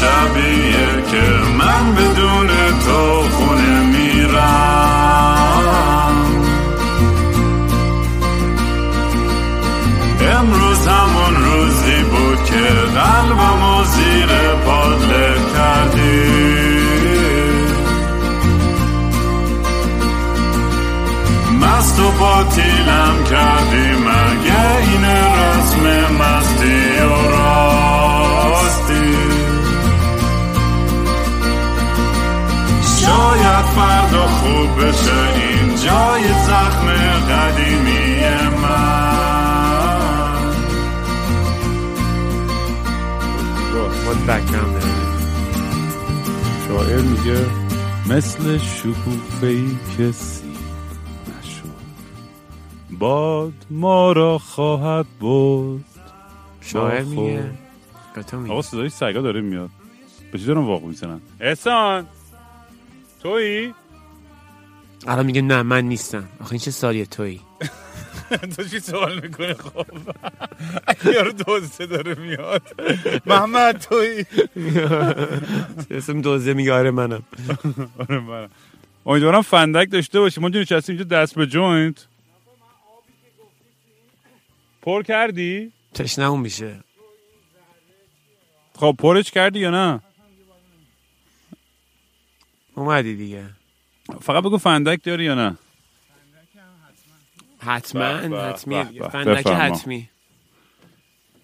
شبیه 0.00 1.02
که 1.10 1.22
من 1.58 1.94
بدون 1.94 2.13
میگه 47.24 47.46
مثل 48.08 48.58
شکوفه 48.58 49.46
ای 49.46 49.76
که 49.96 50.12
سیر 50.12 50.50
نشد. 51.38 51.64
باد 52.90 53.52
ما 53.70 54.12
را 54.12 54.38
خواهد 54.38 55.06
بود 55.20 55.84
شاعر. 56.60 57.02
میگه. 57.02 57.50
به 58.14 58.22
تو 58.22 58.38
میگه. 58.38 58.52
آقا 58.52 58.62
صدای 58.62 58.88
سگا 58.88 59.20
داره 59.20 59.40
میاد. 59.40 59.70
به 60.32 60.38
چی 60.38 60.44
دارم 60.44 60.66
واقع 60.66 60.86
می‌زنن؟ 60.86 61.20
احسان! 61.40 62.06
تویی؟ 63.22 63.74
الان 65.06 65.26
میگه 65.26 65.42
نه 65.42 65.62
من 65.62 65.84
نیستم. 65.84 66.28
آخه 66.40 66.52
این 66.52 66.60
چه 66.60 66.70
سالیه 66.70 67.06
تویی؟ 67.06 67.40
تو 68.56 68.64
چی 68.64 68.80
سوال 68.80 69.20
می‌کنه 69.20 69.54
خب. 69.54 69.86
یارو 71.14 71.32
دوزه 71.32 71.86
داره 71.86 72.14
میاد. 72.14 72.62
محمد 73.26 73.78
تویی 73.78 74.26
اسم 75.90 76.20
دوزه 76.20 76.54
میگه 76.54 76.72
آره 76.72 76.90
منم. 76.90 77.22
آره 78.08 78.20
منم. 78.20 78.50
امیدوارم 79.06 79.42
فندک 79.42 79.90
داشته 79.90 80.20
باشی. 80.20 80.40
ما 80.40 80.48
نشستی 80.48 80.92
اینجا 80.92 81.04
دست 81.04 81.34
به 81.34 81.46
جوینت. 81.46 82.06
پر 84.82 85.02
کردی؟ 85.02 85.72
تشنمون 85.94 86.40
میشه. 86.40 86.80
خب 88.74 88.96
پرش 88.98 89.30
کردی 89.30 89.58
یا 89.58 89.70
نه؟ 89.70 90.00
اومدی 92.74 93.16
دیگه. 93.16 93.44
فقط 94.20 94.44
بگو 94.44 94.58
فندک 94.58 95.04
داری 95.04 95.24
یا 95.24 95.34
نه؟ 95.34 95.56
حتما 97.66 98.04
حتمی. 98.04 98.84
به. 98.98 99.08
فندک. 99.08 99.46
حتمی. 99.46 100.08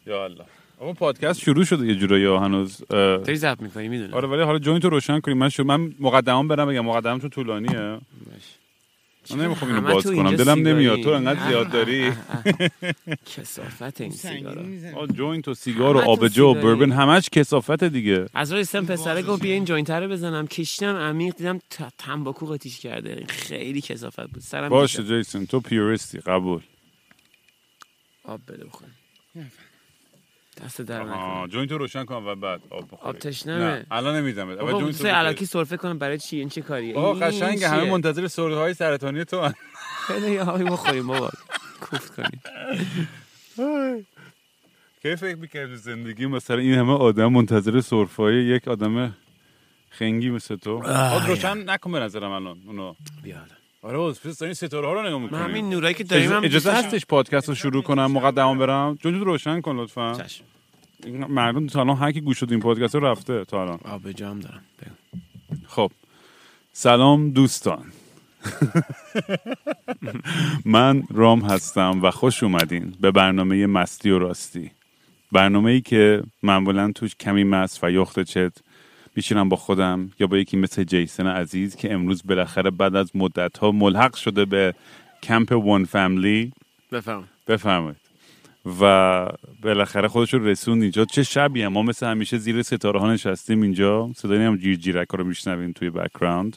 یا 0.07 0.25
الله. 0.25 0.45
اما 0.81 0.93
پادکست 0.93 1.41
شروع 1.41 1.65
شده 1.65 1.87
یه 1.87 1.95
جورایی 1.95 2.25
ها 2.25 2.39
هنوز 2.39 2.83
داری 2.89 3.37
ضبط 3.37 3.57
می‌کنی 3.61 3.89
می‌دونم. 3.89 4.15
آره 4.15 4.29
ولی 4.29 4.43
حالا 4.43 4.59
جوینت 4.59 4.85
رو 4.85 4.91
روشن 4.91 5.21
کنیم. 5.21 5.39
من 5.39 5.49
شو 5.49 5.65
من 5.65 5.93
مقدمام 6.01 6.49
برم 6.49 6.69
بگم. 6.69 6.81
مقدمم 6.81 7.19
تو 7.19 7.29
طولانیه 7.29 7.99
من 9.33 9.45
نمی‌خوام 9.45 9.75
اینو 9.75 9.93
باز 9.95 10.05
کنم. 10.07 10.37
دلم. 10.37 10.69
نمیاد. 10.69 11.03
تو 11.03 11.11
انقدر 11.11 11.49
زیاد 11.49 11.71
داری؟ 11.71 12.13
کثافت 13.37 14.01
این 14.01 14.11
سیگارا. 14.11 14.63
آه، 14.97 15.07
جوینت 15.07 15.49
و 15.49 15.55
سیگار 15.55 15.97
و 15.97 16.01
آبجو 16.01 16.47
و. 16.47 16.55
بربن 16.55 16.93
همش 16.93 17.29
کثافت 17.29 17.85
دیگه. 17.85 18.27
از 18.35 18.53
راه 18.53 18.61
استم 18.61 18.87
پسره 18.87 19.23
گفت 19.23 19.43
بیا 19.43 19.55
این 19.55 19.65
جوینت 19.65 20.01
رو 20.01 20.09
بزنم. 20.09 20.47
کشیدم 20.47 20.97
عمیق 20.97 21.35
دیدم 21.37 21.61
تنباکو 21.99 22.47
قاطیش 22.47 22.81
کرده. 22.81 23.25
خیلی 23.29 23.81
کثافت 23.81 24.21
بود. 24.21 24.43
سرم 24.43 24.69
باشه 24.69 25.05
جیسون 25.05 25.47
تو 25.47 25.61
purist 25.61 26.10
ی 26.10 26.19
قبول. 26.19 26.61
آب 28.25 28.41
بده 28.49 28.65
بخورم. 28.65 28.95
دست 30.65 30.81
در 30.81 31.05
جوینت 31.47 31.73
رو 31.73 31.79
روشن 31.79 32.05
کن 32.05 32.15
و 32.15 32.35
بعد. 32.35 32.61
آب 32.71 32.85
بخوری. 32.93 33.03
آب 33.03 33.19
تشنمه. 33.19 33.59
نه 33.65 33.87
الان 33.91 34.17
نمیدم 34.17 34.49
اول 34.49 34.81
جوینت 34.81 35.05
علکی. 35.05 35.47
سرفه 35.47 35.77
کنم 35.77 35.99
برای 35.99 36.19
چی؟ 36.19 36.37
این 36.37 36.49
چه 36.49 36.61
کاریه؟ 36.61 36.99
این 36.99 37.21
قشنگ 37.21 37.63
همه؟ 37.63 37.91
منتظر 37.91 38.27
سرده 38.27 38.57
های 38.57 38.75
سرطانی 38.75 39.25
تو. 39.25 39.53
خیلی 40.07 40.39
آبی 40.39 40.65
بخوریم 40.65 41.07
بابا. 41.07 41.31
کوفت 41.81 42.15
کنیم. 42.15 42.41
کی 45.03 45.17
فکر 45.17 45.37
می‌کردی 45.37 45.77
زندگی 45.77 46.27
مثلا 46.27 46.57
این 46.57 46.75
همه 46.75 46.93
آدم 46.93 47.33
منتظر 47.33 47.81
سرفای 47.81 48.35
یک 48.35 48.69
آدم 48.69 49.17
خنگی 49.91 50.31
مثل 50.31 50.57
تو؟ 50.57 50.81
روشن 51.27 51.71
نکن 51.71 51.93
به 51.93 52.01
نظرم 52.01 52.31
الان 52.31 52.59
اونو. 52.67 52.95
بیاد 53.23 53.60
آره 53.83 53.97
باز 53.99 54.23
پس 54.23 54.39
داری 54.39 54.55
ستاره 54.55 54.87
ها 54.87 54.93
رو 54.93 55.01
نگاه 55.03 55.19
من 55.19 55.25
می‌کنی 55.25 55.41
همین 55.41 55.71
نورایی 55.71 55.95
که 55.95 56.05
داریم 56.05 56.33
هم 56.33 56.45
اجازه 56.45 56.73
هستش 56.73 57.07
پادکست 57.07 57.49
رو 57.49 57.55
شروع 57.55 57.83
کنم 57.83 58.13
مقدمه 58.13 58.59
برم؟ 58.59 58.95
جون 58.95 59.15
رو 59.15 59.25
روشن 59.25 59.61
کن 59.61 59.77
لطفا. 59.77 60.15
چشم. 60.15 60.45
این 61.05 61.25
مردم 61.25 61.67
تا 61.67 61.81
الان 61.81 61.97
هر 61.97 62.13
کی 62.13 62.21
گوش 62.21 62.39
شد 62.39 62.51
این 62.51 62.61
پادکست 62.61 62.95
رو 62.95 63.07
رفته 63.07 63.45
تا 63.45 63.63
الان. 63.63 63.79
آب 63.85 64.13
جام 64.13 64.41
دارم. 64.41 64.61
خب. 65.67 65.91
سلام 66.73 67.31
دوستان. 67.31 67.85
من 70.65 71.03
رام 71.11 71.41
هستم 71.41 72.01
و 72.03 72.11
خوش 72.11 72.43
اومدین 72.43 72.95
به 73.01 73.11
برنامه 73.11 73.67
مستی 73.67 74.11
و 74.11 74.19
راستی. 74.19 74.71
برنامه 75.33 75.71
ای 75.71 75.81
که 75.81 76.23
معمولا 76.43 76.93
توش 76.93 77.15
کمی 77.17 77.45
مست 77.45 77.85
و 77.85 77.91
یخت 77.91 78.21
چت 78.21 78.53
میشینم 79.17 79.49
با 79.49 79.57
خودم 79.57 80.11
یا 80.21 80.27
با 80.27 80.39
یکی 80.39 80.57
مثل 80.57 80.85
جیسن 80.85 81.27
عزیز 81.27 81.77
که 81.77 81.93
امروز 81.93 82.23
بالاخره 82.27 82.71
بعد 82.71 82.97
از 82.97 83.11
مدت 83.15 83.59
ها 83.59 83.73
ملحق 83.73 84.17
شده 84.17 84.45
به 84.45 84.75
کمپ 85.23 85.53
ون 85.53 85.85
فامیلی 85.85 86.53
بفهم 86.93 87.25
بفرمایید. 87.47 87.97
و 88.81 89.27
بالاخره 89.63 90.09
خودش 90.09 90.35
رو 90.35 90.47
رسوند 90.47 90.83
اینجا. 90.83 91.05
چه 91.05 91.23
شبیه؟ 91.23 91.69
ما 91.69 91.83
مثل 91.83 92.07
همیشه 92.07 92.39
زیر 92.39 92.63
ستاره 92.63 93.01
ها 93.01 93.13
نشستیم 93.13 93.63
اینجا. 93.63 94.11
صدای 94.17 94.45
هم 94.45 94.57
جیر 94.57 94.77
جیرک 94.77 95.09
رو 95.09 95.25
میشنویم 95.25 95.73
توی 95.73 95.91
بکراند 95.91 96.57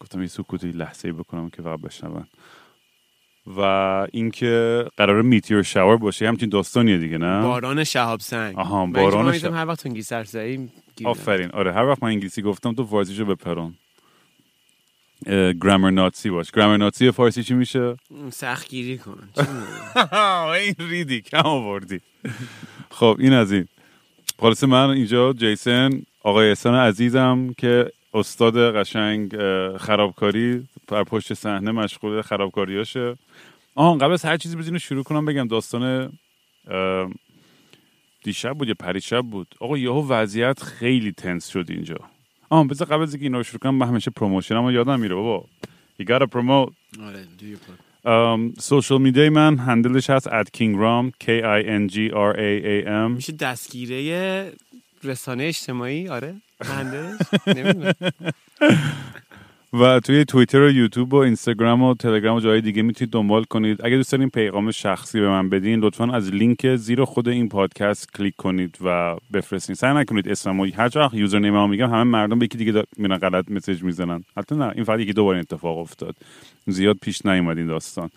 گفتم 0.00 0.20
یه 0.20 0.26
سکوتی 0.26 0.72
لحظه 0.72 1.08
ای 1.08 1.12
بکنم 1.12 1.50
که 1.50 1.62
فقط 1.62 1.80
بشنون. 1.80 2.26
و 3.46 3.60
اینکه 4.12 4.84
قرار 4.96 5.22
میتیر 5.22 5.62
شاور 5.62 5.96
باشه. 5.96 6.28
همچین 6.28 6.48
داستانیه 6.48 6.98
دیگه 6.98 7.18
نه؟ 7.18 7.42
باران 7.42 7.84
شهاب 7.84 8.20
سنگ. 8.20 8.58
آها، 8.58 8.86
باران 8.86 9.38
شهاب. 9.38 9.54
هر 9.54 9.66
وقت 9.66 9.86
انگلیسی 9.86 10.08
سرسایی 10.08 10.68
آفرین. 11.04 11.50
آره 11.50 11.72
هر 11.72 11.86
وقت 11.86 12.02
من 12.02 12.08
انگلیسی 12.08 12.42
گفتم 12.42 12.74
تو 12.74 12.86
فارسیشو 12.86 13.24
بپرون. 13.24 13.74
گرامر 15.62 15.90
ناتسی 15.90 16.30
باش. 16.30 16.50
گرامر 16.50 16.76
ناتسی 16.76 17.10
فارسی 17.10 17.42
چی 17.42 17.54
میشه. 17.54 17.96
سخت 18.32 18.68
گیری 18.68 18.98
کن؟ 18.98 19.28
این 20.60 20.74
ریدی 20.78 21.20
کم 21.20 21.46
آوردی. 21.46 22.00
خب 22.90 23.16
این 23.18 23.32
از 23.32 23.52
این. 23.52 23.68
خلاصه 24.38 24.66
من 24.66 24.90
اینجا 24.90 25.32
جیسن 25.32 26.02
آقای 26.22 26.48
احسان 26.48 26.74
عزیزم 26.74 27.54
که 27.58 27.92
استاد 28.14 28.76
قشنگ 28.76 29.36
خرابکاری 29.76 30.68
بر 30.88 31.04
پشت 31.04 31.34
صحنه 31.34 31.70
مشغول 31.70 32.22
خرابکاریاشه. 32.22 33.16
آن 33.74 33.98
قبل 33.98 34.12
از 34.12 34.24
هر 34.24 34.36
چیزی 34.36 34.56
بزینو 34.56 34.78
شروع 34.78 35.02
کنم 35.02 35.24
بگم 35.24 35.48
داستان 35.48 36.12
دیشب 38.24 38.52
بود 38.52 38.68
یا 38.68 38.74
پریشب 38.78 39.20
بود. 39.20 39.54
آقا 39.60 39.78
یهو 39.78 40.08
وضعیت 40.08 40.62
خیلی 40.62 41.12
تنس 41.12 41.48
شد 41.48 41.66
اینجا. 41.68 41.96
آه 42.48 42.66
بذار 42.66 42.88
قبل 42.88 43.02
از 43.02 43.14
اینکه 43.14 43.26
اینا 43.26 43.38
رو 43.38 43.44
شروع 43.44 43.58
کنم 43.58 43.74
من 43.74 43.88
همیشه 43.88 44.10
promotion 44.10 44.64
م 44.64 44.70
یادم 44.70 45.00
میره 45.00 45.14
بابا. 45.14 45.46
You 46.00 46.04
gotta 46.04 46.26
promote. 46.26 46.72
do 47.38 47.44
your 47.44 47.58
part. 47.66 48.60
social 48.60 49.00
media 49.00 49.23
ی 49.23 49.28
من 49.28 49.58
handle 49.58 49.97
ش 49.97 50.10
هست 50.10 50.28
at 50.28 50.46
kingram 50.56 51.10
k 51.24 51.26
i 51.28 51.62
n 51.64 51.88
g 51.92 51.96
r 52.12 52.34
a 52.36 52.64
a 52.64 52.86
m. 52.86 53.10
میشه 53.10 53.32
دستگیره 53.32 54.52
رسانه 55.04 55.44
اجتماعی؟ 55.44 56.08
آره. 56.08 56.34
و 59.72 60.00
توی 60.00 60.24
توییتر 60.24 60.60
و 60.60 60.70
یوتیوب 60.70 61.12
و 61.12 61.16
اینستاگرام 61.16 61.82
و 61.82 61.94
تلگرام 61.94 62.36
و 62.36 62.40
جای 62.40 62.60
دیگه 62.60 62.82
می‌تونید 62.82 63.12
دنبال 63.12 63.44
کنید. 63.44 63.84
اگه 63.84 63.96
دوست 63.96 64.12
دارین 64.12 64.30
پیغام 64.30 64.70
شخصی 64.70 65.20
به 65.20 65.28
من 65.28 65.48
بدین 65.48 65.80
لطفا 65.80 66.12
از 66.12 66.30
لینک 66.30 66.76
زیر 66.76 67.04
خود 67.04 67.28
این 67.28 67.48
پادکست 67.48 68.12
کلیک 68.12 68.36
کنید 68.36 68.78
و 68.84 69.16
بفرستین. 69.32 69.74
سعی 69.74 69.94
نکنید 69.94 70.28
اسممو 70.28 70.66
هر 70.76 70.90
وقت 70.94 71.14
username 71.14 71.68
میگم 71.68 71.90
همه 71.90 72.04
مردم 72.04 72.38
به 72.38 72.44
یکی 72.44 72.58
دیگه 72.58 72.84
میرن 72.96 73.18
غلط 73.18 73.50
message 73.50 73.82
می‌زنن. 73.82 74.24
حتی 74.36 74.54
نه 74.54 74.72
این 74.74 74.84
فقط 74.84 75.00
یکی 75.00 75.12
دو 75.12 75.24
بار 75.24 75.34
این 75.34 75.40
اتفاق 75.40 75.78
افتاد. 75.78 76.16
زیاد 76.66 76.96
پیش 77.02 77.26
نیومد 77.26 77.58
این 77.58 77.66
داستان. 77.66 78.10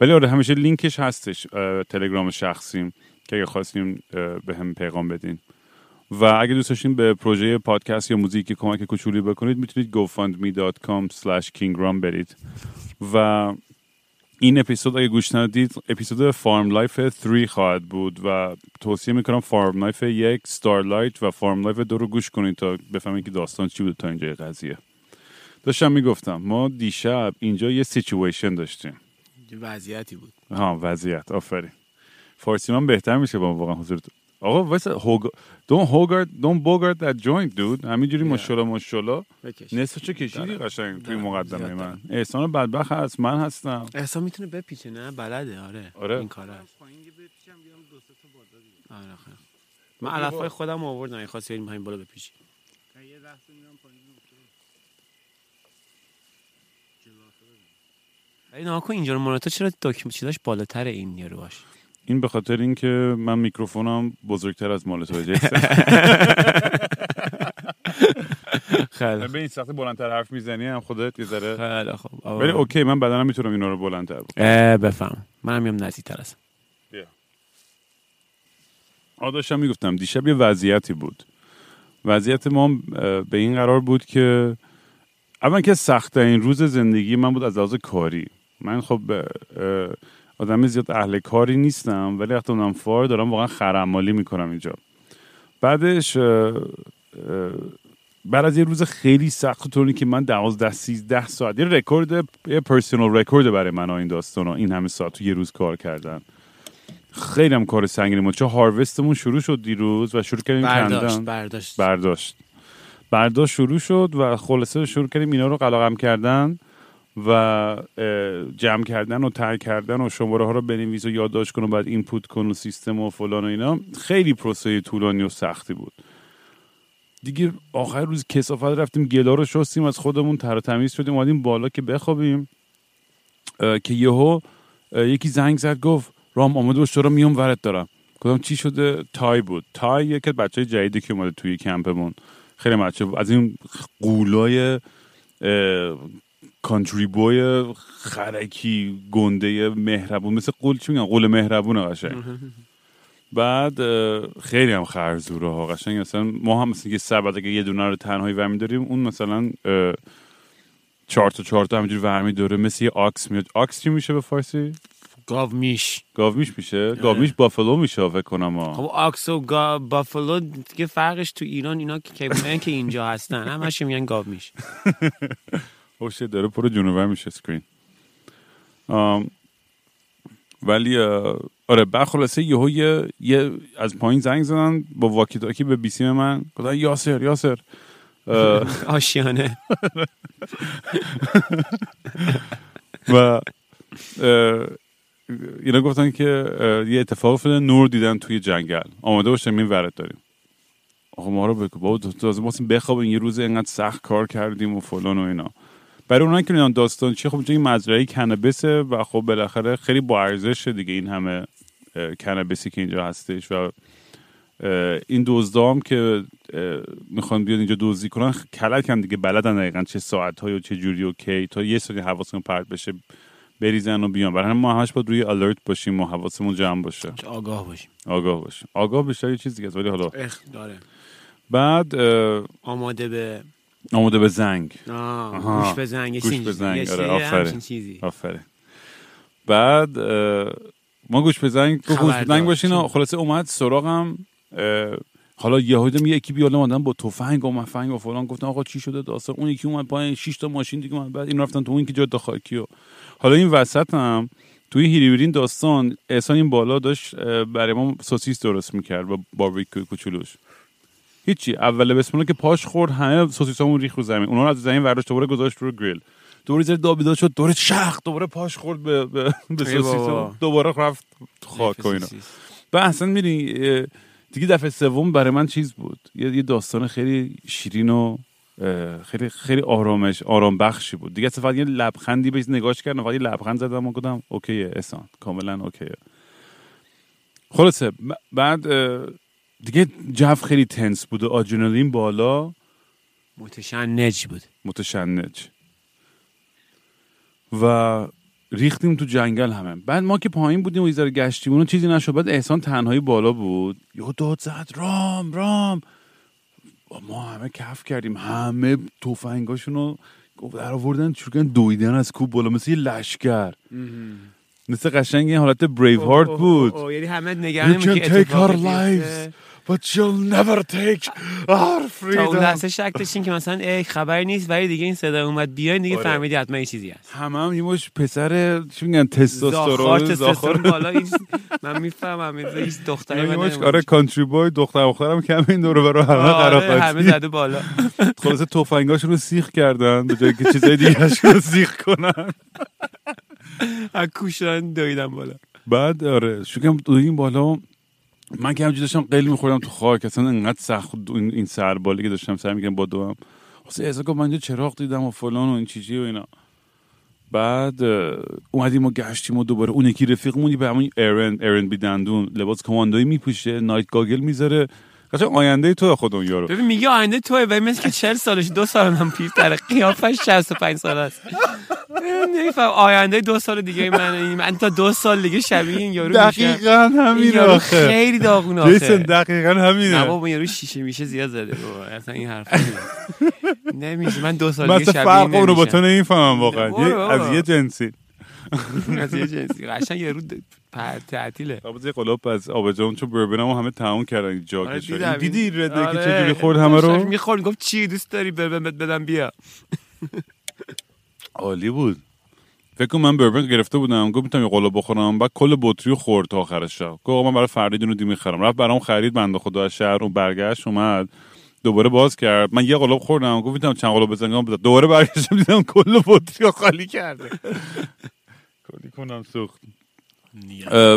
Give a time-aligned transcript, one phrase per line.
[0.00, 1.46] ولی آره همیشه لینکش هستش
[1.88, 2.92] تلگرام شخصیم
[3.28, 4.02] که اگه خواستیم
[4.46, 5.38] به هم پیغام بدین.
[6.10, 11.08] و اگه دوست داشتین به پروژه پادکست یا موزیک کمک کوچولی بکنید می‌تونید gofundme.com
[11.58, 12.36] kingram برید.
[13.14, 13.54] و
[14.40, 19.78] این اپیزود اگه گوش ندید اپیزود Farm Life 3 خواهد بود و توصیه می‌کنم Farm
[19.84, 23.82] Life یک starlight و Farm Life دو رو گوش کنید تا بفهمید که داستان چی
[23.82, 24.78] بود تا اینجا قضیه.
[25.62, 28.96] داشتم می‌گفتم ما دیشب اینجا یه سیچویشن داشتیم.
[29.60, 30.32] وضعیتی بود.
[30.50, 31.70] ها وضعیت آفرین.
[32.36, 34.10] فارسی من بهتر میشه با واقعا حضور تو.
[34.40, 35.26] آقا واسه هوگ
[35.68, 37.84] دون هوگارد دون بوگارد that joint dude.
[37.84, 39.72] همینجوری ماشاءالله بکش.
[39.72, 40.58] نصفشو کشیدی؟ دارم.
[40.66, 41.26] قشنگ توی دارم.
[41.26, 42.00] مقدمه زیاد من.
[42.10, 43.86] احسان بدبخت هست من هستم.
[43.94, 45.92] احسان می‌تونه بپیچه نه؟ بلده آره.
[45.94, 46.18] آره.
[46.18, 46.74] این کار هست
[48.90, 49.36] آره خیلی.
[50.00, 52.30] من علفای خودم آوردم اگه خواستی بریم همین بالا بپیچی
[58.54, 61.64] این ناکن اینجا رو مانیتور چرا دکمه چیزاش بالاتر این یارو باش
[62.10, 65.14] این به خاطر اینکه من میکروفونم بزرگتر از مال تو
[68.90, 71.56] خیلی به این سختی بلندتر حرف می‌زنی هم خودت یه ذره.
[71.56, 72.26] خیلی خوب.
[72.26, 74.76] ولی اوکی من بدنم می‌تونم اینا رو بلندتر بکنم.
[74.76, 75.26] بفهم.
[75.44, 76.36] منم میام نزدیکتر هستم.
[79.18, 81.22] آه داشتم می‌گفتم دیشب یه وضعیتی بود.
[82.04, 82.68] وضعیت ما
[83.30, 84.56] به این قرار بود که
[85.42, 88.26] اول که سخت‌ترین روز زندگی من بود از لحاظ کاری.
[88.60, 89.00] من خب
[90.40, 94.72] آدم زیاد اهل کاری نیستم ولی وقتی اونم farm دارم واقعا خرحمالی می‌کنم اینجا.
[95.60, 96.16] بعدش
[98.24, 102.60] بعد از یه روز خیلی سخت طوری که من 12 13 ساعت یه رکورد یه
[102.60, 106.20] personal record برای من این داستان این همه ساعت تو یه روز کار کردن.
[107.12, 108.34] خیلی هم کار سنگینی بود.
[108.34, 111.24] چون harvest مون شروع شد دیروز و شروع کردیم برداشت کندن.
[111.24, 111.76] برداشت.
[111.76, 112.36] برداشت.
[113.10, 116.58] برداشت شروع شد و خلاصه شروع کردیم اینا رو قلاقم کردن.
[117.16, 117.76] و
[118.56, 121.88] جمع کردن و تر کردن و شماره ها رو بنویس و یادداشت کن و بعد
[121.88, 123.80] اینپوت کن و سیستم و فلان و اینا.
[124.00, 125.92] خیلی پروسه طولانی و سختی بود.
[127.22, 131.68] دیگه آخر روز کسافت رفتیم گلا رو شستیم از خودمون تر تمیز شدیم اومدیم بالا
[131.68, 132.48] که بخوابیم.
[133.58, 134.40] که یهو
[134.92, 137.88] یکی زنگ زد گفت رام آماده باش رو میام؟ ورت دارم.
[138.20, 139.64] گفتم چی شده؟ تای بود.
[139.74, 142.14] تای یکی بچه جدیدی که اومده توی کمپمون.
[142.56, 143.06] خیلی بچه.
[143.16, 143.56] از این
[144.00, 144.80] قولای
[146.62, 147.64] کانتری بوی
[147.98, 152.22] خرکی گنده مهربون مثل قول چی میگن؟ قول مهربون قشنگ.
[153.32, 153.78] بعد
[154.40, 155.98] خیلی هم خرزوره ها قشنگ.
[155.98, 159.50] مثلا ما هم مثل که سبت اگه یه دونه رو تنهایی ورمی داریم اون مثلا
[159.64, 159.92] اه،
[161.06, 162.56] چهار تا چهار تا همینجوری ورمی داره.
[162.56, 163.46] مثل یه آکس میاد.
[163.54, 164.72] آکس چی میشه به فارسی؟
[165.26, 168.72] گاو میش گاومیش میشه؟ گاومیش بافلو میشه فکر کنم ها.
[168.74, 169.78] خب آکس و گا...
[169.78, 172.28] بافالو دیگه فرقش تو ایران اینا که
[172.58, 173.48] که اینجا هستن.
[173.48, 174.52] همش میگن گاو میش
[176.00, 177.62] اوشه داره پر جنوبر میشه سکرین.
[178.88, 179.30] آم،
[180.62, 180.98] ولی
[181.68, 186.12] آره بعد خلاصه یهو یه, یه از پایین زنگ زدن با واکی تاکی به بیسیم
[186.12, 186.44] من.
[186.56, 187.58] گفتن یاسر یاسر.
[188.86, 189.58] آشیانه.
[193.14, 193.40] و
[195.62, 196.24] اینا گفتن که
[196.88, 198.80] یه اتفاق افتاده نور دیدن توی جنگل.
[199.02, 200.18] آماده باشیم این ورد داریم.
[201.16, 201.78] آقا ما رو بگو.
[201.78, 205.50] بابا تازه ما بخوابیم یه روز اینقدر سخت کار کردیم و فلان و اینا.
[206.10, 210.00] برای اونایی که می‌دونن داستان چیه خب اینجا این مزرعه کنبسه و خب بالاخره خیلی
[210.00, 211.44] با ارزشه دیگه این همه
[212.20, 213.70] کنبسی که اینجا هستش و
[215.06, 216.24] این دزدام که
[217.10, 221.02] می‌خوان بیاد اینجا دزدی کنن خ- کلکن دیگه بلدن دقیقا چه ساعت و چه جوری
[221.02, 222.92] و کی تا یه سری حواسمون پرت بشه
[223.60, 224.32] بریزن و بیان.
[224.32, 227.12] برای ما همش باید روی الرت باشیم و حواسمون جمع باشه.
[227.26, 227.90] آگاه باشیم.
[228.06, 228.68] آگاه باشیم.
[228.74, 230.78] آگاه بیشتر یه چیز دیگه ولی حالا اخ داره.
[231.50, 231.94] بعد
[232.62, 233.42] آماده به
[233.92, 234.74] آماده به زنگ.
[234.90, 235.62] آه،.
[235.62, 237.98] گوش به زنگ گوش به زنگ، آره، آفرین.
[238.02, 238.40] آفرین.
[239.46, 239.98] بعد
[241.10, 242.24] ما گوش به زنگ گوش به.
[242.24, 244.18] زنگ باشین خلاصه اومد سراغم.
[245.36, 248.64] حالا یهو دیدم یه یکی بیاد اومدن با تفنگ و مفنگ و فلان گفتن آقا
[248.64, 249.36] چی شده؟ داستان.
[249.38, 251.12] اون یکی اومد پایین 6 تا ماشین دیگه اومد.
[251.12, 252.66] بعد این رفتن تو اون که جا خاکی و
[253.18, 254.30] حالا این وسط هم
[254.70, 260.36] توی هیریورین داستان احسان این بالا داشت برای ما سوسیس درست می‌کرد با باربیکیو کوچولوش.
[261.24, 261.56] هیچی.
[261.56, 264.28] اول بسم الله که پاش خورد همه سوسیسامون ریخ رو زمین.
[264.28, 266.00] اونا رو از زمین برداشت دوباره گذاشت رو گریل.
[266.46, 270.00] دوباره زیر دابیداد شد دوباره شخ دوباره پاش خورد به به, به سوسیس
[270.40, 271.06] دوباره رفت
[271.46, 272.06] خاک و اینا.
[272.72, 273.54] و اصلا میری
[274.32, 275.98] دیگه دفعه سوم برای من چیز بود.
[276.14, 278.16] یه, داستان خیلی شیرین و
[279.02, 281.14] خیلی خیلی آرامش آرام بخشی بود.
[281.14, 284.70] دیگه اصلا فقط یه لبخندی بهش نگاش کردم فقط یه لبخند زدم و گفتم اوکیه
[284.76, 285.08] احسان.
[285.20, 285.94] کاملا اوکیه.
[287.50, 287.92] خلاصه
[288.32, 288.66] بعد
[289.64, 292.52] دیگه جو خیلی تنس بود و آدرنالین بالا.
[293.38, 294.42] متشنج بود.
[294.64, 295.48] متشنج.
[297.62, 298.06] و
[298.52, 299.76] ریختیم تو جنگل همه.
[299.76, 302.12] بعد ما که پایین بودیم و یه ذره گشتیم اونو چیزی نشد.
[302.12, 303.76] بعد احسان تنهایی بالا بود.
[303.94, 305.80] یهو داد زد رام رام.
[306.90, 308.16] و ما همه کف کردیم.
[308.16, 309.98] همه تفنگاشون رو
[310.52, 313.52] در آوردن شروع کردن دویدن از کوه بالا مثل یه لشکر.
[314.68, 316.72] مثل قشنگ یه حالت بریو هارت بود.
[316.72, 318.24] اوه، اوه، یعنی همه You نگران can که
[319.70, 322.34] but you'll never take our تا اون freedom.
[322.34, 325.94] لحظه شک داشتین که مثلا ای خبری نیست ولی دیگه این صدا اومد بیاین دیگه
[325.96, 326.04] آره.
[326.04, 327.10] فهمیدی حتما یه چیزی هست.
[327.12, 331.08] همه هم یه مش پسر چی میگن تستوسترون زاخار بالا این
[331.62, 333.52] من می‌فهمم این دختری من مش.
[333.52, 337.58] آره کانتری بوی دختر دخترم کم این دور برو همه آره، همه زده بالا.
[338.22, 342.32] خلاصه تفنگاشون رو سیخ کردن به جایی که چیزای دیگه رو سیخ کنن.
[343.94, 345.34] از کوشان دویدم بالا.
[345.66, 347.56] بعد آره شکم دویدیم بالا
[348.38, 352.36] من که همجوری داشتم قیل میخوردم تو خاک اصلا انقدر سخت این, سربالی که داشتم
[352.36, 353.14] سعی می‌کنم با دوام.
[353.64, 356.24] واسه احساس من اینجا چراغ دیدم و فلان و این چیزی و اینا.
[357.32, 357.82] بعد
[358.50, 362.62] اومدیم و گشتیم و دوباره اون یکی رفیقمونی به همون ارن ارن بی دندون لباس
[362.62, 364.68] کماندویی میپوشه نایت گاگل می‌ذاره.
[365.12, 366.46] قشنگ آینده تو خود اون یارو.
[366.46, 370.76] ببین میگه آینده توه ولی مثل که 40 سالش دو سال هم پیرتره قیافش 65
[370.76, 371.20] سال است.
[372.36, 372.68] نمیفهم.
[372.68, 377.38] آینده دو سال دیگه من من تا دو سال دیگه شبیه این یارو دقیقا همین
[377.38, 377.88] آخه.
[377.88, 381.54] خیلی داغون جیسون آخه دقیقا نه همینه بابا یارو شیشه میشه زیاد زده.
[381.54, 382.48] بابا اصلا این حرف.
[383.74, 384.20] نمیشه.
[384.22, 385.80] من دو سال دیگه شبیه فرق این اونو با تو.
[385.80, 387.08] نمی‌فهمم واقعا.
[387.08, 387.92] از یه جنسی.
[388.98, 389.66] از یه جنسی.
[389.66, 390.20] قشنگ یارو
[391.08, 391.60] تعطیله.
[391.84, 395.16] یه قلاب از آبجان چون بربنمو همه تموم کردن آره، جاکش دیدم.
[395.16, 396.04] دیدی رده که آره.
[396.04, 399.30] چجوری خورد همه رو؟ می‌خورد گفت چی دوست داری؟ بربن بدم بیا.
[401.40, 401.96] عالی بود.
[402.76, 404.10] فکر کنم من بربن گرفته بودم.
[404.10, 405.18] گفت می‌تونم یه قلاب بخورم.
[405.18, 406.90] بعد کل بطری خورد تا آخر شب.
[406.90, 408.42] گفت آقا من برای فرید اینو دی می‌خرم.
[408.42, 409.64] رفت برام خرید بنده خدا.
[409.64, 411.08] از شهر اون برگشت اومد.
[411.64, 412.54] دوباره باز کرد.
[412.54, 413.40] من یه قلاب خوردم.
[413.40, 414.42] گفت می‌تونم چند قلاب بزنم.
[414.42, 417.28] بزن دوباره برگشتم دیدم کل بطری خالی کرده.
[418.68, 419.60] کلی کنم سوخت.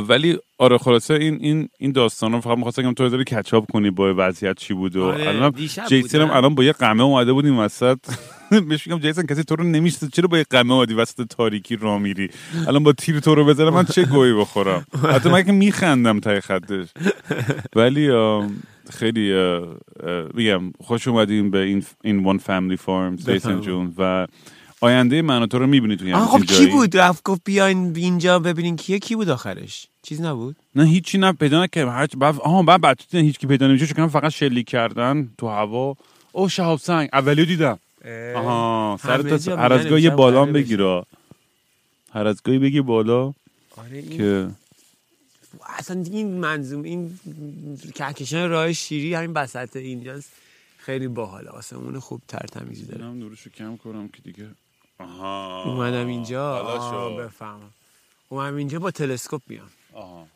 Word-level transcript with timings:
ولی 0.07 0.38
آره 0.57 0.77
خلاصه 0.77 1.13
این 1.13 1.38
این 1.41 1.69
این 1.77 1.91
داستان 1.91 2.31
رو 2.31 2.41
فقط 2.41 2.57
می‌خواستم 2.57 2.81
بگم 2.81 2.93
تو 2.93 3.09
داری 3.09 3.23
کچاپ 3.23 3.71
کنی 3.71 3.89
با 3.89 4.13
وضعیت 4.17 4.57
چی 4.57 4.73
بود 4.73 4.95
و 4.95 5.03
آره، 5.03 5.27
الان 5.27 5.53
نه؟ 6.13 6.35
الان 6.35 6.55
با 6.55 6.63
یه 6.63 6.71
قمه 6.71 7.03
اومده 7.03 7.33
بودیم 7.33 7.59
وسط. 7.59 7.97
بهش 8.69 8.88
میگم 8.88 9.00
جیسون 9.00 9.25
کسی 9.25 9.43
تو 9.43 9.55
رو 9.55 9.63
نمیشته 9.63 10.07
چرا 10.07 10.27
با 10.27 10.38
یه 10.38 10.45
قمه 10.50 10.74
اومدی 10.74 10.93
وسط 10.93 11.22
تاریکی 11.27 11.75
را 11.75 11.98
میری؟ 11.98 12.29
الان 12.67 12.83
با 12.83 12.93
تیر 12.93 13.19
تو 13.19 13.36
رو 13.36 13.45
بزنه 13.45 13.69
من 13.69 13.86
چه 13.86 14.05
گویی 14.05 14.33
بخورم؟ 14.33 14.86
حتی 15.10 15.29
من 15.29 15.43
که 15.43 15.51
میخندم 15.51 16.19
تای 16.19 16.41
خطش. 16.41 16.88
ولی 17.75 18.10
خیلی 18.89 19.33
میگم 20.33 20.62
خوش 20.79 21.07
اومدیم 21.07 21.51
به 21.51 21.60
این 21.60 21.86
این 22.03 22.24
وان 22.24 22.38
فامیلی 22.38 22.77
فارم 22.77 23.15
بفرما. 23.15 23.62
جون 23.62 23.93
و 23.98 24.27
آینده 24.81 25.22
من 25.22 25.43
و 25.43 25.48
تو 25.48 25.60
رو 25.60 25.67
می‌بینی 25.67 25.95
توی 25.98 26.12
همچین 26.12 26.27
خب 26.27 26.45
کی. 26.45 26.65
بود؟ 26.67 26.98
رفت 26.98 27.24
گفت 27.24 27.41
بیاین 27.45 27.93
اینجا 27.95 28.39
ببینین 28.39 28.75
کیه 28.75 29.00
کی 29.00 29.15
بود 29.15 29.29
آخرش؟ 29.29 29.88
چیز 30.01 30.22
نبود؟ 30.22 30.55
نه 30.75 30.86
هیچی 30.86 31.17
نه 31.17 31.31
پیدا 31.33 31.63
نکردم. 31.63 31.91
هر 31.91 32.07
بعد 32.17 32.39
آها 32.39 32.63
بعد 32.63 32.81
بچه 32.81 33.19
هیچ 33.19 33.39
کی 33.39 33.48
پیدا 33.48 33.67
نمیشه 33.67 33.88
چون 33.88 34.07
فقط 34.07 34.31
شلیک 34.31 34.67
کردن 34.69 35.29
تو 35.38 35.48
هوا. 35.48 35.95
او 36.31 36.50
شهاب 36.50 36.79
سنگ 36.79 37.10
اولیو 37.13 37.45
دیدم. 37.45 37.79
آها 38.36 38.98
سر 39.01 39.38
تا 39.38 39.57
هر 39.57 40.00
یه 40.00 40.10
بالام 40.10 40.53
بگیرا. 40.53 41.05
هر 42.12 42.27
از 42.27 42.43
گاهی 42.43 42.60
بگی 42.60 42.81
بالا. 42.81 43.33
آره 43.77 43.98
این 43.98 44.17
که 44.17 44.50
اصلا 45.65 46.03
این 46.12 46.27
منظوم 46.38 46.83
این 46.83 47.19
کهکشان 47.95 48.50
راه 48.50 48.74
شیری 48.74 49.13
همین 49.13 49.33
بسط 49.33 49.75
اینجاست. 49.75 50.31
خیلی 50.77 51.07
باحاله. 51.07 51.50
آسمون 51.50 52.00
خوب 52.00 52.22
تر 52.27 52.45
تمیزی 52.51 52.86
داره. 52.86 53.05
هم 53.05 53.19
نورشو 53.19 53.50
کم 53.50 53.77
کنم 53.77 54.07
که 54.07 54.22
دیگه. 54.22 54.48
آها. 55.00 55.63
اومدم 55.63 56.07
اینجا. 56.07 56.63
حالا 56.63 56.79
آه، 56.79 57.17
شد. 57.17 57.24
بفهمم. 57.24 57.72
اومدم 58.29 58.55
اینجا 58.55 58.79
با 58.79 58.91
تلسکوپ 58.91 59.41
میام 59.48 59.69
آها. 59.93 60.27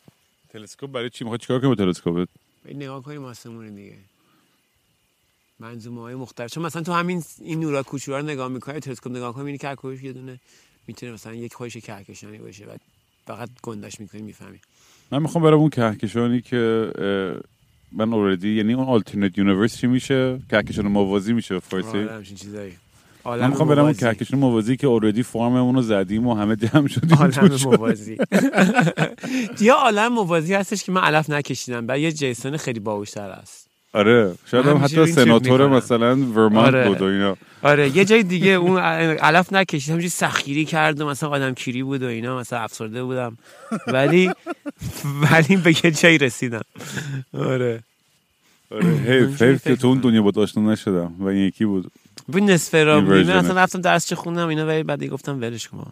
تلسکوپ 0.50 0.92
برای 0.92 1.10
چی؟ 1.10 1.24
می‌خواد 1.24 1.40
چیکار 1.40 1.60
کنی 1.60 1.70
با 1.70 1.76
تلسکوپت؟ 1.76 2.28
برید 2.66 2.78
نگاه 2.78 3.04
کنیم 3.04 3.24
آسمون 3.24 3.76
دیگه. 3.76 3.98
منظومه 5.60 6.02
های 6.02 6.16
مختلف. 6.16 6.52
چون 6.52 6.66
مثلا 6.66 6.82
تو 6.82 6.94
همین 6.94 7.24
این 7.42 7.60
نورا 7.60 7.84
کوچولو 7.84 8.18
رو 8.18 8.24
نگاه 8.24 8.48
می‌کنی 8.48 8.80
تلسکوپ 8.80 9.12
نگاه 9.12 9.34
کنی 9.34 9.44
می‌بینی 9.44 9.58
که 9.58 9.68
هر 9.68 10.04
یه 10.04 10.14
دونه 10.14 10.40
می‌تونه 10.88 11.12
مثلا 11.12 11.34
یک 11.34 11.54
خودش 11.54 11.78
کهکشانی 11.78 12.38
باشه 12.38 12.66
و 12.66 12.70
فقط 13.28 13.50
گندش 13.64 14.00
می‌کنی 14.00 14.22
می‌فهمی. 14.22 14.60
من 15.12 15.22
می‌خوام 15.22 15.44
برم 15.44 15.60
اون 15.60 15.70
کهکشانی 15.70 16.42
که 16.42 16.92
من 17.92 18.14
already 18.14 18.56
یعنی 18.56 18.74
اون 18.74 18.88
alternate 18.88 19.38
universe 19.38 19.78
چی 19.78 19.88
میشه؟ 19.88 20.40
کهکشان 20.50 20.88
موازی 20.88 21.34
میشه 21.34 21.60
فارسی؟ 21.60 21.88
آره 21.88 22.12
همچین 22.12 22.38
چیزایی. 22.38 22.74
من 23.26 23.50
می‌خوام 23.50 23.70
برم 23.70 23.84
اون. 23.84 23.94
کهکشان 23.94 24.40
موازی 24.40 24.78
که 24.78 24.88
already 24.88 25.24
farm 25.24 25.53
مون 25.53 25.76
رو 25.76 25.82
زدیم 25.82 26.28
و 26.28 26.36
همه 26.36 26.56
جمع 26.56 26.88
شدیم 26.88 27.18
عالم. 27.18 27.58
موازی. 27.64 28.18
یه 29.62 29.74
عالم 29.74 30.14
موازی 30.14 30.54
هستش 30.54 30.84
که 30.84 30.92
من 30.92 31.02
علف 31.02 31.30
نکشیدم 31.30 31.86
و 31.88 32.00
یه 32.00 32.12
جیسون 32.12 32.58
خیلی 32.58 32.80
باهوشتر 32.80 33.30
است 33.30 33.67
آره 33.98 34.36
شاید 34.52 34.66
هم 34.66 34.84
حتی 34.84 35.06
سناتور. 35.06 35.68
مثلا 35.68 36.16
ورمانت 36.16 36.68
آره. 36.68 36.88
بود 36.88 37.02
و 37.02 37.06
اینا. 37.06 37.38
آره 37.62 37.98
یه 37.98 38.06
جای 38.06 38.24
دیگه 38.24 38.50
اون 38.50 38.80
علف 38.80 39.54
نکشید 39.54 39.90
همینجوری 39.90 40.10
سخیری 40.10 40.66
کرد 40.66 41.02
و 41.02 41.06
مثلا 41.08 41.30
آدم 41.30 41.54
کیری 41.54 41.84
بود 41.84 42.04
و 42.04 42.08
اینا 42.08 42.40
مثلا 42.40 42.60
افسرده 42.60 43.04
بودم. 43.04 43.38
ولی 43.88 44.32
ولی 45.32 45.56
به 45.58 45.76
یه 45.86 45.92
جایی 45.92 46.18
رسیدم. 46.18 46.62
آره. 47.34 47.80
آره 48.72 48.86
حیف 48.86 49.42
حیف 49.42 49.64
که 49.64 49.76
تو 49.76 49.88
اون 49.88 50.00
دنیا 50.00 50.22
با 50.22 50.42
آشنا 50.42 50.72
نشدم. 50.72 51.14
و 51.20 51.28
این 51.28 51.48
یکی 51.48 51.66
بود. 51.66 51.92
ببین 52.30 52.50
نصف 52.50 52.74
را 52.76 53.02
ورژنه. 53.02 53.36
اصلا 53.36 53.62
رفتم 53.62 53.82
درس 53.82 54.08
چه 54.08 54.16
خوندم 54.16 54.48
اینا 54.48 54.66
ولی 54.66 54.84
بعد 54.84 55.00
دیگه 55.00 55.12
گفتم 55.12 55.42
ولش 55.42 55.68
کن. 55.68 55.92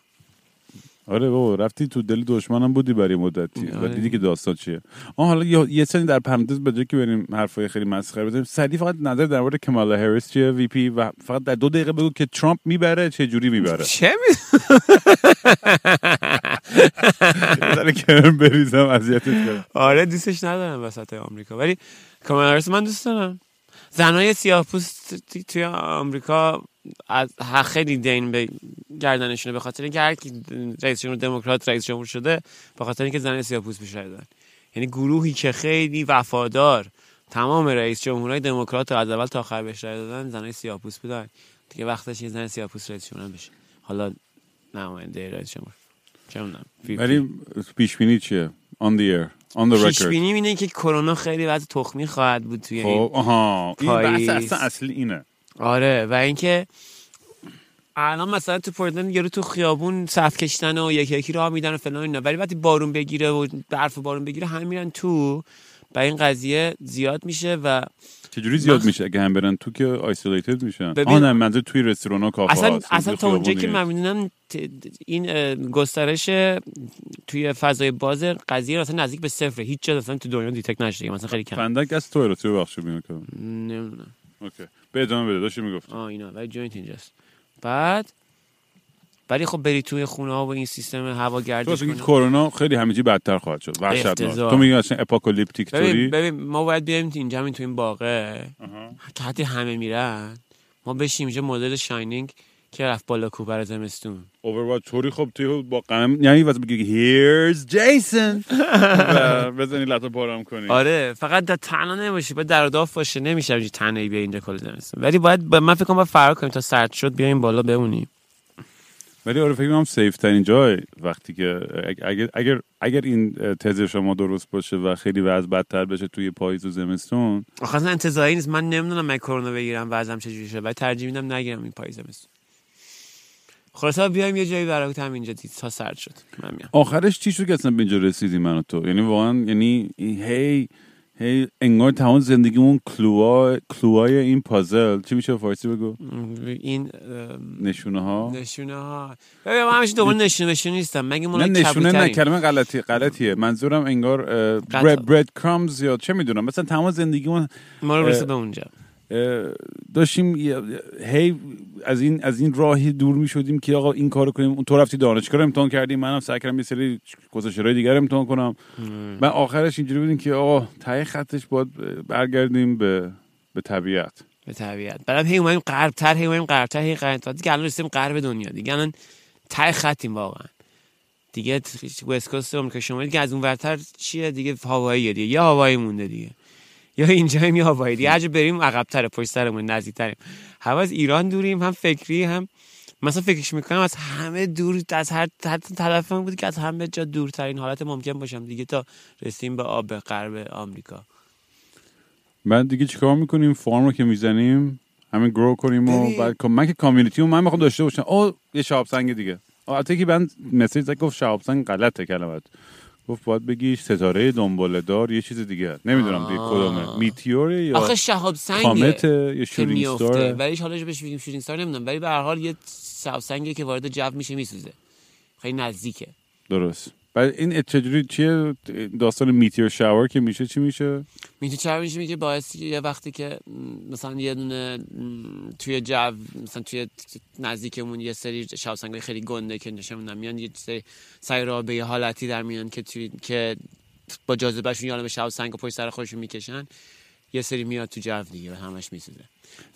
آره 1.07 1.29
بابا 1.29 1.55
رفتی 1.55 1.88
تو 1.88 2.01
دل 2.01 2.24
دشمنم 2.27 2.74
بودی 2.74 2.93
برای 2.93 3.15
مدتی 3.15 3.67
و 3.67 3.77
آره. 3.77 3.95
دیدی 3.95 4.09
که 4.09 4.17
داستان 4.17 4.55
چیه. 4.55 4.81
آه 5.17 5.27
حالا 5.27 5.65
یه, 5.65 5.85
سنی 5.85 6.05
در 6.05 6.19
پرانتز 6.19 6.59
به 6.59 6.85
که 6.85 6.97
بریم 6.97 7.27
حرفای 7.31 7.67
خیلی 7.67 7.85
مسخره 7.85 8.25
بزنیم 8.25 8.43
سریع 8.43 8.79
فقط 8.79 8.95
نظر 9.00 9.25
در 9.25 9.41
مورد 9.41 9.55
کمالا 9.55 9.97
هریس 9.97 10.31
چیه 10.31 10.51
وی 10.51 10.67
پی 10.67 10.89
و 10.89 11.12
فقط 11.25 11.43
در 11.43 11.55
دو 11.55 11.69
دقیقه 11.69 11.91
بگو 11.91 12.09
که 12.09 12.25
ترامپ 12.25 12.59
می‌بره 12.65 13.09
چه 13.09 13.27
جوری 13.27 13.50
می‌بره. 13.50 13.83
چه 13.83 14.12
می 14.29 14.35
در 17.59 17.91
کرم 17.91 18.38
بریزم 18.38 18.88
اذیتت 18.88 19.45
کنم. 19.45 19.65
آره 19.74 20.05
دوستش 20.05 20.43
ندارم 20.43 20.83
وسط 20.83 21.13
آمریکا. 21.13 21.57
ولی 21.57 21.77
کاملا 22.24 22.51
هریس 22.51 22.67
من 22.67 22.83
دوست 22.83 23.05
دارم. 23.05 23.39
زنای 23.89 24.33
سیاه 24.33 24.63
پوست 24.63 25.15
توی 25.47 25.63
آمریکا 25.63 26.63
از 27.08 27.30
خیلی 27.65 27.98
دین 27.98 28.32
به 28.32 28.48
گردنشونه 29.00 29.54
به 29.54 29.60
خاطر 29.60 29.84
اینکه 29.84 30.00
هر 30.00 30.15
کی 30.15 30.44
رئیس 30.84 31.01
جمهور 31.01 31.18
دموکرات 31.18 31.70
رئیس 31.70 31.86
جمهور 31.86 32.06
شده 32.06 32.39
به 32.77 32.86
خاطر 32.86 33.04
اینکه 33.04 33.60
پوست 33.60 33.80
بیشتر 33.80 34.04
دادن 34.04 34.25
یعنی 34.75 34.88
گروهی 34.88 35.34
که 35.34 35.51
خیلی 35.51 36.04
وفادار 36.04 36.88
تمام 37.30 37.68
رئیس 37.68 38.01
جمهورهای 38.01 38.39
دموکرات 38.39 38.92
از 38.92 39.10
اول 39.10 39.25
تا 39.25 39.39
آخر 39.39 39.63
بهش 39.63 39.84
رای 39.84 39.98
دادن 39.98 40.30
زنای 40.30 40.51
سیاه 40.51 40.80
پوست 40.80 41.01
بودن. 41.01 41.27
دیگه 41.70 41.86
وقتش 41.86 42.22
یه 42.22 42.30
زن 42.30 42.48
سیاه 42.48 42.68
پوست 42.68 42.92
رئیس 42.92 43.10
جمهور 43.10 43.32
بشه 43.32 43.51
حالا 43.82 44.13
نماینده 44.74 45.32
رئیس 45.32 45.51
جمهور. 45.51 45.74
چه. 46.30 46.42
ولی 46.96 47.30
پیش 47.77 47.98
بینی 47.98 48.20
چیه؟ 48.20 48.50
On 48.84 48.98
the 48.98 49.01
air. 49.01 49.30
On 49.56 49.70
the 49.70 49.86
پیش 49.86 50.01
record. 50.01 50.06
بینی 50.06 50.34
اینه 50.34 50.56
که 50.56 50.68
کرونا 50.68 51.15
خیلی 51.15 51.46
وضع 51.46 51.65
تخمی 51.70 52.08
خواهد 52.08 52.44
بود 52.44 52.62
توی 52.62 52.80
این 52.80 53.08
خب 53.08 53.15
آها. 53.15 53.75
این 53.80 53.94
بحث. 53.94 54.30
اصلا 54.30 54.58
اصلی 54.58 54.94
اینه. 54.94 55.25
آره 55.59 56.05
و 56.05 56.13
اینکه 56.13 56.67
الان 57.95 58.29
مثلا 58.29 58.59
تو 58.59 58.71
پورتلند 58.71 59.15
یارو 59.15 59.29
تو 59.29 59.41
خیابون 59.41 60.05
صف 60.05 60.38
کشیدن 60.38 60.77
و 60.77 60.91
یکی 60.91 61.17
یکی 61.17 61.33
راه 61.33 61.50
میدن 61.50 61.74
و 61.74 61.77
فلان 61.77 62.01
اینا. 62.03 62.21
ولی 62.21 62.35
وقتی 62.38 62.55
بارون 62.55 62.91
بگیره 62.91 63.29
و 63.29 63.47
برف 63.69 63.97
بارون 63.97 64.25
بگیره 64.25 64.47
همه 64.47 64.63
میرن 64.65 64.89
تو 64.89 65.43
و 65.95 66.00
این 66.00 66.15
قضیه 66.15 66.75
زیاد 66.79 67.25
میشه 67.25 67.55
و 67.55 67.81
چجوری 68.31 68.57
زیاد 68.57 68.79
من- 68.79 68.85
میشه؟ 68.85 69.03
اگه 69.03 69.21
هم 69.21 69.33
برن 69.33 69.55
تو 69.55 69.71
که 69.71 69.85
isolated 69.86 70.63
میشن. 70.63 70.93
ببین- 70.93 71.07
آه 71.13 71.19
نه 71.19 71.33
منظور 71.33 71.62
توی 71.62 71.81
رستوران 71.81 72.24
ها 72.24 72.31
کافه 72.31 72.51
اصلا. 72.53 72.79
اصلا 72.91 73.13
توی 73.13 73.21
تا 73.21 73.27
اونجایی 73.27 73.57
که 73.57 73.67
من 73.67 73.88
می‌دونم 73.88 74.31
این 75.05 75.55
گسترش 75.71 76.29
توی 77.27 77.53
فضای 77.53 77.91
باز 77.91 78.24
قضیه 78.24 78.79
اصلا 78.79 79.03
نزدیک 79.03 79.21
به 79.21 79.27
صفره. 79.27 79.65
هیچ 79.65 79.79
جا 79.81 79.97
اصلا 79.97 80.17
تو 80.17 80.29
دنیا 80.29 80.50
detect 80.50 80.81
نشده 80.81 81.09
مثلا 81.09 81.27
خیلی 81.27 81.43
کم. 81.43 81.55
فندک 81.55 81.93
از 81.93 82.09
تو 82.09 82.27
رو 82.27 82.35
تو 82.35 82.59
بخش 82.59 82.79
بیان 82.79 83.01
کنم 83.01 83.24
نمی‌دونم. 83.41 84.07
okay. 84.41 84.63
به 84.92 85.01
ادامه 85.01 85.30
بده. 85.32 85.39
داشتی 85.39 85.62
می‌گفت 85.62 85.89
آه 85.89 86.06
اینا 86.06 86.32
ولی 86.32 86.48
جوینت 86.48 86.75
اینجاست. 86.75 87.12
بعد 87.62 88.13
ولی 89.30 89.46
خب 89.46 89.58
بری 89.58 89.82
توی 89.82 90.06
خونه 90.06 90.34
ها 90.34 90.46
و 90.46 90.50
این 90.50 90.65
سیستم 90.65 91.08
هوا 91.08 91.42
تو 91.42 91.48
گردش 91.48 91.80
کنی. 91.80 91.96
کرونا 91.96 92.50
خیلی 92.50 92.75
همه 92.75 92.94
چی 92.94 93.01
بدتر 93.01 93.38
خواهد 93.38 93.62
شد. 93.62 93.82
وحشتناک. 93.82 94.36
تو 94.36 94.58
میگی 94.58 94.74
اصلا 94.74 94.98
apocalyptic 94.98 95.69
طوری؟ 95.69 96.07
ببین 96.08 96.44
ما 96.44 96.63
باید 96.63 96.86
بیایم 96.86 97.12
اینجا 97.13 97.39
همین 97.39 97.54
تو 97.54 97.63
این 97.63 97.75
باغه. 97.75 98.48
که 99.15 99.24
حتی 99.24 99.44
همه 99.44 99.77
میرن. 99.77 100.38
ما 100.86 100.94
بشیم 100.94 101.27
اینجا 101.27 101.42
مدل 101.42 101.75
شاینینگ. 101.75 102.32
که 102.75 102.86
رفت 102.86 103.05
بالا 103.05 103.29
کوبر 103.29 103.63
زمستون؟ 103.63 104.17
اوورواچ 104.41 104.82
توری 104.86 105.10
خب 105.10 105.29
توی 105.36 105.62
با 105.62 105.79
قم 105.79 106.24
یعنی 106.24 106.44
واسه 106.44 106.60
بگی 106.60 106.86
here's 106.86 107.65
جیسون 107.65 108.44
بزنی 109.58 109.86
لطا 109.86 110.10
پارم 110.10 110.44
کنی. 110.44 110.67
آره 110.67 111.13
فقط 111.17 111.46
در 111.46 111.55
تنها 111.55 111.96
نباشی 111.96 112.34
باید 112.34 112.48
در 112.48 112.67
داف 112.67 112.94
باشه. 112.94 113.20
نمیشه 113.20 113.53
اینجا 113.53 113.70
تنهایی 113.70 114.10
بیا 114.10 114.20
اینجا 114.20 114.39
کل 114.39 114.58
زمستون. 114.58 115.03
ولی 115.03 115.17
باید 115.17 115.50
با 115.50 115.60
من 115.60 115.74
فکر 115.74 115.86
کنم 115.86 115.96
باید 115.96 116.08
فرار 116.08 116.34
کنیم 116.34 116.51
تا 116.51 116.62
سرد 116.62 116.91
شد 116.91 117.15
بیایم 117.15 117.41
بالا 117.41 117.62
بمونیم. 117.63 118.10
ولی 119.25 119.39
آره 119.39 119.53
فکر 119.53 119.67
کنم 119.67 119.84
سیف 119.84 120.17
ترین 120.17 120.44
جای 120.44 120.77
وقتی 121.01 121.34
که 121.34 121.60
اگر 122.01 122.29
اگر 122.34 122.60
اگر 122.82 123.01
این 123.03 123.34
تز 123.60 123.82
شما 123.82 124.13
درست 124.13 124.48
باشه 124.51 124.75
و 124.75 124.96
خیلی 124.96 125.22
وضع 125.22 125.48
بدتر 125.48 125.86
بشه 125.86 126.08
توی 126.08 126.32
پاییز 126.32 126.65
و 126.65 126.70
زمستون. 126.70 127.46
آخه 127.62 127.75
اصلا 127.75 127.89
انتظاری 127.89 128.36
نیست. 128.36 128.50
من 128.50 128.70
نمی‌دونم 128.70 129.05
من 129.05 129.17
کرونا 129.17 129.51
بگیرم 129.51 129.88
وضعم 129.91 130.20
چجوری 130.20 130.48
شه 130.48 130.60
ولی 130.60 130.74
ترجیح 130.74 131.08
میدم 131.08 131.34
نگیرم 131.34 131.63
این 131.63 131.72
پاییز 131.72 131.96
زمستون. 131.96 132.29
خلاصا 133.75 134.10
بیایم 134.10 134.36
یه 134.36 134.46
جایی 134.46 134.65
برای 134.65 134.94
هم 134.98 135.13
اینجا 135.13 135.34
دید 135.34 135.51
تا 135.58 135.70
سرد 135.70 135.98
شد. 135.98 136.12
من 136.44 136.50
میام. 136.58 136.70
آخرش 136.72 137.20
چی 137.20 137.32
شد 137.32 137.48
که 137.48 137.53
اصلا 137.53 137.72
به 137.72 137.84
اینجا 137.84 137.98
رسیدی 137.98 138.38
من 138.38 138.58
و 138.58 138.62
تو؟ 138.62 138.88
یعنی 138.88 139.01
واقعا 139.01 139.46
یعنی 139.48 139.89
هی 140.00 140.67
هی 141.20 141.48
انگار 141.62 141.91
تمام 141.91 142.20
زندگیمون 142.20 142.79
کلوهای 142.86 143.60
کلوهای 143.70 144.17
این 144.17 144.41
پازل 144.41 145.01
چی 145.01 145.15
میشه 145.15 145.38
فارسی 145.38 145.67
بگو؟ 145.67 145.96
این 146.46 146.89
نشونه 147.62 148.01
ها 148.01 148.32
نشونه 148.36 148.75
ها 148.75 149.15
ببین 149.46 149.63
من 149.63 149.77
همیشه 149.77 149.96
دوباره 149.96 150.17
نشونه 150.17 150.51
نشونه 150.51 150.75
نیستم. 150.75 151.05
مگه 151.05 151.27
ما 151.27 151.38
نه 151.38 151.46
نشونه 151.46 151.91
نه؟ 151.91 152.10
کلمه 152.10 152.39
غلطی 152.39 152.82
غلطیه. 152.82 153.36
منظورم 153.36 153.86
انگار. 153.86 154.25
برد 154.60 155.05
برد 155.05 155.29
کرامز 155.44 155.82
یا 155.82 155.98
چه 155.98 156.13
می‌دونم. 156.13 156.46
مثلا 156.46 156.63
تمام 156.63 156.91
زندگیمون 156.91 157.48
ما 157.84 158.00
رو 158.00 158.08
اه، 158.08 158.25
به 158.25 158.34
اونجا. 158.34 158.63
داشتیم 159.93 160.35
یه- 160.35 160.62
هی 161.05 161.35
از 161.85 162.01
این 162.01 162.24
از 162.24 162.39
این 162.39 162.53
راهی 162.53 162.93
دور 162.93 163.15
می 163.15 163.27
شدیم 163.27 163.59
که 163.59 163.75
آقا 163.75 163.91
این 163.91 164.09
کارو 164.09 164.31
کنیم. 164.31 164.51
اون 164.51 164.63
تو 164.63 164.77
رفتی 164.77 164.97
دانشگاه 164.97 165.41
امتحان 165.41 165.69
کردیم 165.69 166.00
منم 166.00 166.19
سعی 166.19 166.39
کردم 166.39 166.57
یه 166.57 166.63
سری 166.63 167.00
گزارش‌های 167.31 167.74
دیگر 167.74 167.97
امتحان 167.97 168.25
کنم. 168.25 168.55
من 169.21 169.27
آخرش 169.29 169.79
اینجوری 169.79 170.00
بودیم 170.00 170.17
که 170.17 170.33
آقا 170.33 170.67
ته 170.79 171.03
خطش 171.03 171.45
باید 171.45 171.67
برگردیم 172.07 172.77
به 172.77 173.12
به 173.53 173.62
طبیعت. 173.62 174.13
به 174.45 174.53
طبیعت. 174.53 175.00
بعدم 175.05 175.27
هی 175.27 175.38
اومدیم 175.38 175.59
غربتر 175.59 176.15
هی 176.15 176.25
اومدیم 176.25 176.45
غربتر 176.45 176.81
هی 176.81 176.95
غربتر. 176.95 177.31
دیگه 177.31 177.51
الان 177.51 177.65
رسیدیم 177.65 177.89
غرب 177.89 178.19
دنیا. 178.19 178.50
دیگه 178.50 178.74
الان 178.74 178.91
ته 179.50 179.71
خطیم 179.71 180.15
واقعا. 180.15 180.45
دیگه 181.33 181.62
وست 182.07 182.29
کوست 182.29 182.55
آمریکا 182.55 182.79
شمالی 182.79 183.07
دیگه 183.07 183.19
از 183.19 183.33
اون 183.33 183.41
ورتر 183.41 183.79
چیه؟ 183.97 184.31
دیگه 184.31 184.55
هواییه 184.63 185.13
دیگه. 185.13 185.33
یا 185.33 185.43
هوایی 185.43 185.77
مونده 185.77 186.07
دیگه. 186.07 186.29
یا 186.97 187.05
اینجا 187.05 187.47
یا 187.47 187.65
هوایی 187.65 187.95
دیگه 187.95 188.09
هر 188.09 188.19
جا 188.19 188.27
بریم 188.27 188.61
عقب‌تر 188.61 189.07
پشت 189.07 189.29
سرمون 189.29 189.65
نزدیک‌تریم. 189.65 190.15
هم 190.61 190.77
از 190.77 190.91
ایران 190.91 191.29
دوریم 191.29 191.63
هم 191.63 191.71
فکری 191.71 192.23
هم 192.23 192.47
مثلا 193.01 193.21
فکرش 193.21 193.53
می‌کنم 193.53 193.79
از 193.79 193.95
همه 193.95 194.45
دور 194.45 194.81
از 194.89 195.09
هر 195.09 195.27
طرفم 195.77 196.21
بود 196.21 196.36
که 196.36 196.47
از 196.47 196.58
همه 196.58 196.88
جا 196.88 197.05
دورترین 197.05 197.58
حالت 197.60 197.81
ممکن 197.81 198.13
باشم 198.13 198.45
دیگه 198.45 198.65
تا 198.65 198.86
رسیم 199.21 199.55
به 199.55 199.63
آب 199.63 199.99
غرب 199.99 200.47
آمریکا. 200.51 201.03
بعد 202.45 202.69
دیگه 202.69 202.86
چیکار 202.86 203.15
می‌کنیم؟ 203.15 203.53
فرم 203.53 203.86
رو 203.86 203.91
که 203.91 204.03
می‌زنیم 204.03 204.79
همین 205.13 205.29
گرو 205.29 205.55
کنیم 205.55 205.89
و. 205.89 206.17
بعد 206.17 206.45
من 206.45 206.67
که 206.67 206.73
کامیونیتی 206.73 207.21
رو 207.21 207.27
من 207.27 207.43
می‌خوام 207.43 207.62
داشته 207.62 207.84
باشم. 207.84 208.03
او 208.08 208.34
یه 208.53 208.62
شهاب 208.62 208.88
سنگ 208.88 209.13
دیگه. 209.13 209.39
البته 209.67 209.97
که 209.97 210.05
من 210.05 210.27
مسیج 210.53 210.86
زد 210.86 210.97
گفت 210.97 211.17
شهاب 211.17 211.41
سنگ 211.41 211.65
غلطه 211.65 212.05
کلمت 212.05 212.43
گفت 213.08 213.24
باید 213.24 213.46
بگی 213.46 213.76
ستاره 213.76 214.32
دنباله 214.32 214.82
دار 214.82 215.12
یه 215.12 215.22
چیز 215.22 215.39
دیگه 215.39 215.80
نمی‌دونم 215.86 216.28
دیگه. 216.28 216.39
کدومه 216.39 217.00
میتیوره 217.00 217.65
یا 217.65 217.78
آخه 217.78 217.96
شهاب 217.96 218.36
سنگه 218.36 218.63
کامت 218.63 219.04
یا 219.04 219.65
میفته 219.65 220.06
ستاره 220.06 220.34
ولی 220.34 220.56
حالا 220.56 220.86
بهش 220.86 221.04
بگیم 221.04 221.18
شورینگ 221.18 221.44
ستار 221.44 221.60
نمی‌دونم. 221.60 221.86
ولی 221.86 222.00
به 222.00 222.08
هر 222.08 222.22
حال 222.22 222.38
یه 222.38 222.56
شهاب 223.04 223.20
سنگه 223.20 223.54
که 223.54 223.63
وارد 223.63 223.88
جو 223.88 224.12
میشه 224.13 224.36
میسوزه. 224.36 224.72
خیلی 225.41 225.54
نزدیکه. 225.54 226.08
درست. 226.50 226.91
بعد 227.13 227.34
این 227.38 227.62
چجوری 227.62 228.04
چیه؟ 228.04 228.56
داستان 229.00 229.32
میتیور 229.32 229.70
شاور 229.70 230.08
که 230.08 230.20
میشه 230.20 230.48
چی 230.48 230.60
میشه؟ 230.60 231.06
می‌تونه 231.41 231.58
چرا 231.58 231.80
میشه 231.80 231.98
میگه 232.00 232.15
باعث 232.15 232.56
یه 232.56 232.80
وقتی 232.80 233.12
که 233.12 233.39
مثلا 233.91 234.21
یه 234.21 234.34
دونه 234.36 234.80
توی 235.60 235.82
جو 235.82 236.12
مثلا 236.43 236.63
توی 236.63 236.88
نزدیکمون 237.39 238.00
یه 238.00 238.13
سری 238.13 238.48
شهاب 238.58 238.78
سنگای 238.78 239.02
خیلی 239.02 239.21
گنده 239.21 239.58
که 239.58 239.71
نشون 239.71 240.17
میان 240.17 240.38
یه 240.38 240.50
سری 240.54 240.84
سری 241.21 241.45
را 241.45 241.62
به 241.62 241.76
یه 241.76 241.84
حالتی 241.84 242.28
در 242.28 242.43
میان 242.43 242.69
که 242.69 242.82
توی 242.82 243.12
که 243.21 243.56
با 244.28 244.36
جاذبهشون 244.36 244.89
یعنی 244.89 245.02
به 245.02 245.08
شهاب 245.08 245.30
سنگ 245.30 245.56
و 245.56 245.58
پشت 245.58 245.76
سر 245.76 245.89
خودشون 245.89 246.19
می‌کشن 246.19 246.67
یه 247.34 247.41
سری 247.41 247.63
میاد 247.63 247.89
تو 247.89 248.02
جو 248.02 248.24
دیگه 248.24 248.52
و 248.52 248.56
همش 248.56 248.93
میسوزه 248.93 249.24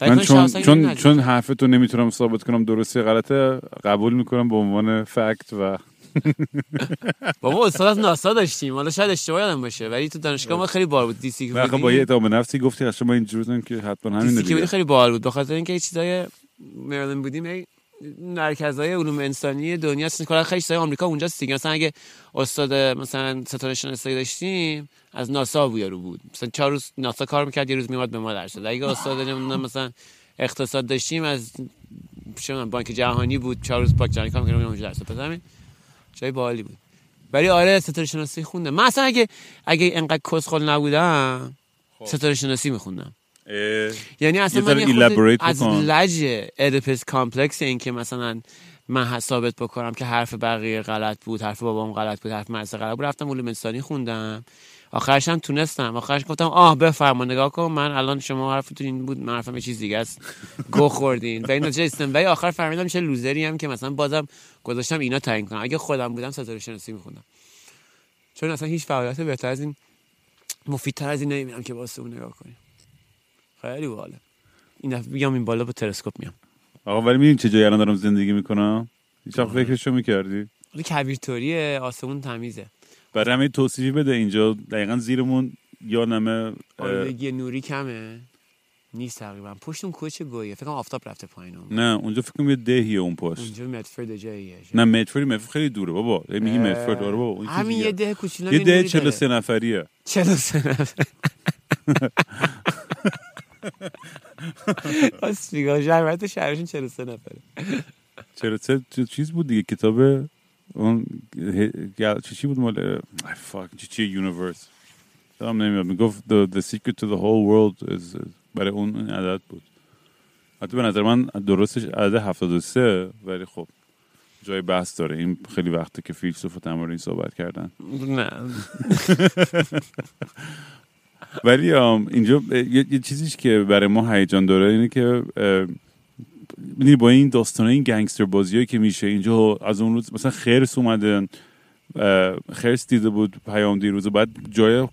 من 0.02 0.20
چون 0.20 0.48
چون. 0.48 0.96
چون 0.96 1.20
حرفتو 1.20 1.68
نمی‌تونم 1.68 2.10
ثابت 2.10 2.44
کنم 2.44 2.66
درسته 2.66 3.02
غلطه 3.02 3.60
قبول 3.84 4.14
می‌کنم 4.14 4.50
به 4.50 4.56
عنوان 4.56 5.04
فکت 5.04 5.54
و 5.54 5.78
بابا 7.42 7.68
استاد 7.68 7.88
از 7.88 8.00
ناسا 8.00 8.34
داشتیم. 8.34 8.74
حالا 8.74 8.90
شاید 8.90 9.10
اشتباه 9.10 9.42
یادم 9.42 9.62
باشه. 9.62 9.88
ولی 9.88 10.10
تو 10.10 10.20
دانشگاه 10.20 10.58
ما 10.58 10.66
خیلی 10.66 10.86
بار 10.86 11.06
بود. 11.06 11.20
دیسی 11.20 11.48
که 11.48 11.54
نه، 11.54 11.68
خب 11.68 11.78
با 11.78 11.92
یه 11.92 12.06
به 12.06 12.20
نفسی 12.20 12.60
گفتی 12.60 12.86
اصلا 12.86 13.08
ما 13.08 13.14
اینجوری 13.14 13.62
که 13.62 13.76
حتما 13.76 14.20
همین 14.20 14.42
دیگه. 14.42 14.66
خیلی 14.66 14.84
باحال 14.84 15.12
بود. 15.12 15.22
به 15.22 15.32
خاطر 15.32 15.54
اینکه 15.54 15.74
یه 15.74 15.80
چیزای 15.80 16.26
مریلند 16.76 17.22
بودیم 17.22 17.66
مرکزهای 18.20 18.94
علوم 18.94 19.20
انسانی 19.20 19.78
دنیا 19.78 20.06
هستن. 20.06 20.26
کلا 20.26 20.44
خیلی 20.44 20.62
چیزای 20.62 20.78
آمریکا 20.78 21.06
اونجاست 21.06 21.40
دیگه. 21.40 21.54
مثلا 21.54 21.72
اگه 21.72 21.94
استاد 22.36 22.74
مثلا 22.74 23.44
ستاره 23.48 23.74
شناسی 23.74 24.16
داشتیم 24.16 24.90
از 25.14 25.32
ناسا 25.32 25.68
بیارو 25.68 26.00
بود. 26.00 26.20
مثلا 26.34 26.50
چهار 26.54 26.72
روز 26.72 26.92
ناسا 26.98 27.26
کار 27.26 27.46
می‌کرد 27.46 27.70
یه 27.70 27.76
روز 27.76 27.92
میومد 27.92 28.12
به 28.12 28.20
ما 28.20 28.34
درس 28.34 28.56
داد. 28.56 28.66
اگه 28.66 28.86
استاد 28.88 29.30
مثلا 29.30 29.92
اقتصاد 30.40 30.86
داشتیم 30.86 31.24
از 31.24 31.52
چه 32.40 32.66
بانک 32.66 32.86
جهانی 32.86 33.38
بود. 33.38 33.58
چهار 33.62 33.82
روز 33.82 33.98
بانک 33.98 34.12
جهانی 34.12 34.32
کار 34.32 34.42
می‌کردم 34.42 34.66
اونجا 34.66 34.88
درس 34.88 35.00
داد. 35.00 35.42
جای 36.22 36.32
باحالی 36.32 36.64
بود. 36.64 36.78
ولی 37.34 37.50
آره 37.50 37.80
ستاره 37.80 38.08
شناسی 38.08 38.44
خوندم. 38.44 38.70
من 38.70 38.84
اصلا 38.84 39.04
اگه 39.04 39.28
اگه 39.66 39.92
انقدر 39.94 40.22
کسخل 40.32 40.70
نبودم 40.70 41.56
ستاره 42.06 42.36
شناسی 42.36 42.70
میخوندم. 42.70 43.14
یعنی 44.20 44.40
اصلا 44.40 44.62
من 44.62 45.38
از. 45.40 45.64
لج 45.64 46.24
Oedipus 46.58 47.04
complex 47.04 47.62
این 47.62 47.78
که 47.78 47.92
مثلا 47.92 48.42
من 48.88 49.20
ثابت 49.20 49.56
بکنم 49.56 49.94
که 49.94 50.06
حرف 50.06 50.34
بقیه 50.34 50.82
غلط 50.82 51.18
بود 51.26 51.42
حرف 51.42 51.60
بابام 51.60 51.94
غلط 51.94 52.22
بود 52.22 52.32
حرف 52.32 52.50
مدرسه 52.50 52.78
غلط 52.78 52.98
بود 52.98 53.06
رفتم 53.06 53.30
علوم 53.30 53.48
انسانی 53.48 53.82
خوندم. 53.82 54.46
آخرش 54.92 55.28
هم 55.28 55.40
تونستم. 55.40 55.96
آخرش 55.96 56.24
گفتم 56.28 56.46
آه 56.46 56.78
بفرما 56.78 57.26
نگاه 57.26 57.52
کن 57.52 57.72
من 57.72 57.92
الان 57.92 58.20
شما 58.20 58.54
حرفتون 58.54 58.88
این 58.88 59.06
بود 59.06 59.20
من 59.20 59.36
حرفم 59.36 59.56
یه 59.56 59.62
چیز 59.62 59.80
دیگه 59.80 59.98
است. 59.98 60.22
گو 60.72 60.90
خوردین. 60.90 61.46
و 61.46 61.52
این 61.52 61.64
نتیجه 61.66 61.84
استم 61.84 62.14
ولی 62.14 62.26
آخر 62.26 62.52
فهمیدم 62.52 62.88
چه 62.88 63.00
loser 63.00 63.38
ی 63.38 63.46
هم 63.46 63.58
که 63.58 63.68
مثلا 63.68 63.90
بازم 63.90 64.28
گذاشتم 64.64 65.00
اینا 65.00 65.20
تعیین 65.20 65.46
کنم. 65.46 65.62
اگه 65.62 65.78
خودم 65.78 66.14
بودم 66.14 66.32
ستاره 66.32 66.60
شناسی 66.60 66.92
میخوندم. 66.92 67.24
چون 68.36 68.50
اصلا 68.50 68.68
هیچ 68.68 68.86
فعالیت 68.86 69.22
بهتر 69.22 69.48
از 69.48 69.60
این 69.60 69.76
مفیدتر 70.68 71.10
از 71.10 71.22
این 71.22 71.32
نمی‌بینم 71.32 71.64
که 71.64 71.74
واسه 71.74 72.02
اون 72.02 72.14
نگاه 72.14 72.32
کنیم. 72.32 72.58
خیلی 73.62 73.88
باحاله. 73.88 74.16
این 74.80 74.98
دفعه 74.98 75.12
بیام 75.12 75.34
این 75.34 75.46
بالا 75.46 75.64
با 75.64 75.72
تلسکوپ 75.72 76.14
میام. 76.20 76.34
آقا 76.86 77.02
ولی 77.02 77.18
می‌دونی 77.18 77.36
چه 77.36 77.50
جایی 77.50 77.66
الان 77.66 77.80
دارم 77.80 77.96
زندگی 77.96 78.32
می‌کنم؟ 78.32 78.90
هیچ 79.26 79.40
وقت 79.40 79.50
فکرشو 79.50 79.92
می‌کردی؟ 79.92 80.50
ولی 80.76 80.84
کویرتوریه 80.84 81.80
آسمون 81.82 82.22
تمیزه. 82.22 82.66
برای 83.14 83.34
همه 83.34 83.48
توصیفی 83.48 83.92
بده 83.92 84.12
اینجا. 84.12 84.54
دقیقا 84.72 84.98
زیرمون 84.98 85.54
یا 85.86 86.06
نمه 86.06 86.54
آلودگی 86.78 87.32
نوری 87.32 87.62
کمه؟ 87.62 88.20
نیست 88.94 89.20
تقریبا. 89.20 89.56
پشت 89.62 89.84
اون 89.84 89.94
کوچه 89.94 90.24
گویه. 90.26 90.56
فکر 90.56 90.66
کنم 90.66 90.74
آفتاب 90.74 91.02
رفته 91.10 91.28
پایین 91.28 91.56
اون 91.58 91.68
نه 91.80 91.96
اونجا 92.04 92.22
فکر 92.22 92.32
کنم 92.32 92.50
یه 92.50 92.56
دهیه 92.56 93.00
اون 93.00 93.16
پشت. 93.16 93.40
اونجا 93.40 93.68
مدفرد 93.68 94.16
جاییه. 94.16 94.58
نه 94.74 94.86
مدفورد 94.86 95.26
مدفورد 95.28 95.52
خیلی 95.52 95.70
دوره 95.70 95.92
بابا. 95.94 96.24
میگی 96.30 96.58
مدفورد 96.58 97.04
آره 97.04 97.16
بابا 97.16 97.44
همین 97.44 97.78
یه. 97.78 97.92
ده 97.92 98.14
کوچولو 98.14 98.54
یه 98.54 98.60
ده 98.60 98.84
43 98.84 99.28
نفریه. 99.28 99.86
43 100.06 100.58
نفر. 100.70 101.04
آسفیگا 105.22 105.82
شهرت 105.82 106.28
شهرشون 106.28 106.66
43 106.66 107.06
نفره. 107.06 107.38
43 108.36 108.82
چه- 108.90 109.06
چیز 109.06 109.32
بود 109.32 109.48
دیگه 109.48 109.64
کتاب 109.64 109.96
اون 110.74 111.06
چی 112.24 112.36
چی 112.36 112.48
بود 112.48 112.60
مال 112.60 113.00
fuck 113.36 113.70
چی 113.78 113.88
چی 113.88 114.04
universe 114.04 114.68
هم 115.42 115.62
نمیاد. 115.62 115.86
می‌گفت 115.86 116.24
the, 116.28 116.48
the 116.56 116.62
secret 116.62 116.96
to 116.98 117.06
the 117.06 117.18
whole 117.18 117.44
world 117.52 117.92
is 117.92 118.18
برای 118.56 118.70
اون 118.70 119.10
عدد 119.10 119.42
بود. 119.50 119.62
حتی 120.62 120.78
به 120.78 120.84
نظر 120.84 121.02
من 121.02 121.24
درستش 121.24 121.84
عدد 121.84 122.16
73 122.16 123.10
ولی 123.26 123.46
خب 123.46 123.68
جای 124.44 124.62
بحث 124.62 125.00
داره. 125.00 125.18
این 125.18 125.38
خیلی 125.56 125.70
وقته 125.70 126.02
که 126.02 126.14
فیلسوف 126.14 126.68
مورد 126.68 126.90
این 126.90 126.98
صحبت 126.98 127.34
کردن. 127.34 127.72
نه. 128.08 128.30
ولی 131.44 131.74
اینجا 131.74 132.42
یه, 132.52 133.00
چیزیش 133.00 133.36
که 133.36 133.66
برای 133.70 133.88
ما 133.88 134.12
هیجان 134.12 134.46
داره 134.46 134.72
اینه 134.72 134.88
که 134.88 135.24
می‌دونی 136.60 136.96
با 136.96 137.10
این 137.10 137.30
داستان 137.30 137.68
این 137.68 137.84
گنگستر 137.84 138.26
بازیایی 138.26 138.66
که 138.66 138.80
میشه 138.80 139.08
اینجا 139.08 139.56
از 139.56 139.82
اون 139.82 139.94
روز 139.94 140.14
مثلا 140.14 140.32
خرس 140.32 140.78
اومدن 140.78 141.28
اه، 141.96 142.36
خرس 142.52 142.88
دیده 142.88 143.10
بود 143.10 143.36
پیام 143.46 143.80
دیروز 143.80 144.08
و 144.08 144.10
بعد 144.10 144.30
جای 144.50 144.88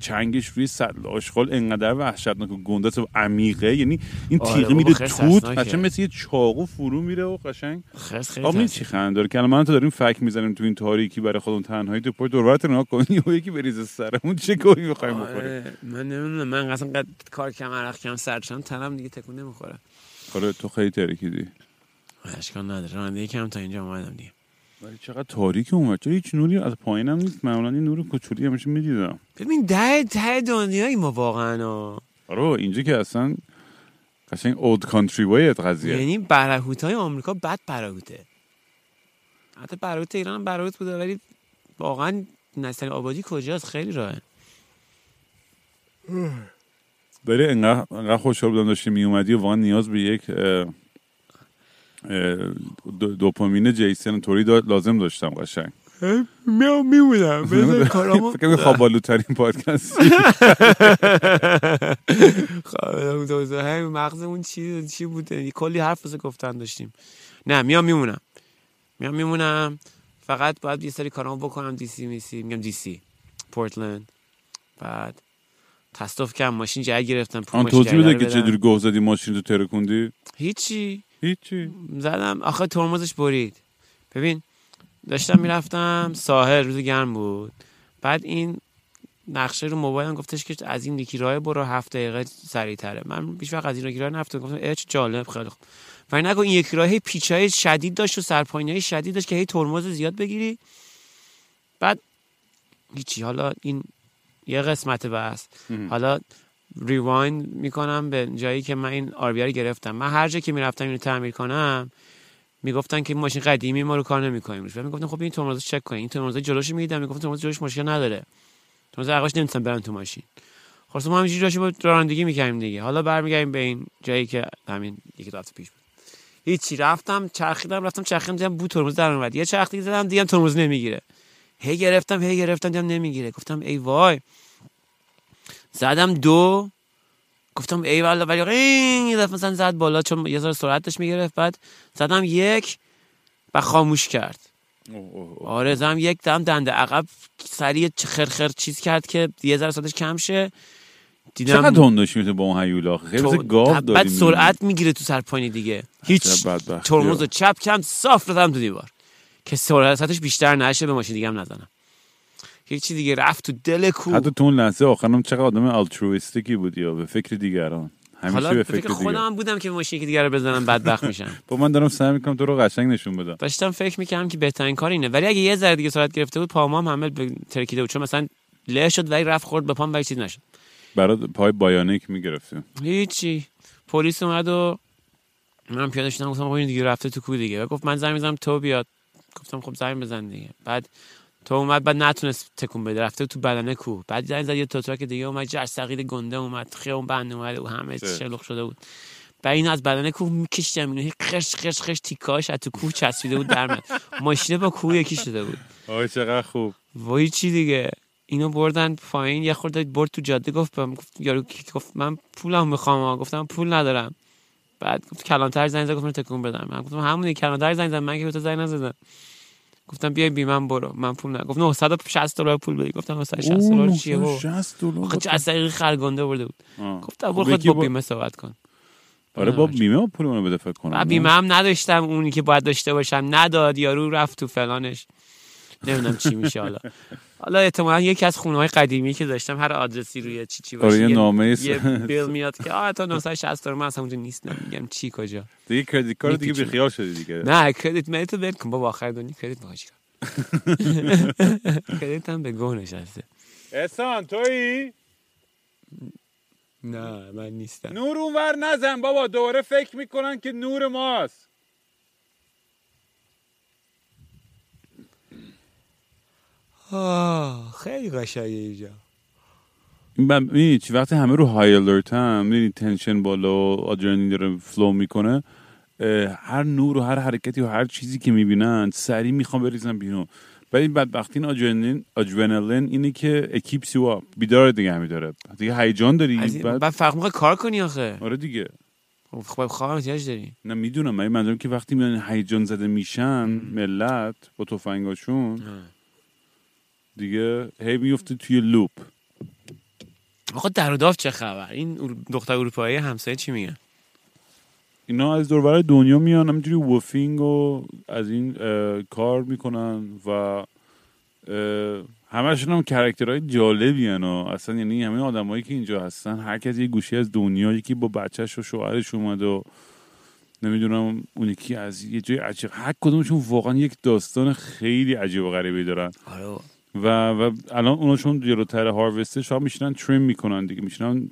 چنگش 0.00 0.46
روی 0.46 0.66
سطل 0.66 1.06
آشغال 1.06 1.52
انقدر 1.52 1.94
وحشتناک 1.94 2.48
گنده 2.48 2.88
است 2.88 2.98
و 2.98 3.08
عمیقه. 3.14 3.76
یعنی 3.76 4.00
این 4.28 4.40
آره 4.42 4.54
تیغه 4.54 4.74
میره 4.74 4.94
توت. 4.94 5.44
قشنگ 5.44 5.86
مثل 5.86 6.02
یه 6.02 6.08
چاقو 6.08 6.66
فرو 6.66 7.02
میره 7.02 7.24
و 7.24 7.36
قشنگ. 7.36 7.82
خرس 7.94 8.30
خیلی 8.30 8.46
آب 8.46 8.56
این. 8.56 8.66
چی 8.66 8.84
خنده 8.84 9.14
داره 9.14 9.28
که 9.28 9.38
الان 9.38 9.64
تو 9.64 9.72
داریم 9.72 9.90
فک 9.90 10.16
می‌زنیم 10.20 10.54
تو 10.54 10.64
این 10.64 10.74
تاریکی 10.74 11.20
برای 11.20 11.38
خودمون 11.38 11.62
تنهایی 11.62 12.00
تو 12.00 12.12
پشت 12.12 12.32
دوربرت 12.32 12.64
نگاه 12.64 12.84
کنی 12.84 13.22
و 13.26 13.32
یکی 13.32 13.50
بریزه 13.50 13.84
سرمون. 13.84 14.36
چه 14.36 14.54
گویی 14.54 14.88
بخوایم 14.88 15.14
بخوریم؟ 15.14 15.36
آره، 15.36 15.72
من 15.82 16.08
نمی‌دونم 16.08 16.48
من 16.48 16.70
اصلا 16.70 16.88
قد 16.88 17.06
کار 17.30 17.52
کم 17.52 17.70
عرق 17.70 17.98
کم 17.98 18.16
سرچم 18.16 18.60
تنم 18.60 18.96
دیگه 18.96 19.08
تکون 19.08 19.38
نمی‌خوره. 19.38 19.74
آره 20.34 20.52
تو 20.52 20.68
خیلی 20.68 20.90
ترکیدی 20.90 21.46
اشکال 22.24 22.64
نداره. 22.64 22.94
راننده 22.94 23.26
کم 23.26 23.48
تا 23.48 23.60
اینجا 23.60 23.84
اومدم 23.84 24.14
دیگه. 24.16 24.32
ولی 24.82 24.98
چقدر 24.98 25.22
تاریک 25.22 25.74
اومد. 25.74 25.98
چرا 26.00 26.12
هیچ 26.12 26.34
نوری 26.34 26.58
از 26.58 26.72
پایینم 26.72 27.18
نیست؟ 27.18 27.44
معمولا 27.44 27.68
این 27.68 27.84
نور 27.84 28.08
کوچولی 28.08 28.46
همیشه 28.46 28.70
می‌دیدم. 28.70 29.18
ببین 29.36 29.66
ده 29.66 30.04
ته 30.04 30.40
دنیایی 30.40 30.96
ما 30.96 31.12
واقعا. 31.12 31.64
آره 32.28 32.42
اینجا 32.42 32.82
که 32.82 32.96
اصلا 32.96 33.36
قشنگ 34.32 34.58
اولد 34.58 34.84
کانتری 34.84 35.24
وی 35.24 35.52
قضیه. 35.52 35.96
یعنی 35.96 36.18
برهوت 36.18 36.84
های 36.84 36.94
آمریکا 36.94 37.34
بد 37.34 37.58
برهوته. 37.66 38.24
حتی 39.62 39.76
برهوت 39.76 40.14
ایران 40.14 40.34
هم 40.34 40.44
برهوت 40.44 40.78
بوده 40.78 40.98
ولی 40.98 41.20
واقعا 41.78 42.24
نسل 42.56 42.88
آبادی 42.88 43.22
کجاست؟ 43.26 43.66
خیلی 43.66 43.92
راهه 43.92 44.22
ولی 47.26 47.46
انقدر, 47.46 47.86
انقدر 47.90 48.16
خوشحال 48.16 48.50
بودم 48.50 48.66
داشتی 48.66 48.90
می 48.90 49.04
اومدی 49.04 49.34
و 49.34 49.38
واقعا 49.38 49.56
نیاز 49.56 49.88
به 49.88 50.00
یک 50.00 50.22
دوپامین 53.18 53.72
جیسن 53.72 54.20
توری 54.20 54.44
دا- 54.44 54.68
لازم 54.68 54.98
داشتم 54.98 55.30
قشنگ. 55.30 55.72
میام 56.46 56.86
میمونم 56.86 57.44
بذار 57.44 57.84
کارامو 57.88 58.30
فکر 58.30 58.38
کنم 58.46 58.56
خوابالوترین 58.56 59.36
پادکست. 59.36 60.00
خب، 62.64 63.52
همین 63.52 63.86
مغزمون 63.86 64.42
چی 64.42 64.88
چی 64.88 65.06
بوده؟ 65.06 65.50
کلی 65.50 65.78
حرف 65.78 66.04
واسه 66.04 66.18
گفتن 66.18 66.58
داشتیم. 66.58 66.92
نه 67.46 67.62
میام 67.62 67.84
میمونم. 67.84 68.20
میام 68.98 69.14
میمونم. 69.14 69.78
فقط 70.26 70.60
باید 70.60 70.84
یه 70.84 70.90
سری 70.90 71.10
کارامو 71.10 71.48
بکنم. 71.48 71.76
دی 71.76 71.86
سی 71.86 72.06
میسی 72.06 72.42
میگم 72.42 72.60
دی 72.60 72.72
سی 72.72 73.02
پورتلند 73.52 74.12
بعد 74.78 75.22
تصادف 75.94 76.32
کردم 76.32 76.54
ماشین 76.54 76.82
جای 76.82 77.06
گرفتم 77.06 77.40
پول 77.40 77.70
توضیح 77.70 77.98
بده 77.98 78.18
که. 78.18 78.30
چجوری 78.30 78.58
گوه 78.58 78.78
زدی 78.78 78.98
ماشین 78.98 79.34
تو 79.34 79.40
ترکوندی 79.42 80.12
هیچی. 80.36 81.02
هیچی. 81.20 81.70
زدم. 81.98 82.42
آخه 82.42 82.66
ترمزش 82.66 83.14
برید. 83.14 83.56
ببین 84.14 84.42
داشتم 85.08 85.38
می‌رفتم 85.40 86.12
ساحل 86.14 86.64
روز 86.64 86.76
گرم 86.76 87.14
بود. 87.14 87.52
بعد 88.02 88.24
این 88.24 88.58
نقشه 89.28 89.66
رو 89.66 89.76
موبایلم 89.76 90.14
گفتش 90.14 90.44
که 90.44 90.56
از 90.66 90.84
این 90.84 90.98
یکی 90.98 91.18
راه 91.18 91.38
برو 91.38 91.64
هفت 91.64 91.90
دقیقه 91.92 92.24
سریعتره. 92.24 93.02
من 93.04 93.34
بیش 93.34 93.52
وقت 93.52 93.66
از 93.66 93.76
این 93.76 93.86
یکی 93.86 93.98
راه 93.98 94.10
نرفتم. 94.10 94.38
گفتم 94.38 94.58
اه 94.60 94.74
چه 94.74 94.84
جالب 94.88 95.28
خیلی 95.28 95.48
خوب. 95.48 95.58
ولی 96.12 96.28
نگو 96.28 96.40
این 96.40 96.52
یکی 96.52 96.76
راه 96.76 96.98
پیچای 96.98 97.50
شدید 97.50 97.94
داشت 97.94 98.18
و 98.18 98.20
سرپاینی 98.20 98.80
شدید 98.80 99.14
داشت 99.14 99.28
که 99.28 99.36
هی 99.36 99.44
ترمز 99.44 99.86
زیاد 99.86 100.16
بگیری. 100.16 100.58
بعد 101.80 101.98
هیچی. 102.96 103.22
حالا 103.22 103.52
این 103.62 103.82
یه 104.46 104.62
قسمت 104.62 105.06
بس 105.06 105.48
حالا 105.90 106.18
ریوایند 106.86 107.48
می‌کنم 107.54 108.10
به 108.10 108.26
جایی 108.26 108.62
که 108.62 108.74
من 108.74 108.88
این 108.88 109.14
آر 109.14 109.32
رو 109.32 109.50
گرفتم. 109.50 109.90
من 109.90 110.10
هر 110.10 110.28
جا 110.28 110.40
که 110.40 110.52
می‌رفتم 110.52 110.84
اینو 110.84 110.98
تعمیر 110.98 111.30
کنم 111.30 111.90
می‌گفتن 112.62 113.02
که 113.02 113.12
این 113.12 113.20
ماشین 113.20 113.42
قدیمی 113.42 113.82
ما 113.82 113.96
رو 113.96 114.02
کار 114.02 114.20
نمی‌کنیم. 114.20 114.62
روش 114.62 114.76
می‌گفتم 114.76 115.06
خب 115.06 115.22
این 115.22 115.30
ترمز 115.30 115.64
چک 115.64 115.82
کنین. 115.84 115.98
این 115.98 116.08
ترمز 116.08 116.36
جلوش 116.36 116.74
می‌دیدم 116.74 117.00
می‌گفتم 117.00 117.20
ترمز 117.20 117.40
جلوش 117.40 117.62
مشکل 117.62 117.88
نداره. 117.88 118.22
ترمز 118.92 119.08
عقبش 119.08 119.36
نمی‌تونم 119.36 119.62
برن 119.62 119.80
تو 119.80 119.92
ماشین. 119.92 120.22
خلاص 120.88 121.06
ما 121.06 121.18
همینجوری 121.18 121.40
داشتیم 121.40 121.62
با 121.62 121.72
رانندگی 121.82 122.24
می‌کردیم 122.24 122.58
دیگه. 122.58 122.82
حالا 122.82 123.02
برمیگردیم 123.02 123.52
به 123.52 123.58
این 123.58 123.86
جایی 124.02 124.26
که 124.26 124.46
همین 124.68 124.96
یکی 125.18 125.30
دو 125.30 125.38
هفته 125.38 125.52
پیش 125.56 125.70
بود. 125.70 125.80
هیچی. 126.44 126.76
رفتم 126.76 127.28
چرخیدم 127.28 127.84
رفتم 127.84 128.02
چرخیدم 128.02 128.36
دیدم 128.36 128.56
بو 128.56 128.68
ترمز 128.68 128.94
در 128.94 129.12
اومد. 129.12 129.34
یه 129.34 129.44
چرخ 129.44 129.70
دیگه 129.70 129.82
زدم 129.82 130.08
دیدم 130.08 130.24
ترمز 130.24 130.56
نمی‌گیره. 130.56 131.00
هی 131.60 131.76
گرفتم 131.76 132.22
هی 132.22 132.36
گرفتم 132.36 132.68
دیدم 132.68 132.86
نمی‌گیره. 132.86 133.30
گفتم 133.30 133.60
ای 133.60 133.78
وای. 133.78 134.20
زدم 135.72 136.14
دو. 136.14 136.68
گفتم 137.54 137.82
ای 137.82 138.02
والا 138.02 138.24
ولی 138.26 138.44
قین 138.44 139.06
یه 139.06 139.16
دفعه 139.16 139.34
مثلا 139.34 139.54
زد 139.54 139.74
بالا 139.74 140.02
چون 140.02 140.26
یه 140.26 140.38
ذره 140.38 140.52
سرعت 140.52 140.82
داشت 140.82 141.00
می‌گرفت. 141.00 141.34
بعد 141.34 141.58
زدم 141.94 142.24
یک 142.24 142.78
و 143.54 143.60
خاموش 143.60 144.08
کرد. 144.08 144.40
آره 145.44 145.74
زدم 145.74 145.98
یک 145.98 146.18
دم 146.22 146.44
دنده. 146.44 146.70
عقب 146.70 147.06
سریع 147.44 147.90
خرخر 148.04 148.48
چیز 148.48 148.80
کرد 148.80 149.06
که 149.06 149.28
یه 149.42 149.56
ذره 149.56 149.70
سرعتش 149.70 149.94
کم 149.94 150.16
شه. 150.16 150.52
دیدم 151.34 151.52
چقدر 151.54 151.90
داشتی 151.90 152.18
می‌تونه 152.18 152.36
با 152.36 152.44
اون 152.44 152.62
هیولا؟ 152.62 152.98
خیلی 152.98 153.22
تو- 153.22 153.42
گاو 153.42 153.80
بعد 153.80 154.08
سرعت 154.08 154.62
می‌گیره 154.62 154.92
تو 154.92 155.04
سرپاینی 155.04 155.50
دیگه. 155.50 155.82
هیچ 156.06 156.22
ترمز. 156.84 157.20
رو 157.20 157.26
چپ 157.26 157.56
کم 157.60 157.82
صاف 157.82 158.26
دادم 158.26 158.52
تو 158.52 158.58
دیوار. 158.58 158.90
که 159.50 159.56
سرعتش 159.56 160.20
بیشتر 160.20 160.56
نشه 160.56 160.86
به 160.86 160.92
ماشین 160.92 161.14
دیگه 161.14 161.28
هم 161.28 161.38
نزنم. 161.40 161.68
هیچی 162.64 162.94
دیگه 162.94 163.14
رفت 163.14 163.44
تو 163.44 163.52
دل 163.64 163.90
کو 163.90 164.10
حتی 164.14 164.30
تو 164.36 164.44
اون 164.44 164.54
لحظه 164.60 164.84
آخرم 164.84 165.22
چقدر 165.22 165.42
آدم 165.42 165.64
الترویستیکی 165.64 166.56
بودی 166.56 166.80
یا 166.80 166.94
به 166.94 167.06
فکر 167.06 167.36
دیگران. 167.36 167.90
همیشه 168.22 168.54
به 168.54 168.62
فکر 168.62 168.88
خودم 168.88 169.26
هم 169.26 169.34
بودم 169.36 169.58
که 169.58 169.70
ماشین 169.70 170.00
که 170.00 170.06
دیگه 170.06 170.22
رو 170.22 170.30
بزنم 170.30 170.66
بدبخت 170.66 171.04
میشم. 171.04 171.36
با 171.48 171.56
من 171.56 171.72
دارم 171.72 171.88
سعی 171.88 172.12
می‌کنم 172.12 172.36
تو 172.36 172.46
رو 172.46 172.56
قشنگ 172.56 172.92
نشون 172.92 173.16
بدم. 173.16 173.34
داشتم 173.38 173.70
فکر 173.70 174.00
می‌کردم 174.00 174.28
که 174.28 174.38
بهترین 174.38 174.74
کار 174.76 174.90
اینه. 174.90 175.08
ولی 175.08 175.26
اگه 175.26 175.38
یه 175.40 175.56
ذره 175.56 175.76
دیگه 175.76 175.90
سرعت 175.90 176.12
گرفته 176.12 176.40
بود 176.40 176.48
پامام 176.48 176.88
همه 176.88 177.08
به- 177.10 177.30
ترکیده 177.50 177.82
بود. 177.82 177.90
چون 177.90 178.02
مثلا 178.02 178.26
له 178.68 178.88
شد 178.88 179.10
ولی 179.10 179.24
رفت 179.24 179.44
خورد 179.44 179.66
به 179.66 179.74
پام 179.74 179.92
ولی 179.92 180.04
چیز 180.04 180.18
نشد. 180.18 180.40
برات 180.96 181.18
پای 181.20 181.52
بایانیک 181.52 182.10
می‌گرفتیم 182.10 182.64
هیچی. 182.82 183.46
پلیس 183.88 184.22
اومد 184.22 184.48
و 184.48 184.78
من 185.70 185.90
پیاده 185.90 186.10
شدم 186.10 186.30
گفتم 186.30 186.50
این 186.50 186.66
دیگه 186.66 186.84
رفته 186.84 187.10
تو 187.10 187.20
کو 187.20 187.36
دیگه. 187.36 187.62
و 187.62 187.66
گفت 187.66 187.84
من 187.84 187.96
زنگ 187.96 188.12
می‌زنم 188.12 188.34
تو 188.34 188.60
بیاد. 188.60 188.86
گفتم 189.36 189.60
خب 189.60 189.74
زنگ 189.74 190.02
بزن 190.02 190.28
دیگه. 190.28 190.50
بعد 190.64 190.88
تو 191.44 191.54
اومد 191.54 191.84
بعد 191.84 191.96
نتونست 191.96 192.50
تکون 192.56 192.84
بده. 192.84 193.00
رفته 193.00 193.26
تو 193.26 193.40
بدنه 193.40 193.74
کو 193.74 194.02
بعد 194.08 194.26
زنگ 194.26 194.42
زد 194.42 194.54
یه 194.54 194.66
توتراک 194.66 195.02
دیگه 195.02 195.24
اومد. 195.24 195.46
جرثقیل 195.46 196.02
گنده 196.02 196.36
اومد. 196.36 196.74
خیابون 196.74 197.06
بند 197.06 197.32
اومد 197.32 197.58
و 197.58 197.66
همه؟ 197.66 197.96
شلوغ 197.96 198.42
شده 198.42 198.64
بود. 198.64 198.76
بعد 199.42 199.56
این 199.56 199.68
از 199.68 199.82
بدنه 199.82 200.10
کو 200.10 200.28
میکشیدم 200.28 200.90
اینو 200.90 201.02
هی 201.02 201.12
خش 201.22 201.54
خش 201.54 201.82
خش 201.82 202.00
تیکاش 202.00 202.50
از 202.50 202.58
تو 202.58 202.70
کوه 202.70 202.92
چسبیده 202.92 203.36
بود 203.36 203.46
در 203.46 203.66
من 203.66 203.80
ماشینه 204.20 204.58
با 204.58 204.70
کوه 204.70 204.96
یکی 204.96 205.16
شده 205.16 205.44
بود. 205.44 205.58
آی 205.88 206.08
چقدر 206.08 206.42
خوب. 206.42 206.74
وای 206.94 207.28
چی 207.28 207.50
دیگه. 207.50 207.90
اینو 208.26 208.48
بردن 208.48 208.94
پایین. 208.94 209.42
یه 209.42 209.54
خورده 209.54 209.84
برد 209.84 210.10
تو 210.10 210.20
جاده 210.20 210.52
گفت 210.52 210.76
بهم 210.76 210.94
گفت 210.94 211.12
یارو 211.20 211.44
گفت 211.74 211.90
من 211.94 212.16
پولم 212.36 212.68
می‌خوام. 212.68 213.18
گفتم 213.18 213.46
پول 213.46 213.72
ندارم. 213.72 214.14
بعد 214.80 215.04
گفت 215.12 215.24
کلانتر 215.24 215.68
زنگ 215.68 215.86
زد 215.86 215.94
گفت 215.94 216.04
من 216.04 216.12
تکون 216.12 216.42
بدم. 216.42 216.68
من 216.70 216.82
گفتم 216.82 216.98
همون 216.98 217.32
کلانتر 217.32 217.74
زنگ 217.74 217.90
زد. 217.90 217.96
من 217.96 218.18
که 218.18 218.24
به 218.24 218.32
تو 218.32 218.38
زنگ 218.38 218.58
نزدم. 218.58 218.94
گفتم 219.88 220.08
بیای 220.08 220.30
بی 220.30 220.44
من 220.44 220.68
برو. 220.68 220.92
من 220.94 221.14
پول 221.14 221.32
نه 221.32 221.44
گفت 221.44 221.58
960 221.58 222.36
دلار 222.36 222.56
پول 222.56 222.76
بدی. 222.76 222.92
گفتم 222.92 223.14
960 223.14 223.70
دلار 223.70 223.90
چیه 223.90 224.16
بابا؟ 224.16 224.38
60 224.38 224.80
دلار 224.80 225.04
آخه 225.04 225.16
چه 225.16 225.30
از 225.30 225.44
طریق 225.44 225.68
خرگنده 225.68 226.24
برده 226.24 226.44
بود. 226.44 226.54
گفتم 227.02 227.28
خب 227.28 227.34
برو 227.34 227.44
خود 227.44 227.64
با 227.64 227.72
بیمه 227.72 228.00
صحبت 228.00 228.36
کن. 228.36 228.54
آره 229.36 229.50
با 229.50 229.66
بیمه 229.66 230.06
پول 230.06 230.26
اونو 230.26 230.42
بده 230.42 230.56
فکر 230.56 230.72
کنم 230.72 231.00
و 231.00 231.04
بیمه 231.04 231.30
هم 231.30 231.52
نداشتم. 231.52 232.04
اونی 232.04 232.30
که 232.30 232.42
باید 232.42 232.64
داشته 232.64 232.92
باشم. 232.92 233.26
نداد 233.30 233.78
یارو 233.78 234.10
رفت 234.10 234.38
تو 234.38 234.46
فلانش. 234.46 235.06
نمی‌دونم 235.86 236.16
چی 236.16 236.34
میشه 236.34 236.60
حالا. 236.60 236.78
حالا 237.42 237.58
احتمالا 237.58 238.00
یکی 238.00 238.26
از 238.26 238.36
خونه 238.36 238.56
های 238.56 238.68
قدیمی 238.68 239.14
که 239.14 239.26
داشتم 239.26 239.58
هر 239.60 239.72
آدرسی 239.72 240.20
روی 240.20 240.46
چی 240.46 240.62
چی 240.62 240.76
باشه 240.76 240.96
آره 240.96 241.08
یه 241.10 241.14
نامه 241.16 241.56
یه 241.62 241.78
بیل 241.78 242.26
میاد 242.26 242.56
که 242.64 242.72
آه 242.72 242.92
تا 242.92 243.06
960 243.06 243.64
دلار 243.64 243.76
من 243.76 243.86
اصلا 243.86 244.02
اونجا 244.02 244.16
نیستم 244.16 244.56
میگم 244.64 244.86
چی 244.86 245.10
کجا؟ 245.12 245.44
دیگه 245.68 245.82
کردیت 245.82 246.18
کارت 246.18 246.34
دیگه 246.38 246.46
میپیچونه. 246.46 246.64
بیخیال 246.64 246.88
شدی 246.88 247.14
دیگه. 247.14 247.34
نه 247.46 247.72
کردیت 247.72 248.08
میل 248.08 248.24
تو 248.24 248.36
ول 248.36 248.50
کن 248.50 248.70
بابا 248.70 248.88
آخر 248.88 249.10
دنیا 249.10 249.32
کردیت 249.42 249.58
چیکار 249.74 249.96
کردیت 252.00 252.28
هم 252.28 252.42
به 252.42 252.52
گوه 252.52 252.74
نشسته. 252.76 253.22
احسان 253.72 254.26
تویی؟ 254.26 254.92
نه 256.84 257.30
من 257.32 257.50
نیستم. 257.50 257.92
نور 257.92 258.18
اونور 258.18 258.56
نزن 258.56 259.00
بابا 259.00 259.26
دوباره 259.26 259.62
فکر 259.62 259.96
می‌کنن 259.96 260.40
که 260.40 260.52
نور 260.52 260.86
ماست. 260.88 261.49
آه 266.92 267.74
خیلی 267.84 268.10
قشنگه 268.10 268.46
اینجا. 268.46 268.88
می‌دونی 270.16 270.78
چی؟ 270.78 270.92
وقتی 270.92 271.14
همه 271.14 271.36
رو 271.36 271.46
های 271.46 271.74
alert 271.74 272.12
هم 272.12 272.46
می‌دونی 272.46 272.72
tension 272.76 273.22
بالا 273.22 273.76
و 273.76 273.80
آدرنالین 273.80 274.28
داره 274.28 274.56
flow 274.56 274.92
می‌کنه 274.92 275.42
هر 276.40 276.62
نور 276.62 276.96
و 276.96 277.00
هر 277.00 277.18
حرکتی 277.18 277.60
و 277.60 277.66
هر 277.66 277.84
چیزی 277.84 278.18
که 278.18 278.32
می‌بینن 278.32 278.90
سریع 278.94 279.32
می‌خوان 279.32 279.62
بریزن 279.62 279.98
بیرون. 279.98 280.26
ولی 280.72 280.88
بدبختی 280.88 281.38
این 281.38 281.44
آدرنالین 281.44 282.04
آدرنالین 282.16 282.88
اینه 282.88 283.10
که 283.10 283.48
it 283.52 283.61
keeps 283.61 283.84
you 283.84 284.07
up 284.07 284.22
بیدار 284.36 284.70
دیگه 284.72 284.92
همی 284.92 285.08
داره. 285.08 285.32
دیگه 285.58 285.76
هیجان 285.76 286.16
داری 286.16 286.36
بعد 286.36 286.78
بعد 286.78 286.92
فرق 286.92 287.14
می‌کنه 287.14 287.30
کار 287.30 287.56
کنی 287.56 287.80
آخه. 287.80 288.18
آره 288.20 288.36
دیگه. 288.36 288.66
خب 289.30 289.40
خب 289.40 289.66
خواب 289.66 289.90
احتیاج 289.90 290.26
داری. 290.26 290.52
نه 290.64 290.74
می‌دونم. 290.74 291.14
من 291.14 291.28
منظورم 291.28 291.58
که 291.58 291.68
وقتی 291.68 291.94
میان 291.94 292.22
هیجان 292.28 292.64
زده 292.64 292.86
میشن 292.86 293.44
ملت 293.48 294.34
با 294.56 294.64
تفنگاشون 294.64 295.62
دیگه 297.16 297.68
هی 297.80 297.96
میفته 297.96 298.34
توی 298.34 298.60
لوپ. 298.60 298.90
آقا 300.54 300.68
در 300.68 301.04
و 301.04 301.12
چه 301.12 301.30
خبر؟ 301.30 301.70
این 301.70 302.16
دختر 302.32 302.52
اروپایی 302.52 302.96
همسایه 302.96 303.36
چی 303.36 303.52
میگن 303.52 303.76
اینا 305.06 305.34
از 305.34 305.48
دوربر 305.48 305.80
دنیا 305.80 306.18
میان 306.18 306.48
همینجوری 306.48 306.94
وفینگ 306.94 307.40
و 307.40 307.84
از 308.08 308.30
این 308.30 308.52
کار 309.10 309.42
می‌کنن 309.42 310.08
و 310.26 310.64
همشون 312.30 312.72
هم 312.72 312.82
کرکترهای 312.82 313.40
جالبی 313.40 314.06
هن 314.06 314.24
و 314.24 314.44
اصلا 314.48 314.74
یعنی 314.74 315.04
همه 315.04 315.20
آدمایی 315.20 315.62
که 315.62 315.74
اینجا 315.74 316.00
هستن 316.00 316.38
هر 316.38 316.58
کس 316.58 316.78
یه 316.78 316.86
گوشی 316.86 317.16
از 317.16 317.32
دنیا 317.32 317.72
یکی 317.72 317.94
با 317.94 318.08
بچهش 318.08 318.58
و 318.58 318.62
شوهرش 318.62 319.14
اومده 319.14 319.46
و 319.46 319.62
نمی‌دونم 320.62 321.22
اون 321.34 321.48
یکی 321.48 321.74
از 321.74 322.04
یه 322.04 322.20
جای 322.20 322.38
عجیب 322.38 322.70
هر 322.72 322.94
کدومشون 323.00 323.42
واقعا 323.48 323.76
یک 323.76 323.92
داستان 324.02 324.52
خیلی 324.52 325.14
عجیب 325.14 325.44
و 325.44 325.50
غریبی 325.50 325.84
دارن. 325.84 326.10
آره 326.26 326.58
و, 326.94 327.08
و 327.30 327.50
الان 327.70 327.98
اونا 327.98 328.16
چون 328.16 328.40
جلوتر 328.40 328.86
هاروسته 328.86 329.42
شما 329.42 329.58
میشنن 329.58 329.94
تریم 329.94 330.22
می‌کنن 330.22 330.66
دیگه. 330.66 330.82
میشنن 330.82 331.30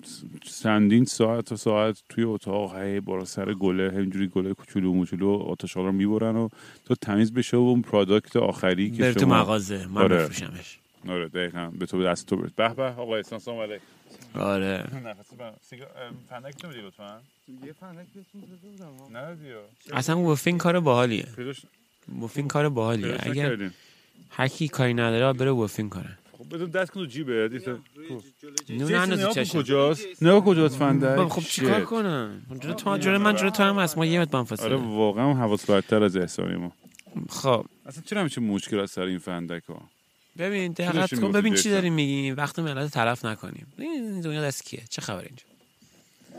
چندین 0.62 1.04
ساعت 1.04 1.44
تا 1.44 1.56
ساعت 1.56 2.02
توی 2.08 2.24
اتاق 2.24 2.76
هی 2.76 3.00
بالا 3.00 3.24
سر 3.24 3.54
گله 3.54 3.90
همینجوری 3.90 4.26
گله 4.26 4.54
کوچولو 4.54 4.92
موچولو 4.92 5.30
آتشالا 5.30 5.86
رو 5.86 5.92
می‌برن 5.92 6.36
و 6.36 6.48
تا 6.84 6.94
تمیز 6.94 7.34
بشه 7.34 7.56
و 7.56 7.60
اون 7.60 7.82
پرادکت 7.82 8.36
آخری 8.36 8.90
که 8.90 9.12
تو 9.12 9.20
شما 9.20 9.34
مغازه 9.40 9.86
من 9.86 10.02
آره. 10.02 10.16
بفروشمش. 10.16 10.78
آره 11.08 11.28
دقیقا. 11.28 11.70
به 11.78 11.86
تو 11.86 12.04
دست 12.04 12.26
تو 12.26 12.36
برد 12.36 12.54
به 12.56 12.68
به 12.68 12.82
آقا 12.82 13.16
احسان 13.16 13.38
سلام 13.38 13.58
علیک 13.60 13.80
آره. 14.34 14.84
فندک 16.28 16.56
تو 16.56 16.68
لطفا؟ 16.68 17.20
یه 17.66 17.72
فندک 17.72 18.06
بودم. 18.32 19.18
نه 19.18 19.34
دیو 19.34 19.56
اصلا 19.92 20.18
وفین 20.18 20.58
کار 20.58 20.80
باحالیه. 20.80 21.26
پیداش 21.36 21.62
وفین 22.22 22.48
کار 22.48 22.68
باحالیه. 22.68 23.16
اگر 23.20 23.70
هر 24.38 24.48
کی 24.48 24.68
کاری 24.68 24.94
نداره 24.94 25.32
بره 25.32 25.50
وفین 25.50 25.88
کنه. 25.88 26.18
خب 26.38 26.54
بدون 26.54 26.70
دست 26.70 26.90
کن 26.90 27.00
تو 27.00 27.06
جیبه 27.06 27.48
دیسه 27.48 27.70
روی 27.70 28.08
جلوی 28.42 28.54
جیب. 28.66 28.78
نون 28.78 28.88
جیسون 28.88 29.02
اندازی 29.02 29.22
نگاه 29.22 29.34
کن 29.34 29.44
چشم. 29.44 29.58
کجاست. 29.58 30.22
نگاه 30.22 30.44
کجاست 30.44 30.78
بابا 30.78 31.28
خب 31.28 31.42
چیکار. 31.42 31.84
کنم؟ 31.84 32.42
جلو 32.60 32.74
تو 32.74 32.98
جلو 32.98 33.18
من 33.18 33.36
جلو 33.36 33.50
تو 33.50 33.62
هم 33.62 33.78
هست. 33.78 33.98
ما 33.98 34.06
یه 34.06 34.24
با 34.24 34.38
هم 34.38 34.46
آره 34.58 34.76
واقعا 34.76 35.34
حواس 35.34 35.70
برتر 35.70 36.02
از 36.02 36.16
احسانی 36.16 36.56
ما. 36.56 36.72
خب. 37.28 37.64
اصلا 37.86 38.02
چرا 38.06 38.20
همیشه 38.20 38.40
مشکل 38.40 38.80
از 38.80 38.90
سر 38.90 39.02
این 39.02 39.18
فندک 39.18 39.64
ها 39.64 39.82
ببین 40.38 40.72
دقت 40.72 41.20
کن 41.20 41.32
ببین 41.32 41.54
چی؟ 41.54 41.70
داریم 41.70 41.92
میگیم. 41.92 42.36
وقت 42.36 42.58
ملت 42.58 42.90
تلف 42.90 43.24
نکنیم. 43.24 43.66
این 43.78 44.20
دنیا 44.20 44.42
دست 44.42 44.64
کیه؟ 44.64 44.82
چه 44.90 45.02
خبر 45.02 45.24
اینجا؟ 45.24 45.44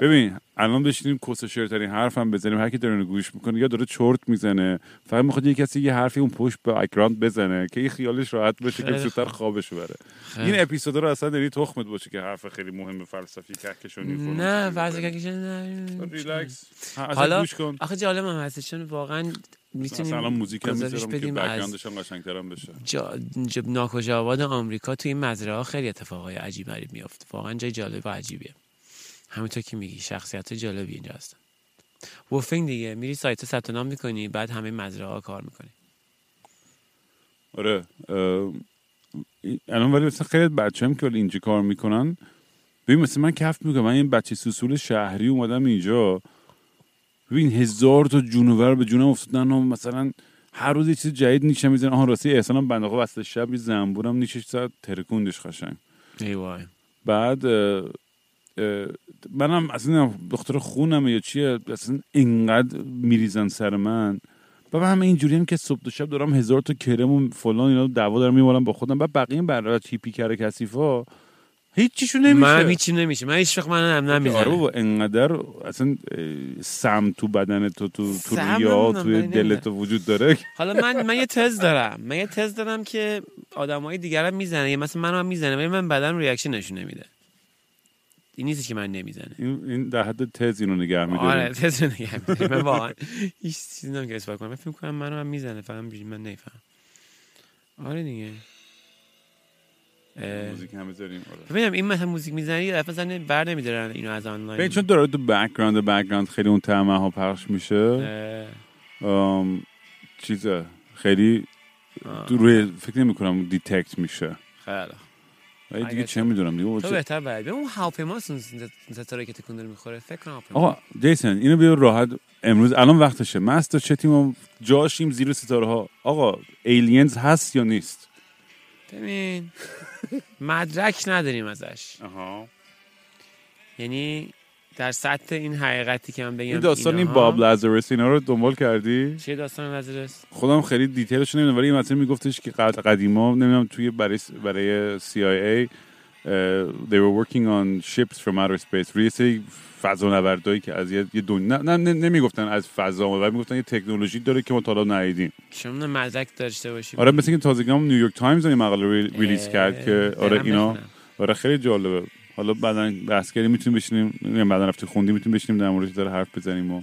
ببین 0.01 0.37
الان 0.59 0.83
بشینیم 0.83 1.19
کس 1.27 1.43
شعرترین 1.43 1.89
حرف 1.89 2.17
هم 2.17 2.31
بزنیم 2.31 2.57
هر 2.57 2.69
کی 2.69 2.77
داره 2.77 3.03
گوش 3.03 3.35
می‌کنه 3.35 3.59
یا 3.59 3.67
داره 3.67 3.85
چرت 3.85 4.19
می‌زنه 4.27 4.79
فقط 5.05 5.25
می‌خواد 5.25 5.45
یه 5.45 5.53
کسی 5.53 5.81
یه 5.81 5.93
حرفی 5.93 6.19
اون 6.19 6.29
پشت 6.29 6.57
به 6.63 6.77
اکراند 6.77 7.19
بزنه 7.19 7.67
که 7.71 7.79
این 7.79 7.89
خیالش 7.89 8.33
راحت 8.33 8.63
بشه 8.63 8.83
که 8.83 8.97
زودتر. 8.97 9.25
خوابش 9.25 9.73
بره 9.73 9.95
خیلی 10.23 10.51
این 10.51 10.61
اپیزود 10.61 10.95
رو 10.95 11.07
اصلا 11.07 11.29
داری 11.29 11.49
تخمت 11.49 11.85
باشه 11.85 12.09
که 12.09 12.19
حرف 12.19 12.47
خیلی 12.47 12.71
مهم 12.71 13.05
فلسفی 13.05 13.53
کهکشانی 13.53 14.13
نه 14.13 14.17
چیزی 14.17 14.75
فرض 14.75 14.93
بزنی. 14.93 15.01
کردی 15.01 15.21
که 15.21 15.31
نه. 15.31 16.05
ریلکس 16.11 16.65
حالا 16.97 17.39
گوش 17.39 17.53
کن. 17.53 17.75
آخه 17.79 17.95
جالب 17.95 18.25
هم 18.25 18.35
هست 18.35 18.59
چون 18.59 18.81
واقعا 18.81 19.33
می‌تونیم 19.73 20.13
الان 20.13 20.33
موزیک 20.33 20.67
هم 20.67 20.79
که 20.79 20.85
بدیم 20.85 21.37
از 21.37 21.49
background 21.49 21.79
ش 21.79 21.85
هم 21.85 22.01
قشنگترم 22.01 22.49
بشه. 22.49 22.73
جا... 22.83 23.19
جا... 23.47 23.61
ناکجا 23.65 24.21
آباد 24.21 24.41
آمریکا 24.41 24.95
توی 24.95 25.09
این 25.11 25.19
مزرعه 25.19 25.55
ها 25.55 25.63
خیلی 25.63 25.89
اتفاقای 25.89 26.35
عجیب 26.35 26.67
غریب 26.67 26.93
میافته. 26.93 27.25
واقعا 27.31 27.53
جای 27.53 27.71
جالب 27.71 28.05
و 28.05 28.09
عجیبیه. 28.09 28.53
همونطور 29.29 29.63
که 29.63 29.77
میگی 29.77 29.99
شخصیت 29.99 30.53
جالبی 30.53 30.93
اینجا 30.93 31.11
هستن. 31.11 31.37
WWOOFing 32.31 32.67
دیگه 32.67 32.95
میری 32.95 33.15
سایت 33.15 33.45
ثبت 33.45 33.69
نام 33.69 33.87
می‌کنی 33.87 34.27
بعد 34.27 34.49
همه 34.49 34.71
مزرعه 34.71 35.07
ها 35.07 35.21
کار 35.21 35.41
می‌کنی. 35.41 35.69
آره 37.57 37.83
الان 39.67 39.91
ولی 39.91 40.05
مثلا 40.05 40.27
خیلی 40.27 40.47
بچه 40.47 40.85
هم 40.85 40.95
که 40.95 41.05
اینجا 41.05 41.39
کار 41.39 41.61
می‌کنن. 41.61 42.17
ببین 42.87 42.99
مثلا 42.99 43.23
من 43.23 43.31
کف 43.31 43.61
می‌کنم 43.61 43.83
من 43.83 43.91
این 43.91 44.09
بچه 44.09 44.35
سوسول 44.35 44.75
شهری 44.75 45.27
اومدم 45.27 45.65
اینجا. 45.65 46.21
ببین 47.31 47.51
هزار 47.51 48.05
تا 48.05 48.21
جونور 48.21 48.75
به 48.75 48.85
جونم 48.85 49.07
افتادن 49.07 49.51
و 49.51 49.61
مثلا 49.61 50.11
هر 50.53 50.73
روز 50.73 50.87
یه 50.87 50.95
چیز 50.95 51.13
جدید 51.13 51.45
نیشم 51.45 51.71
می‌زنن. 51.71 51.93
آها 51.93 52.05
راستی 52.05 52.31
احسان 52.31 52.57
هم 52.57 52.67
بنده 52.67 52.87
وسط 52.87 53.21
شب 53.21 53.51
یه 53.51 53.57
زنبورم 53.57 54.15
نیشش 54.15 54.45
زد 54.45 54.71
ترکوندش 54.83 55.39
قشنگ. 55.39 55.75
ای 56.21 56.33
وای. 56.33 56.63
بعد 57.05 57.45
منم 59.29 59.71
اصلا 59.71 60.11
دختر 60.31 60.57
خونم 60.57 61.07
یا 61.07 61.19
چیه 61.19 61.59
اصلا 61.67 61.99
اینقدر 62.11 62.77
میریزن 62.77 63.47
سر 63.47 63.75
من. 63.75 64.19
و 64.73 64.77
همه 64.77 65.05
اینجوری 65.05 65.35
هم 65.35 65.45
که 65.45 65.57
صبح 65.57 65.79
و 65.85 65.89
شب 65.89 66.09
دارم 66.09 66.33
هزار 66.33 66.61
تا 66.61 66.73
کرم 66.73 67.11
و 67.11 67.29
فلان 67.29 67.69
اینا 67.69 67.87
دعوا 67.87 68.19
دارم 68.19 68.33
میمالم 68.33 68.63
با 68.63 68.73
خودم. 68.73 68.97
بعد 68.97 69.13
بقیه 69.13 69.35
این 69.35 69.45
برای 69.45 69.79
هیپی 69.89 70.11
کره 70.11 70.35
کسیفا 70.35 71.03
هیچیشون 71.75 72.21
نمیشه. 72.21 72.63
من 72.63 72.69
هیچی 72.69 72.91
نمیشه. 72.91 73.25
من 73.25 73.35
هیچ 73.35 73.57
وقت 73.57 73.67
من 73.69 73.97
هم 73.97 74.09
آره 74.09 74.19
نمی‌زنم 74.19 74.43
بابا 74.43 74.69
انقدر 74.73 75.33
اصلا 75.65 75.95
سم 76.61 77.11
تو 77.17 77.27
بدن 77.27 77.69
تو 77.69 77.87
تو 77.87 78.17
تو 78.25 78.35
ریا 78.35 78.91
ولی 78.91 79.27
دل. 79.27 79.55
تو 79.55 79.71
وجود 79.71 80.05
داره. 80.05 80.37
حالا 80.57 80.73
من 80.73 81.05
من 81.05 81.15
یه 81.15 81.25
تز 81.25 81.59
دارم. 81.59 81.99
من 82.03 82.15
یه 82.15 82.27
تز 82.27 82.55
دارم 82.55 82.83
که 82.83 83.21
آدمای 83.55 83.97
دیگر 83.97 84.25
هم 84.25 84.35
می‌زنه 84.35 84.75
مثلا 84.75 85.01
منو 85.01 85.17
هم 85.17 85.25
می‌زنه 85.25 85.55
ولی 85.55 85.67
من 85.67 85.87
بدن 85.87 86.17
ریاکشن 86.17 86.49
نشون 86.49 86.77
نمیده. 86.77 87.05
این 88.39 88.47
نیست 88.47 88.67
که 88.67 88.75
من 88.75 88.91
نمی‌زنه. 88.91 89.35
این 89.39 89.89
در 89.89 90.03
حد 90.03 90.31
تز 90.31 90.61
اینو 90.61 90.75
نگه 90.75 91.05
میداره 91.05 91.27
آره 91.27 91.49
تز 91.49 91.83
رو 91.83 91.89
نگه 91.89 92.13
می‌داری. 92.13 92.55
من 92.55 92.61
واقعا 92.61 92.93
هیچ 93.41 93.57
چیزی 93.57 94.07
که 94.07 94.15
اثبات 94.15 94.39
کنم. 94.39 94.49
من 94.49 94.55
فکر 94.55 94.71
کنم 94.71 94.95
منو 94.95 95.15
هم 95.15 95.27
می‌زنه. 95.27 95.61
همینجوری 95.69 96.03
من 96.03 96.23
نمیفهم 96.23 96.61
آره 97.85 98.03
دیگه. 98.03 98.31
موزیک 100.49 100.73
هم 100.73 100.89
بذاریم 100.89 101.21
آره. 101.31 101.39
ببینم 101.49 101.71
این 101.71 101.85
مثلا 101.85 102.05
موزیک 102.05 102.33
می‌زنی 102.33 102.63
یه 102.63 102.73
دفعه 102.73 102.93
مثلا 102.93 103.19
بر 103.27 103.43
نمیدارن 103.43 103.91
اینو 103.91 104.09
از 104.09 104.25
آنلاین. 104.25 104.57
ببین 104.57 104.69
چون 104.69 104.85
داره 104.85 105.07
تو 105.07 105.17
background 105.17 105.85
background 105.85 106.29
خیلی 106.29 106.49
اون 106.49 106.59
تم 106.59 106.99
ها 106.99 107.09
پخش 107.09 107.49
میشه. 107.49 108.47
ام، 109.01 109.63
چیزه. 110.17 110.65
خیلی 110.95 111.45
روی 112.29 112.65
فکر 112.65 112.99
نمی 112.99 113.13
کنم 113.13 113.49
detect 113.49 113.99
میشه. 113.99 114.35
خیلی. 114.65 115.08
ولی 115.71 115.85
دیگه 115.85 116.03
چه 116.03 116.23
می‌دونم 116.23 116.57
دیگه 116.57 116.81
تو 116.81 116.89
بهتر 116.89 117.19
باید 117.19 117.49
اون 117.49 117.65
هواپیماست 117.65 118.31
اون 118.31 118.39
ستاره 118.91 119.25
که 119.25 119.33
تکون 119.33 119.65
می‌خوره 119.65 119.99
فکر 119.99 120.15
کنم 120.15 120.43
آقا 120.53 120.77
جیسن 121.01 121.37
اینو 121.37 121.57
بیا 121.57 121.73
راحت. 121.73 122.09
امروز 122.43 122.73
الان 122.73 122.97
وقتشه. 122.97 123.39
مستر 123.39 123.79
چتیم 123.79 124.35
جاشیم 124.61 125.11
زیر 125.11 125.33
ستاره 125.33 125.65
ها 125.65 125.89
آقا 126.03 126.39
ایلینز 126.63 127.17
هست 127.17 127.55
یا 127.55 127.63
نیست؟ 127.63 128.09
ببین 128.93 129.51
مدرک 130.41 131.03
نداریم 131.07 131.45
ازش. 131.45 131.95
آها. 132.01 132.47
یعنی 133.77 134.33
در 134.79 134.91
سطح 134.91 135.35
این 135.35 135.53
حقیقتی 135.55 136.11
که 136.11 136.23
من 136.23 136.37
بگم 136.37 136.51
این 136.51 136.59
داستان 136.59 136.97
این 136.97 137.07
باب 137.07 137.39
لازرس 137.39 137.91
اینا 137.91 138.09
رو 138.09 138.19
دنبال 138.19 138.55
کردی؟ 138.55 139.15
چیه 139.17 139.35
داستان 139.35 139.73
وزیرست 139.79 140.27
خودم 140.29 140.61
خیلی 140.61 140.87
دیتیلش 140.87 141.35
نمی‌دونم 141.35 141.57
ولی 141.57 141.67
این 141.67 141.75
مثلا 141.75 141.97
میگفتش 141.97 142.39
که 142.39 142.51
قد 142.51 142.79
قدیما 142.79 143.31
نمی‌دونم 143.31 143.67
توی 143.69 143.91
برای 143.91 144.19
برای 144.43 144.99
CIA 144.99 145.67
they 146.91 146.99
were 147.03 147.13
working 147.23 147.45
on 147.57 147.81
ships 147.93 148.17
from 148.19 148.35
outer 148.37 148.57
space. 148.57 148.91
روی 148.93 149.09
سری 149.09 149.43
فضانوردایی 149.81 150.59
که 150.59 150.73
از 150.73 150.91
یه 150.91 151.03
دنیا 151.27 151.57
نه, 151.57 151.77
نه 151.77 151.93
نمی‌گفتن 151.93 152.47
از 152.47 152.67
فضا 152.67 153.09
ولی 153.09 153.31
می‌گفتن 153.31 153.55
یه 153.55 153.61
تکنولوژی 153.61 154.19
داره 154.19 154.41
که 154.41 154.53
ما 154.53 154.61
تا 154.61 154.73
حالا 154.73 154.95
ندیدیم. 154.95 155.33
شما 155.51 155.87
مدرک 155.87 156.27
داشته 156.37 156.71
باشیم 156.71 156.99
آره 156.99 157.11
مثل 157.11 157.31
که 157.31 157.37
تازگی 157.37 157.71
هم 157.71 157.83
نیویورک 157.83 158.13
تایمز 158.15 158.45
این 158.45 158.55
مقاله 158.55 158.91
re- 159.01 159.11
release 159.19 159.49
کرد 159.49 159.85
که 159.85 160.13
آره 160.19 160.41
اینا. 160.43 160.77
آره 161.17 161.33
خیلی 161.33 161.57
جالبه. 161.57 162.03
حالا 162.39 162.53
بعدا 162.53 162.91
بحث 163.07 163.31
کردیم 163.31 163.51
می‌تونیم 163.51 163.75
بشینیم 163.77 164.19
نمی‌دونم 164.21 164.49
بعدا 164.49 164.65
رفتی 164.65 164.85
خوندی 164.85 165.11
می‌تونیم 165.11 165.35
بشینیم 165.35 165.61
در 165.61 165.69
موردش 165.69 165.91
داره 165.95 166.11
حرف 166.11 166.37
بزنیم 166.37 166.71
و 166.73 166.81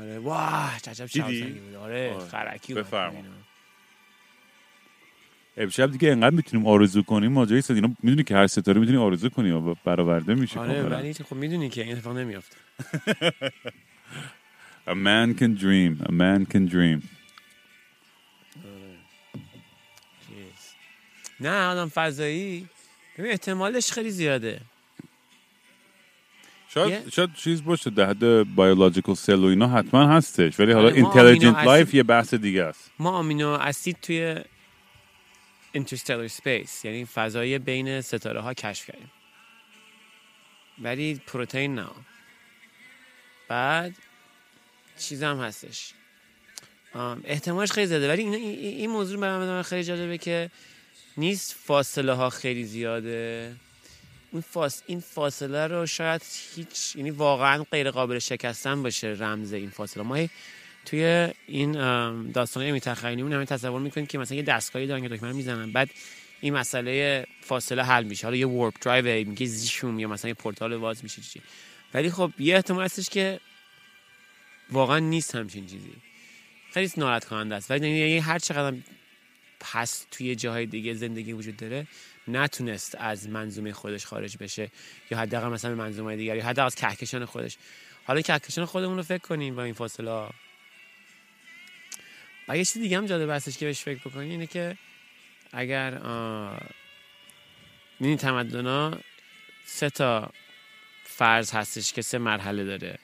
آره 0.00 0.18
واه؟ 0.18 0.78
شب 0.78 1.06
بود 1.26 1.76
آره 1.76 2.12
آره. 2.14 2.28
خرکی 2.28 2.74
بفرما. 2.74 3.20
بود. 3.20 3.24
امشب 5.56 5.90
دیگه 5.90 6.10
انقدر 6.10 6.36
می‌تونیم 6.36 6.66
آرزو 6.66 7.02
کنیم 7.02 7.32
ماجرای 7.32 7.62
اینا 7.68 7.90
می‌دونی 8.02 8.24
که 8.24 8.34
هر 8.34 8.46
ستاره 8.46 8.80
می‌تونی 8.80 8.98
آرزو 8.98 9.28
کنی 9.28 9.50
و 9.50 9.74
برآورده 9.84 10.34
میشه 10.34 10.60
آره. 10.60 10.82
ولی 10.82 11.12
خب 11.12 11.36
می‌دونی 11.36 11.68
که 11.68 11.82
این 11.82 11.92
اتفاق 11.92 12.16
نمیافته 12.16 12.56
A 14.86 14.94
man 14.94 15.34
can 15.40 15.54
dream 15.62 15.92
a 16.08 16.12
man 16.12 16.40
can 16.52 16.64
dream 16.74 17.00
چیز. 20.28 20.74
نه 21.40 21.66
آدم 21.66 21.88
فضایی 21.88 22.68
ببین 23.18 23.30
احتمالش 23.30 23.92
خیلی 23.92 24.10
زیاده 24.10 24.60
شاید 26.74 26.90
یه- 27.04 27.10
شاید 27.10 27.34
چیز 27.34 27.64
باشه 27.64 27.90
در 27.90 28.08
حد 28.10 28.24
biological 28.56 29.14
cell 29.14 29.34
و 29.38 29.44
اینا 29.44 29.68
حتما 29.68 30.08
هستش 30.08 30.60
ولی 30.60 30.72
حالا 30.72 30.86
آره، 30.86 30.96
intelligent 30.96 31.54
alien 31.54 31.70
life 31.70 31.94
یه 31.94 32.02
بحث 32.02 32.34
دیگه 32.34 32.62
است. 32.64 32.90
ما 32.98 33.10
amino 33.10 33.48
acid 33.48 33.96
توی 34.02 34.36
interstellar 35.72 36.28
space 36.28 36.84
یعنی 36.84 37.04
فضای 37.04 37.58
بین 37.58 38.00
ستاره 38.00 38.40
ها 38.40 38.54
کشف 38.54 38.86
کردیم. 38.86 39.10
ولی 40.82 41.20
پروتئین 41.26 41.74
نه. 41.74 41.86
بعد 43.48 43.96
چیز 44.98 45.22
هم 45.22 45.40
هستش 45.40 45.92
احتمالش 47.24 47.72
خیلی 47.72 47.86
زیاده. 47.86 48.08
ولی 48.08 48.22
این, 48.22 48.34
این, 48.34 48.90
موضوع 48.90 49.20
برای 49.20 49.46
من 49.46 49.62
خیلی 49.62 49.84
جالبه 49.84 50.18
که 50.18 50.50
نیست 51.16 51.56
فاصله 51.64 52.12
ها 52.12 52.30
خیلی 52.30 52.64
زیاده. 52.64 53.52
این, 54.32 54.42
فاس 54.42 54.82
این 54.86 55.00
فاصله 55.00 55.66
رو 55.66 55.86
شاید 55.86 56.22
هیچ 56.56 56.96
یعنی 56.96 57.10
واقعا 57.10 57.64
غیر 57.72 57.90
قابل 57.90 58.18
شکستن 58.18 58.82
باشه 58.82 59.16
رمز 59.18 59.52
این 59.52 59.70
فاصله. 59.70 60.02
ما 60.02 60.26
توی 60.84 61.28
این 61.46 61.72
داستان 62.32 62.62
علمی 62.62 62.80
تخیلیمون 62.80 63.32
همین 63.32 63.46
تصور 63.46 63.80
می‌کنیم 63.80 64.06
که 64.06 64.18
مثلا 64.18 64.36
یه 64.36 64.42
دستگاهی 64.42 64.86
دارن 64.86 65.02
که 65.02 65.08
دکمه 65.08 65.32
می‌زنن 65.32 65.72
بعد 65.72 65.90
این 66.40 66.54
مسئله 66.54 67.26
فاصله 67.40 67.82
حل 67.82 68.04
میشه. 68.04 68.26
حالا 68.26 68.36
یه 68.36 68.46
warp 68.46 68.74
drive 68.80 69.28
میگه 69.28 69.46
زیشوم 69.46 69.98
یا 69.98 70.08
مثلا 70.08 70.28
یه 70.28 70.34
پورتال 70.34 70.76
باز 70.76 71.02
میشه 71.02 71.22
چی 71.22 71.42
ولی 71.94 72.10
خب 72.10 72.32
یه 72.38 72.54
احتمال 72.54 72.84
هستش 72.84 73.08
که 73.08 73.40
واقعا 74.70 74.98
نیست 74.98 75.34
همچین 75.34 75.66
چیزی. 75.66 75.92
خیلی 76.74 76.90
ناراحت 76.96 77.24
کننده 77.24 77.54
است. 77.54 77.70
ولی 77.70 77.88
یعنی 77.88 78.18
هر 78.18 78.38
چقدر 78.38 78.76
پس 79.60 80.06
توی 80.10 80.34
جاهای 80.34 80.66
دیگه 80.66 80.94
زندگی 80.94 81.32
وجود 81.32 81.56
داره 81.56 81.86
نتونست 82.36 82.94
از 82.94 83.28
منظومه 83.28 83.72
خودش 83.72 84.06
خارج 84.06 84.36
بشه 84.40 84.70
یا 85.10 85.18
حداقل 85.18 85.48
مثلا 85.48 85.74
منظومه 85.74 86.16
دیگر 86.16 86.36
یا 86.36 86.46
حداقل 86.46 86.66
از 86.66 86.74
کهکشان 86.74 87.24
خودش. 87.24 87.56
حالا 88.04 88.20
کهکشان 88.20 88.64
خودمون 88.64 88.96
رو 88.96 89.02
فکر 89.02 89.18
کنیم 89.18 89.56
با 89.56 89.62
این 89.62 89.74
فاصله. 89.74 90.28
و 92.48 92.56
یه 92.56 92.64
چیز 92.64 92.82
دیگه 92.82 92.96
هم 92.96 93.06
جالب 93.06 93.30
هستش 93.30 93.58
که 93.58 93.66
بهش 93.66 93.80
فکر 93.80 93.98
بکنی 93.98 94.30
اینه 94.30 94.46
که 94.46 94.76
اگر 95.52 96.00
این 98.00 98.16
تمدن 98.16 98.66
ها 98.66 98.98
سه 99.64 99.90
تا 99.90 100.30
فرض 101.04 101.50
هستش 101.50 101.92
که 101.92 102.02
سه 102.02 102.18
مرحله 102.18 102.64
داره. 102.64 102.98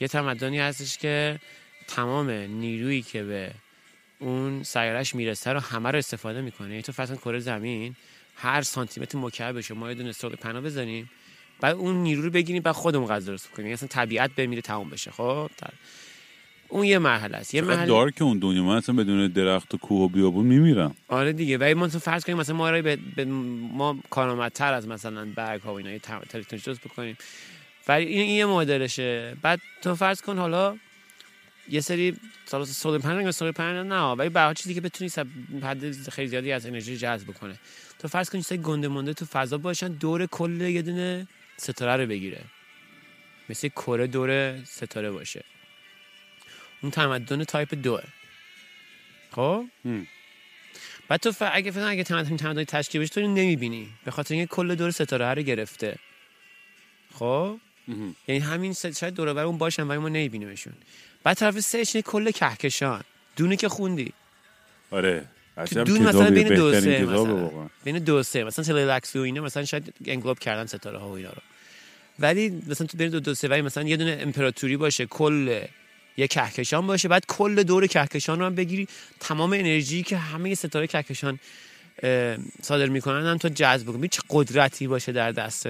یه 0.00 0.08
تمدنی 0.08 0.58
هستش 0.58 0.98
که 0.98 1.40
تمام 1.88 2.30
نیرویی 2.30 3.02
که 3.02 3.22
به 3.22 3.54
اون 4.18 4.62
سیارش 4.62 5.14
می‌رسه 5.14 5.52
رو 5.52 5.60
همه 5.60 5.90
رو 5.90 5.98
استفاده 5.98 6.40
می‌کنه. 6.40 6.68
یعنی 6.68 6.82
تو 6.82 6.92
کن 6.92 7.16
کره 7.16 7.38
زمین 7.38 7.96
هر 8.34 8.62
سانتی 8.62 9.00
متر 9.00 9.18
مکعبش 9.18 9.66
رو 9.66 9.76
ما 9.76 9.88
یه 9.88 9.94
دونه 9.94 10.12
سول 10.12 10.34
پناه 10.36 10.60
بزنیم. 10.62 11.10
بعد 11.60 11.76
اون 11.76 11.96
نیرو 11.96 12.22
رو 12.22 12.30
بگیریم 12.30 12.62
بعد 12.62 12.74
خودمون 12.74 13.08
غذا 13.08 13.26
درست 13.32 13.50
کنیم. 13.50 13.66
یعنی 13.66 13.74
اصلا 13.74 13.88
طبیعت 13.88 14.30
بمیره 14.36 14.62
تمام 14.62 14.90
بشه. 14.90 15.10
خب 15.10 15.50
اون 16.68 16.84
یه 16.84 16.98
مرحله 16.98 17.36
است. 17.36 17.54
یه 17.54 17.62
مرحله 17.62 17.86
دار 17.86 18.10
که 18.10 18.24
اون 18.24 18.38
دنیا. 18.38 18.62
من 18.62 18.76
اصلا 18.76 18.94
بدون 18.94 19.28
درخت 19.28 19.74
و 19.74 19.76
کوه 19.78 20.02
و 20.02 20.08
بیابون 20.08 20.46
میمیرم. 20.46 20.94
آره 21.08 21.32
دیگه. 21.32 21.58
ولی 21.58 21.74
ما 21.74 21.88
فرض 21.88 22.24
کنیم 22.24 22.38
مثلا 22.38 22.56
ما 22.56 22.70
رو 22.70 22.82
به, 22.82 22.98
به 23.16 23.24
ما 23.24 23.98
کارآمدتر 24.10 24.72
از 24.72 24.88
مثلا 24.88 25.24
برگ 25.34 25.60
ها 25.60 25.74
و 25.74 25.76
اینا 25.76 25.90
یه 25.90 25.98
ت- 25.98 26.28
تلکترونیک 26.28 26.64
درست 26.64 26.80
بکنیم. 26.80 27.16
ولی 27.88 28.04
این, 28.04 28.30
یه 28.30 28.46
مدلشه. 28.46 29.36
بعد 29.42 29.60
تو 29.82 29.94
فرض 29.94 30.20
کن 30.22 30.38
حالا 30.38 30.76
یه 31.68 31.80
سری 31.80 32.16
سال 32.44 32.64
سول 32.64 32.98
پنل 32.98 33.22
یا 33.22 33.32
سول 33.32 33.52
پنل 33.52 33.86
نه 33.86 34.02
ولی 34.02 34.28
به 34.28 34.40
هر 34.40 34.54
چیزی 34.54 34.74
که 34.74 34.80
بتونی 34.80 35.10
حد 35.62 36.08
خیلی 36.08 36.28
زیادی 36.28 36.52
از 36.52 36.66
انرژی 36.66 36.96
جذب 36.96 37.30
کنه 37.30 37.58
تو 38.02 38.08
فرض 38.08 38.30
کن 38.30 38.38
چیزای 38.38 38.58
گنده 38.58 38.88
مونده 38.88 39.14
تو 39.14 39.24
فضا 39.24 39.58
باشن 39.58 39.88
دور 39.88 40.26
کل 40.26 40.60
یه 40.60 40.82
دونه 40.82 41.26
ستاره 41.56 42.02
رو 42.02 42.08
بگیره. 42.08 42.40
مثل 43.48 43.68
کره 43.68 44.06
دور 44.06 44.64
ستاره 44.64 45.10
باشه. 45.10 45.44
اون 46.82 46.92
تمدن 46.92 47.44
تایپ 47.44 47.74
دوه 47.74 48.02
خب. 49.30 49.66
بعد 51.08 51.20
تو 51.20 51.32
ف... 51.32 51.42
اگه 51.52 51.70
فکر 51.70 51.80
اگه 51.80 52.02
تمدن 52.02 52.36
تمدن 52.36 52.64
تشکیل 52.64 53.00
بشه 53.00 53.14
تو 53.14 53.20
اینو 53.20 53.34
نمی‌بینی. 53.34 53.88
به 54.04 54.10
خاطر 54.10 54.34
اینکه 54.34 54.54
کل 54.54 54.74
دور 54.74 54.90
ستاره 54.90 55.34
رو 55.34 55.42
گرفته. 55.42 55.96
خب؟ 57.14 57.60
یعنی 58.28 58.40
همین 58.40 58.72
ست... 58.72 58.98
شاید 58.98 59.14
دور 59.14 59.38
اون 59.38 59.58
باشن 59.58 59.82
ولی 59.82 59.98
ما 59.98 60.08
نمیبینیمشون. 60.08 60.72
بعد 61.22 61.36
طرف 61.36 61.74
اینه 61.74 62.02
کل 62.02 62.30
کهکشان. 62.30 63.04
دونه 63.36 63.56
که 63.56 63.68
خوندی. 63.68 64.12
آره. 64.90 65.24
عجب 65.56 65.84
دون 65.84 66.02
مثلا 66.02 66.30
بین 66.30 66.48
دو 66.48 66.80
سه 66.80 67.02
مثلا. 67.04 67.50
بین 67.84 67.98
دو 67.98 68.22
سه 68.22 68.44
مثلا 68.44 68.64
تللاکس 68.64 69.16
و 69.16 69.18
اینا 69.18 69.42
مثلا 69.42 69.64
شاید 69.64 69.94
انگلوب 70.06 70.38
کردن 70.38 70.66
ستاره 70.66 70.98
ها 70.98 71.08
و 71.08 71.12
اینا 71.12 71.30
رو. 71.30 71.42
ولی 72.18 72.62
مثلا 72.66 72.86
تو 72.86 72.98
بین 72.98 73.08
دو 73.08 73.20
دو 73.20 73.34
سه 73.34 73.48
ولی 73.48 73.62
مثلا 73.62 73.88
یه 73.88 73.96
دونه 73.96 74.18
امپراتوری 74.20 74.76
باشه 74.76 75.06
کل 75.06 75.60
یه 76.16 76.26
کهکشان 76.26 76.86
باشه 76.86 77.08
بعد 77.08 77.24
کل 77.28 77.62
دور 77.62 77.86
کهکشان 77.86 78.38
رو 78.38 78.46
هم 78.46 78.54
بگیری. 78.54 78.88
تمام 79.20 79.52
انرژی 79.52 80.02
که 80.02 80.16
همه 80.16 80.54
ستاره 80.54 80.86
کهکشان 80.86 81.38
صادر 82.62 82.86
می‌کنن 82.86 83.26
هم 83.26 83.38
تو 83.38 83.48
جذب 83.48 83.86
کنی 83.86 84.08
چه 84.08 84.22
قدرتی 84.30 84.86
باشه 84.86 85.12
در 85.12 85.32
دست 85.32 85.66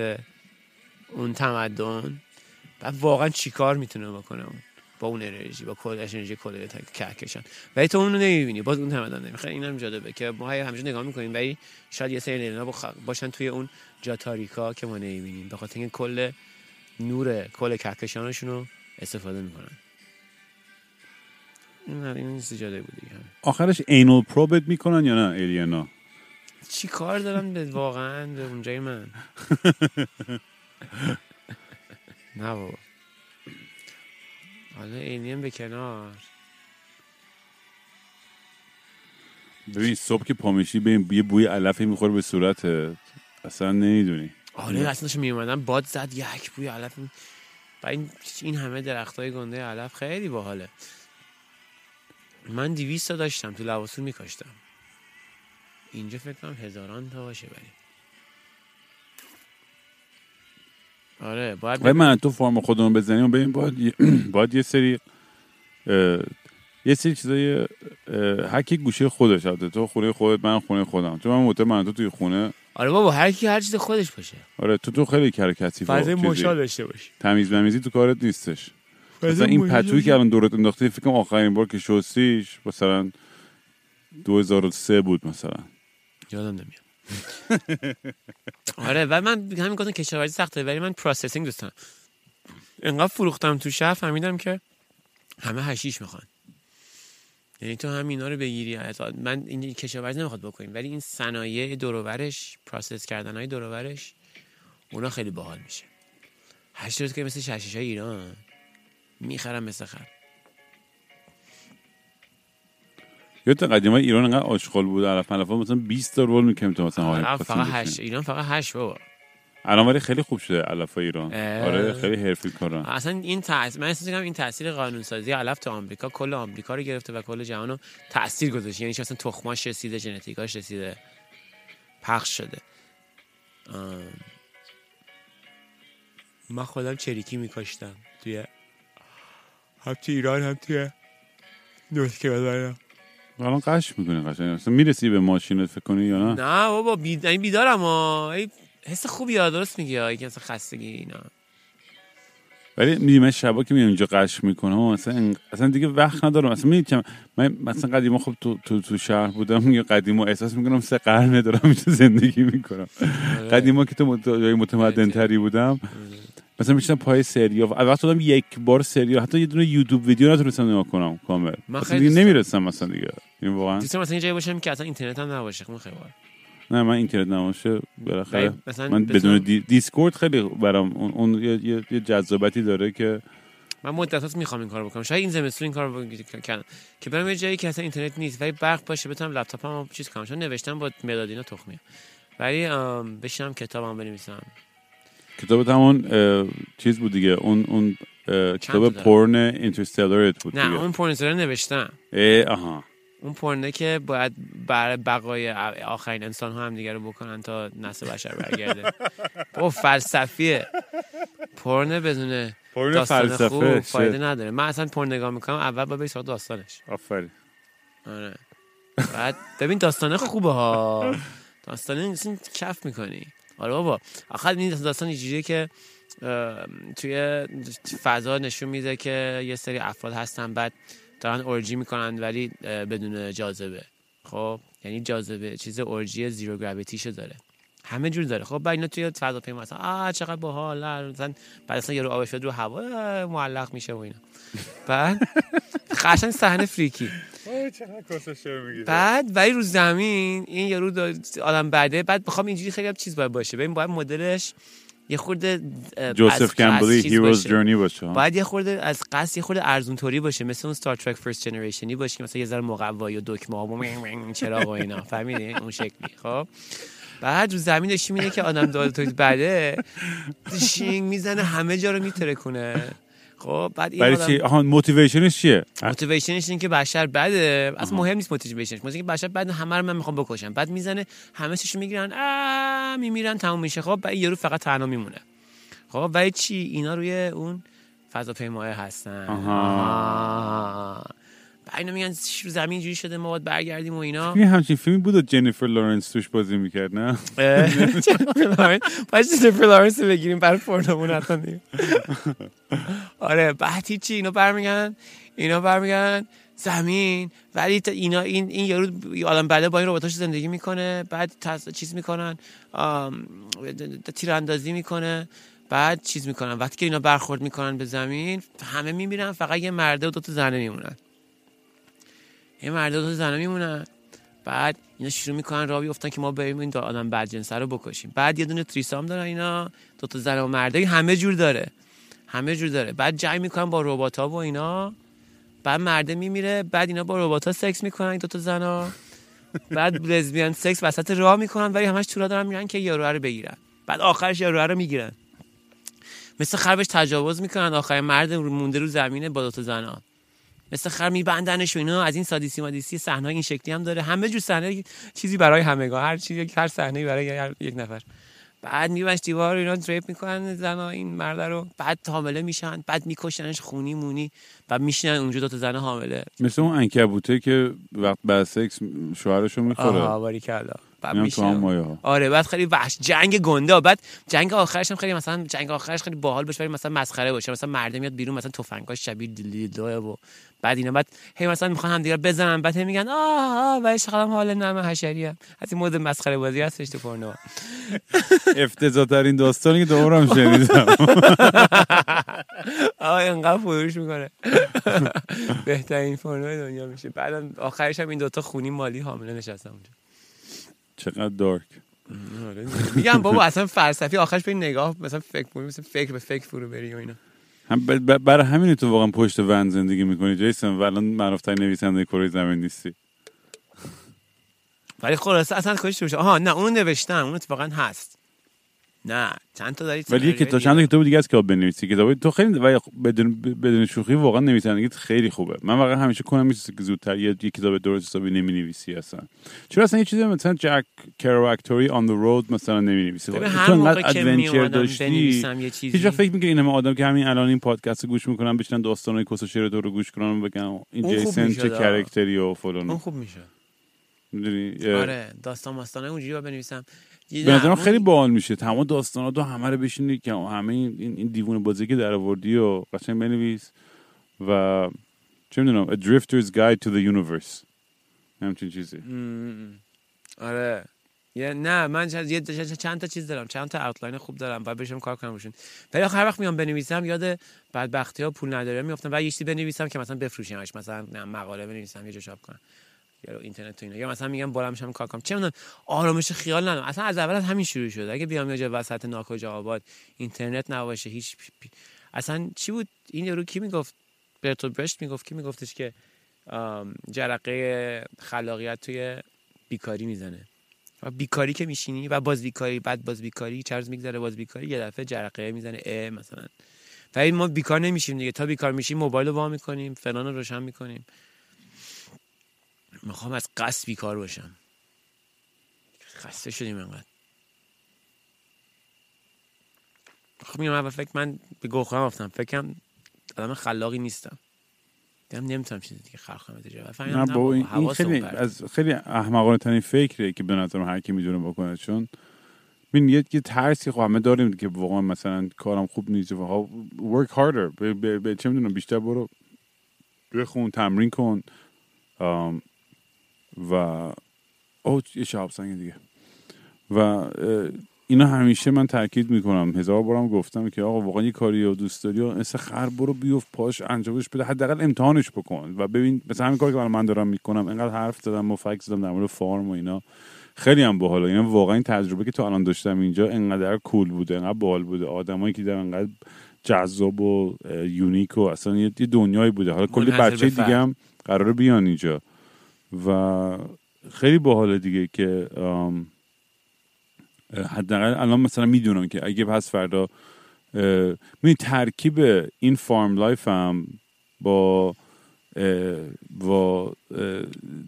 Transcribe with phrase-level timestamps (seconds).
[1.11, 2.21] اون تمدن.
[2.81, 4.63] بعد واقعا چیکار می‌تونه بکنه اون؟
[5.03, 7.43] با اون انرژی با کل انرژی کل کهکشان.
[7.77, 11.03] ولی تو اونو نمی‌بینی باز اون تمدن نمی‌خواد اینم جالبه که ما هی همیشه نگاه
[11.03, 11.59] می‌کنیم ولی
[11.91, 13.69] شاید یه سری بخ- باشن توی اون
[14.03, 15.49] جا تاریکا که ما نمی‌بینیم.
[15.49, 16.31] به خاطر اینکه کل
[17.01, 18.67] نور کل کهکشانشون رو
[18.99, 19.71] استفاده می‌کنن.
[21.87, 23.13] این این جالب بود دیگه.
[23.43, 25.89] آخرش اینول پروبت می‌کنن یا نه ایلینا
[26.69, 29.07] چی کار دارم به واقعا به اونجای من؟
[32.37, 32.79] نه بابا.
[34.77, 36.17] حالا اینیم به کنار.
[39.75, 42.97] ببین صبح که پامیشی به یه بوی علفی می‌خوره به صورتت.
[43.45, 44.31] اصلا نمی‌دونی.
[44.55, 46.99] آره اصلا داشتم می اومدم باد زد یک بوی علف
[47.83, 48.11] و این
[48.43, 50.69] این همه درخت های گنده علف خیلی باحاله.
[52.49, 54.51] من دیویست تا داشتم تو لباسون میکاشتم.
[55.93, 57.82] اینجا فکر کنم هزاران تا باشه ولی.
[61.23, 63.95] آره باید من تو فرم خودمون بزنیم و ببین باید, یه-
[64.33, 64.99] باید یه سری
[66.87, 67.67] یه سری چیزای
[68.51, 71.19] هر کی گوشه خودش البته تو خونه خودت من خونه خودم.
[71.19, 72.53] تو من مطمئن من تو توی خونه.
[72.75, 74.37] آره بابا هر کی هر چیز خودش باشه.
[74.59, 76.15] آره تو تو خیلی کر کثیف فضای.
[76.15, 77.11] مشا داشته باشی.
[77.21, 78.71] تمیز ممیزی تو کارت نیستش.
[79.23, 83.11] مثلا این پتویی که الان دورت انداختی فکر کنم آخرین بار که شستیش مثلا
[84.25, 85.65] 2003 بود مثلا.
[86.33, 86.82] یادم نمیاد.
[88.89, 91.75] آره و من همین گفتم کشاورزی سخته ولی من processing دوست دارم.
[92.83, 94.61] انقدر فروختم تو شهر فهمیدم که
[95.41, 96.23] همه حشیش می‌خوان.
[97.61, 98.79] یعنی تو هم اینا رو بگیری
[99.19, 104.15] من این کشاورزی نمی‌خواد بکنیم ولی این صنایع دوروبرش process کردن های دوروبرش
[104.93, 105.85] اونا خیلی باحال میشه.
[106.75, 108.37] هشت روز که مثل حشیش های ایران
[109.21, 110.07] می‌خرم مثل خر.
[113.47, 117.05] یادت قدیما ایران انقدر آشغال بود علف ملفا مثلا 20 تا رول می‌کنیم تو مثلا
[117.05, 117.75] خواستیم فقط بشینیم.
[117.75, 118.99] هشت ایران فقط هشت بابا.
[119.65, 121.35] الان ولی خیلی خوب شده علف ایران.
[121.35, 121.67] اه.
[121.67, 122.83] آره خیلی حرفی کارن.
[122.87, 126.83] اصلا این تاثیر من احساس می‌کنم این تاثیر قانونسازی علف تو آمریکا کل آمریکا رو
[126.83, 127.79] گرفته و کل جهان رو
[128.11, 128.83] تاثیر گذاشته.
[128.83, 130.97] یعنی اصلا تخماش رسیده ژنتیکاش رسیده.
[132.03, 132.59] پخش شده.
[133.75, 134.03] آم.
[136.51, 138.45] من خودم چریکی میکاشتم توی
[139.85, 140.91] هم توی ایران هم توی
[141.93, 142.75] نورت کرولاینه
[143.47, 144.49] الان قش می‌کنی قشنگ.
[144.49, 147.27] اصلا می‌رسی به ماشینت فکر کنی یا نه؟ نه بابا بید...
[147.27, 148.33] این بیدارم ها.
[148.33, 148.49] ای
[148.87, 151.21] حس خوبی ها درست میگی ها که اصلا خستگی اینا.
[152.79, 156.51] ولی میدی من شبا که میام اینجا قش می‌کنم اصلا اصلا دیگه وقت ندارم.
[156.51, 157.03] اصلا می‌دید که
[157.37, 161.41] من مثلا قدیما خب تو, تو, تو شهر بودم یا قدیما احساس می‌کنم سه قرن
[161.41, 162.87] دارم اینجا زندگی می‌کنم.
[163.01, 163.49] آره.
[163.49, 164.17] قدیما که تو.
[164.17, 165.81] جای متمدن تری بودم.
[166.61, 170.71] مثلا میشتم پای سریا وقت دادم یک بار سریا حتی یه دونه یوتیوب ویدیو نتونستم
[170.71, 171.55] نگاه کنم کامل.
[171.69, 172.21] من خیلی دیگه.
[172.21, 173.09] نمی‌رسم مثلا دیگه.
[173.43, 173.79] این واقعا.
[173.79, 175.65] دوست دارم مثلا جایی باشم که اصلا اینترنت هم نباشه.
[175.65, 175.97] خب خیلی
[176.71, 177.81] نه من اینترنت نباشه.
[177.99, 179.61] بالاخره من بدون دی...
[179.61, 183.23] دیسکورد خیلی برام اون, اون یه, یه, یه جذابیتی داره که
[183.85, 185.03] من مدت می‌خوام این کارو بکنم.
[185.03, 186.65] شاید این زمستون این کارو بکنم
[187.01, 188.43] که برم یه جایی که اصلا اینترنت نیست.
[188.43, 190.25] ولی برق باشه بتونم لپتاپم چیز کنم.
[190.25, 191.81] چون نوشتم با مدادینا تخمیه.
[192.41, 192.69] ولی
[193.23, 194.43] بشینم کتابم بنویسم.
[195.43, 196.09] کتاب همون
[196.79, 197.99] چیز بود دیگه اون اون
[198.59, 200.81] کتاب؟ پورن اینترستلرت بود نه دیگه.
[200.81, 201.93] اون پورنسر نوشتم.
[202.13, 202.85] اه، آها.
[203.23, 204.33] اون پرنه که باید
[204.67, 205.51] بر بقای
[205.85, 208.93] آخرین انسان ها هم دیگه رو بکنن تا نسل بشر برگرده.
[209.61, 210.67] با فلسفیه.
[211.65, 213.81] پرنه بدون پورن داستان فلسفه خوب.
[213.81, 214.51] فایده نداره.
[214.51, 216.81] من اصلا پرن نگاه می‌کنم اول بری سراغ داستانش.
[216.89, 217.31] آفرین.
[218.07, 218.35] آره.
[219.15, 221.15] بعد ببین داستانه خوبه ها.
[221.67, 223.27] داستانه اصلا کف می‌کنی.
[223.59, 223.99] آره بابا.
[224.29, 225.71] آخر این داستان اینجوریه که
[226.97, 227.47] توی
[228.03, 230.73] فضا نشون میده که یه سری افراد هستن بعد
[231.21, 233.85] دارن اورجی می‌کنن ولی بدون جاذبه.
[234.25, 237.37] خب؟ یعنی جاذبه چیز اورجی زیرو گراویتیشو داره.
[237.85, 238.45] همه جور داره.
[238.45, 241.33] خب بعد اینا توی فضاپیما مثلا آ چقدر باحال مثلا
[241.67, 242.81] بعد اصلا یه رو آب شد رو هوا
[243.27, 244.17] معلق میشه و اینا.
[244.87, 245.29] بعد
[246.05, 247.09] قشنگ صحنه فریکی.
[248.87, 251.13] بعد ولی رو زمین این یارو
[251.43, 253.57] آدم بعده بعد بخوام اینجوری خیلی هم چیز باید باشه.
[253.57, 254.55] ببین باید مدلش
[255.09, 255.61] یه خورده
[256.15, 257.47] جوزف کمبلی هیروز.
[257.47, 258.07] جرنی باشه.
[258.07, 260.45] باید یه خورده از قصد یه خورده ارزون توری باشه.
[260.45, 263.67] مثل اون ستار ترک فرست جنریشنی باشه که مثلا یه ذره مقوایی و دکمه ها
[263.67, 265.03] و چراغ و اینا.
[265.03, 266.09] فهمیدی؟ اون شکلی.
[266.23, 266.49] خب؟
[267.23, 269.77] بعد رو زمین میده که آدم داده توی بعده
[270.61, 272.89] شینگ می‌زنه همه جا رو میترکونه.
[273.39, 277.07] خب بعد این برای آدم چی؟ آها motivation ش چیه؟ motivation ش این که بشر
[277.07, 277.73] بده.
[277.79, 280.53] اصلا مهم نیست motivation ش مثلا که بشر بعد همه رو من می‌خوام بکشم.
[280.53, 282.13] بعد می‌زنه همه چیشو می‌گیرن.
[282.13, 283.83] آ میمیرن تموم میشه.
[283.83, 285.19] خب بعد یارو فقط تنها میمونه.
[285.89, 287.63] خب ولی چی؟ اینا روی اون
[288.13, 289.27] فضاپیماه هستن.
[289.27, 289.61] آها.
[289.61, 291.05] آها.
[291.79, 292.13] اینا میگن
[292.47, 294.35] زمین اینجوری شده ما باید برگردیم و اینا.
[294.37, 297.19] یه همچین فیلمی بود و جنیفر لورنس توش بازی می‌کرد نه؟
[299.13, 301.43] باید جنیفر لارنس رو بگیریم برای پورنمون حتما
[303.21, 304.97] آره بعد هیچی اینا برمیگردن
[305.37, 306.27] اینا برمیگردن.
[306.57, 308.89] زمین ولی اینا این این یارو
[309.27, 311.33] آدم بله با این رباتاش زندگی می‌کنه بعد.
[311.75, 312.39] چیز می‌کنن
[314.15, 315.29] تیراندازی می‌کنه
[315.69, 316.53] بعد چیز می‌کنن.
[316.53, 318.43] وقتی که اینا برخورد می‌کنن به زمین
[318.73, 320.97] همه میمیرن فقط یه مرده و دو تا زنه میمونن.
[322.63, 323.85] یه مرده و دو تا زنه میمونن.
[324.45, 328.13] بعد اینا شروع می‌کنن راه بیفتن که ما بریم این دو آدم بدجنسه رو بکشیم.
[328.15, 329.71] بعد یه دونه تریسام دارن اینا.
[329.99, 330.87] دو تا زن و مرده.
[330.87, 331.67] همه جور داره.
[332.27, 332.93] همه جور داره.
[332.93, 334.95] بعد جنگ می‌کنن با ربات ها و اینا.
[335.65, 336.63] بعد مرده میمیره.
[336.63, 338.89] بعد اینا با ربات ها سکس می‌کنن این دو تا زنا
[339.71, 343.57] بعد لزبیان سکس وسط راه می‌کنن ولی همش تورا دارن میرن که یارو رو بگیرن.
[343.87, 345.13] بعد آخرش یارو رو می‌گیرن.
[346.41, 347.75] مثل خربش تجاوز می‌کنن.
[347.75, 350.03] آخر مرد مونده رو زمینه با دو تا زنا
[350.73, 352.03] مثل خر میبندنش و اینا.
[352.03, 354.03] از این سادیسی مادیسی صحنه این شکلی هم داره.
[354.03, 358.03] همه جور صحنه چیزی برای همگان هر چیزی هر صحنه برای هر یک نفر.
[358.63, 361.67] بعد میبنش دیوار رو اینا rape می‌کنن زنا این مرد رو.
[361.79, 362.85] بعد حامله میشن.
[362.87, 364.31] بعد میکشنش خونی مونی
[364.69, 366.25] بعد میشینن اونجا دو تا زن حامله.
[366.41, 368.79] مثل اون عنکبوته که وقت بعد سکس
[369.17, 369.89] شوهرشو می‌خوره.
[369.89, 370.75] آها باریکلا.
[371.03, 373.81] بعد ها آره بعد خیلی وحش جنگ گنده.
[373.81, 373.99] بعد
[374.29, 377.53] جنگ آخرش هم خیلی مثلا جنگ آخرش خیلی باحال باشه ولی مثلا مسخره باشه.
[377.53, 380.17] مثلا مرده میاد بیرون مثلا تفنگاش شبیه dildo و
[380.63, 380.91] بعد اینا.
[380.93, 382.63] بعد هی مثلا می‌خوان همدیگه بزنن.
[382.63, 386.39] بعد هی میگن آه آه ولی چقدر حال نمه حشری هم از این مود مسخره
[386.39, 387.33] بازی هستش تو پورنو
[388.57, 390.87] افتضاح ترین داستانی که تو عمرم شنیدم.
[392.99, 394.31] آه اینقدر فروش می‌کنه.
[395.67, 397.09] بهترین پورنو دنیا میشه.
[397.09, 399.91] بعد آخرش هم این دوتا خونی مالی حامله نشستن اونجا.
[401.05, 401.63] چقدر دارک.
[402.95, 406.95] میگم بابا اصلا فلسفی آخرش به نگاه مثلا فکر مثلا فکر به فکر فرو بری
[406.95, 407.15] و اینا.
[407.71, 407.87] هم
[408.25, 412.61] برای همین تو واقعا پشت ون زندگی می‌کنی جیسن و الان معروفترین نویسنده کره زمین
[412.61, 412.95] نیستی.
[415.03, 417.25] ولی خلاصه اصلا شروع شد آها نه اون نوشتم.
[417.25, 418.19] اون اتفاقا هست.
[419.05, 420.59] نه چند تا داری ولی دیگه.
[420.59, 422.15] چند تا کتاب دیگه از که بنویسی کتاب.
[422.15, 425.57] تو خیلی و بدون بدون شوخی واقعا نویسندگیت خیلی خوبه.
[425.63, 429.21] من واقعا همیشه کنم میشه که زودتر یه, یه کتاب درست حسابی نمی نویسی اصلا.
[429.69, 430.85] چرا اصلا یه چیزی مثلا جک
[431.19, 435.61] کراکتوری آن the road مثلا نمی نویسی ببین تو هر موقع انقدر اومدم داشتی بنویسم
[435.61, 438.29] یه هیچ وقت فکر می‌کنی این همه آدم که همین الان این پادکست رو گوش
[438.29, 441.53] می‌کنن بشنن داستانای کس و شعر تو رو گوش کنن و بگن این اون جیسن
[441.53, 441.79] چه آه.
[441.79, 443.41] کرکتری و اون فلان خوب میشه
[444.33, 446.85] می‌دونی؟ آره داستان ماستانه اونجوری بنویسم.
[447.33, 448.57] به نظرم خیلی باحال میشه.
[448.57, 452.57] تمام داستانات رو همه رو بشینی که همه این این, دیوونه بازی که در آوردی
[452.57, 453.73] و قشنگ بنویس
[454.41, 454.91] و
[455.51, 457.65] چه می‌دونم A Drifter's Guide to the Universe.
[458.43, 458.99] همچین چیزی.
[460.39, 460.85] آره.
[461.35, 463.47] یه نه من چند, یه چند- تا چیز دارم.
[463.47, 464.63] چند تا اوتلاین خوب دارم.
[464.67, 465.53] و بشم کار کنم روشون.
[465.95, 467.41] ولی هر وقت میام بنویسم یاد
[467.75, 469.09] بدبختی ها پول نداره میافتم.
[469.13, 470.77] و یه چیزی بنویسم که مثلا بفروشمش.
[470.77, 472.61] مثلا نه مقاله بنویسم یه جا چاپ کنم.
[473.29, 473.99] یا اینترنت تو اینا.
[473.99, 475.21] یا مثلا میگم بالا میشم کار کنم.
[475.21, 475.53] چه می‌دونم
[475.87, 476.87] آرامش خیال ندارم.
[476.87, 478.09] اصلا از اول از همین شروع شد.
[478.11, 479.83] اگه بیام یه وسط ناکجا آباد
[480.17, 481.71] اینترنت نباشه هیچ پی-
[482.15, 483.95] اصلا چی بود؟ این یارو کی می‌گفت؟
[484.43, 485.93] برتولد برشت می‌گفت کی میگفتش که
[487.11, 489.17] جرقه خلاقیت توی
[489.69, 490.47] بیکاری می‌زنه.
[491.03, 494.67] و بیکاری که میشینی و باز بیکاری بعد باز بیکاری چه روز میگذره باز بیکاری
[494.67, 496.45] یه دفعه جرقه می‌زنه اه مثلا.
[497.17, 498.33] ولی ما بیکار نمیشیم دیگه.
[498.33, 501.07] تا بیکار میشیم موبایل رو وا می‌کنیم فلان رو روشن می‌کنیم.
[503.03, 504.57] می‌خوام از قصد بیکار باشم.
[506.15, 507.05] خسته شدیم انقدر.
[510.45, 512.77] خب میگم اول فکر من به گوه خورم افتم فکرم
[513.37, 514.39] آدم خلاقی نیستم.
[515.29, 516.63] دیدم نمی‌تونم چیزی دیگه خلق کنم
[516.99, 518.21] نه بابا این, خیلی.
[518.23, 521.77] از خیلی احمقانه ترین فکریه که به نظرم هر کی می‌دونه بکنه.
[521.77, 522.09] چون
[522.93, 526.33] ببین یه ترسی خب همه داریم که واقعا مثلا کارم خوب نیست.
[526.33, 527.81] و ها- work harder.
[528.21, 529.29] به, چه می‌دونم بیشتر برو
[530.33, 531.43] بخون تمرین کن.
[532.19, 532.63] آم،
[533.71, 533.75] و
[534.83, 535.95] او یه شهاب سنگ دیگه.
[536.91, 537.25] و
[538.07, 539.77] اینا همیشه من تاکید می‌کنم.
[539.77, 543.15] هزار بارم گفتم که آقا واقعا یه کاری رو دوست داری و مثل خر برو
[543.15, 544.45] بیفت پاش انجامش بده.
[544.45, 548.51] حداقل امتحانش بکن و ببین مثلا همین کاری که من دارم می‌کنم اینقدر حرف زدم
[548.51, 550.03] و فکس زدم در مورد فارم و اینا.
[550.57, 551.29] خیلی هم باحاله.
[551.29, 555.07] اینا واقعا این تجربه که تو الان داشتم اینجا انقدر کول بوده انقدر باحال بوده.
[555.07, 556.09] آدمایی که در انقدر
[556.65, 557.57] جذاب و
[557.87, 559.73] unique و اصلا یه دنیایی بوده.
[559.73, 560.49] حالا کلی بچه.
[560.51, 562.21] دیگه هم قراره بیان اینجا.
[563.07, 563.59] و
[564.11, 565.49] خیلی باحاله دیگه که
[567.69, 570.09] حداقل الان مثلا می‌دونم که اگه پس فردا
[571.43, 573.87] می ترکیب این farm life هم
[574.41, 574.95] با
[576.31, 576.93] با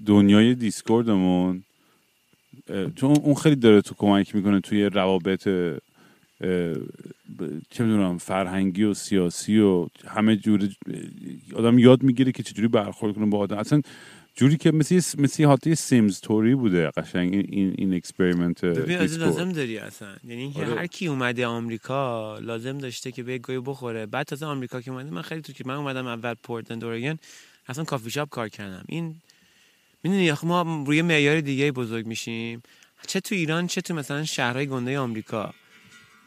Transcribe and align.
دنیای 0.06 0.54
دیسکوردمون 0.54 1.64
چون 2.96 3.16
اون 3.16 3.34
خیلی 3.34 3.56
داره 3.56 3.80
تو 3.80 3.94
کمک 3.94 4.34
می‌کنه 4.34 4.60
توی 4.60 4.84
روابط 4.84 5.44
چه 7.70 7.84
می‌دونم 7.84 8.18
فرهنگی 8.18 8.84
و 8.84 8.94
سیاسی 8.94 9.58
و 9.58 9.88
همه 10.06 10.36
جور 10.36 10.68
آدم 11.54 11.78
یاد 11.78 12.02
می‌گیره 12.02 12.32
که 12.32 12.42
چجوری 12.42 12.68
برخورد 12.68 13.14
کنه 13.14 13.26
با 13.26 13.38
آدم. 13.38 13.58
اصلا 13.58 13.82
جوری 14.36 14.56
که 14.56 14.72
مثل 14.72 15.22
مثل 15.22 15.44
حالت 15.44 15.74
Sims 15.74 16.20
story 16.20 16.54
بوده 16.54 16.90
قشنگ 16.90 17.34
این 17.34 17.74
این, 17.78 17.94
experiment 17.94 18.64
ببین 18.64 18.98
از. 18.98 19.18
لازم 19.18 19.52
داری 19.52 19.78
اصلا. 19.78 20.08
یعنی 20.24 20.42
اینکه 20.42 20.58
آره. 20.58 20.74
هر 20.74 20.86
کی 20.86 21.06
اومده 21.06 21.46
آمریکا 21.46 22.38
لازم 22.38 22.78
داشته 22.78 23.12
که 23.12 23.22
به 23.22 23.38
گهی 23.38 23.60
بخوره. 23.60 24.06
بعد 24.06 24.26
تازه 24.26 24.46
آمریکا 24.46 24.80
که 24.80 24.90
اومده 24.90 25.10
من 25.10 25.22
خیلی 25.22 25.42
تو 25.42 25.52
که 25.52 25.64
من 25.66 25.74
اومدم 25.74 26.06
اول 26.06 26.34
پورتلند 26.34 26.84
اورگن 26.84 27.18
اصلا 27.68 27.84
کافی 27.84 28.10
شاپ 28.10 28.28
کار 28.28 28.48
کردم. 28.48 28.84
این 28.88 29.14
می‌دونی 30.02 30.30
آخه 30.30 30.46
ما 30.46 30.84
روی 30.86 31.02
معیار 31.02 31.40
دیگه 31.40 31.72
بزرگ 31.72 32.06
میشیم. 32.06 32.62
چه 33.06 33.20
تو 33.20 33.34
ایران 33.34 33.66
چه 33.66 33.80
تو 33.80 33.94
مثلا 33.94 34.24
شهرهای 34.24 34.66
گنده 34.66 34.98
آمریکا. 34.98 35.54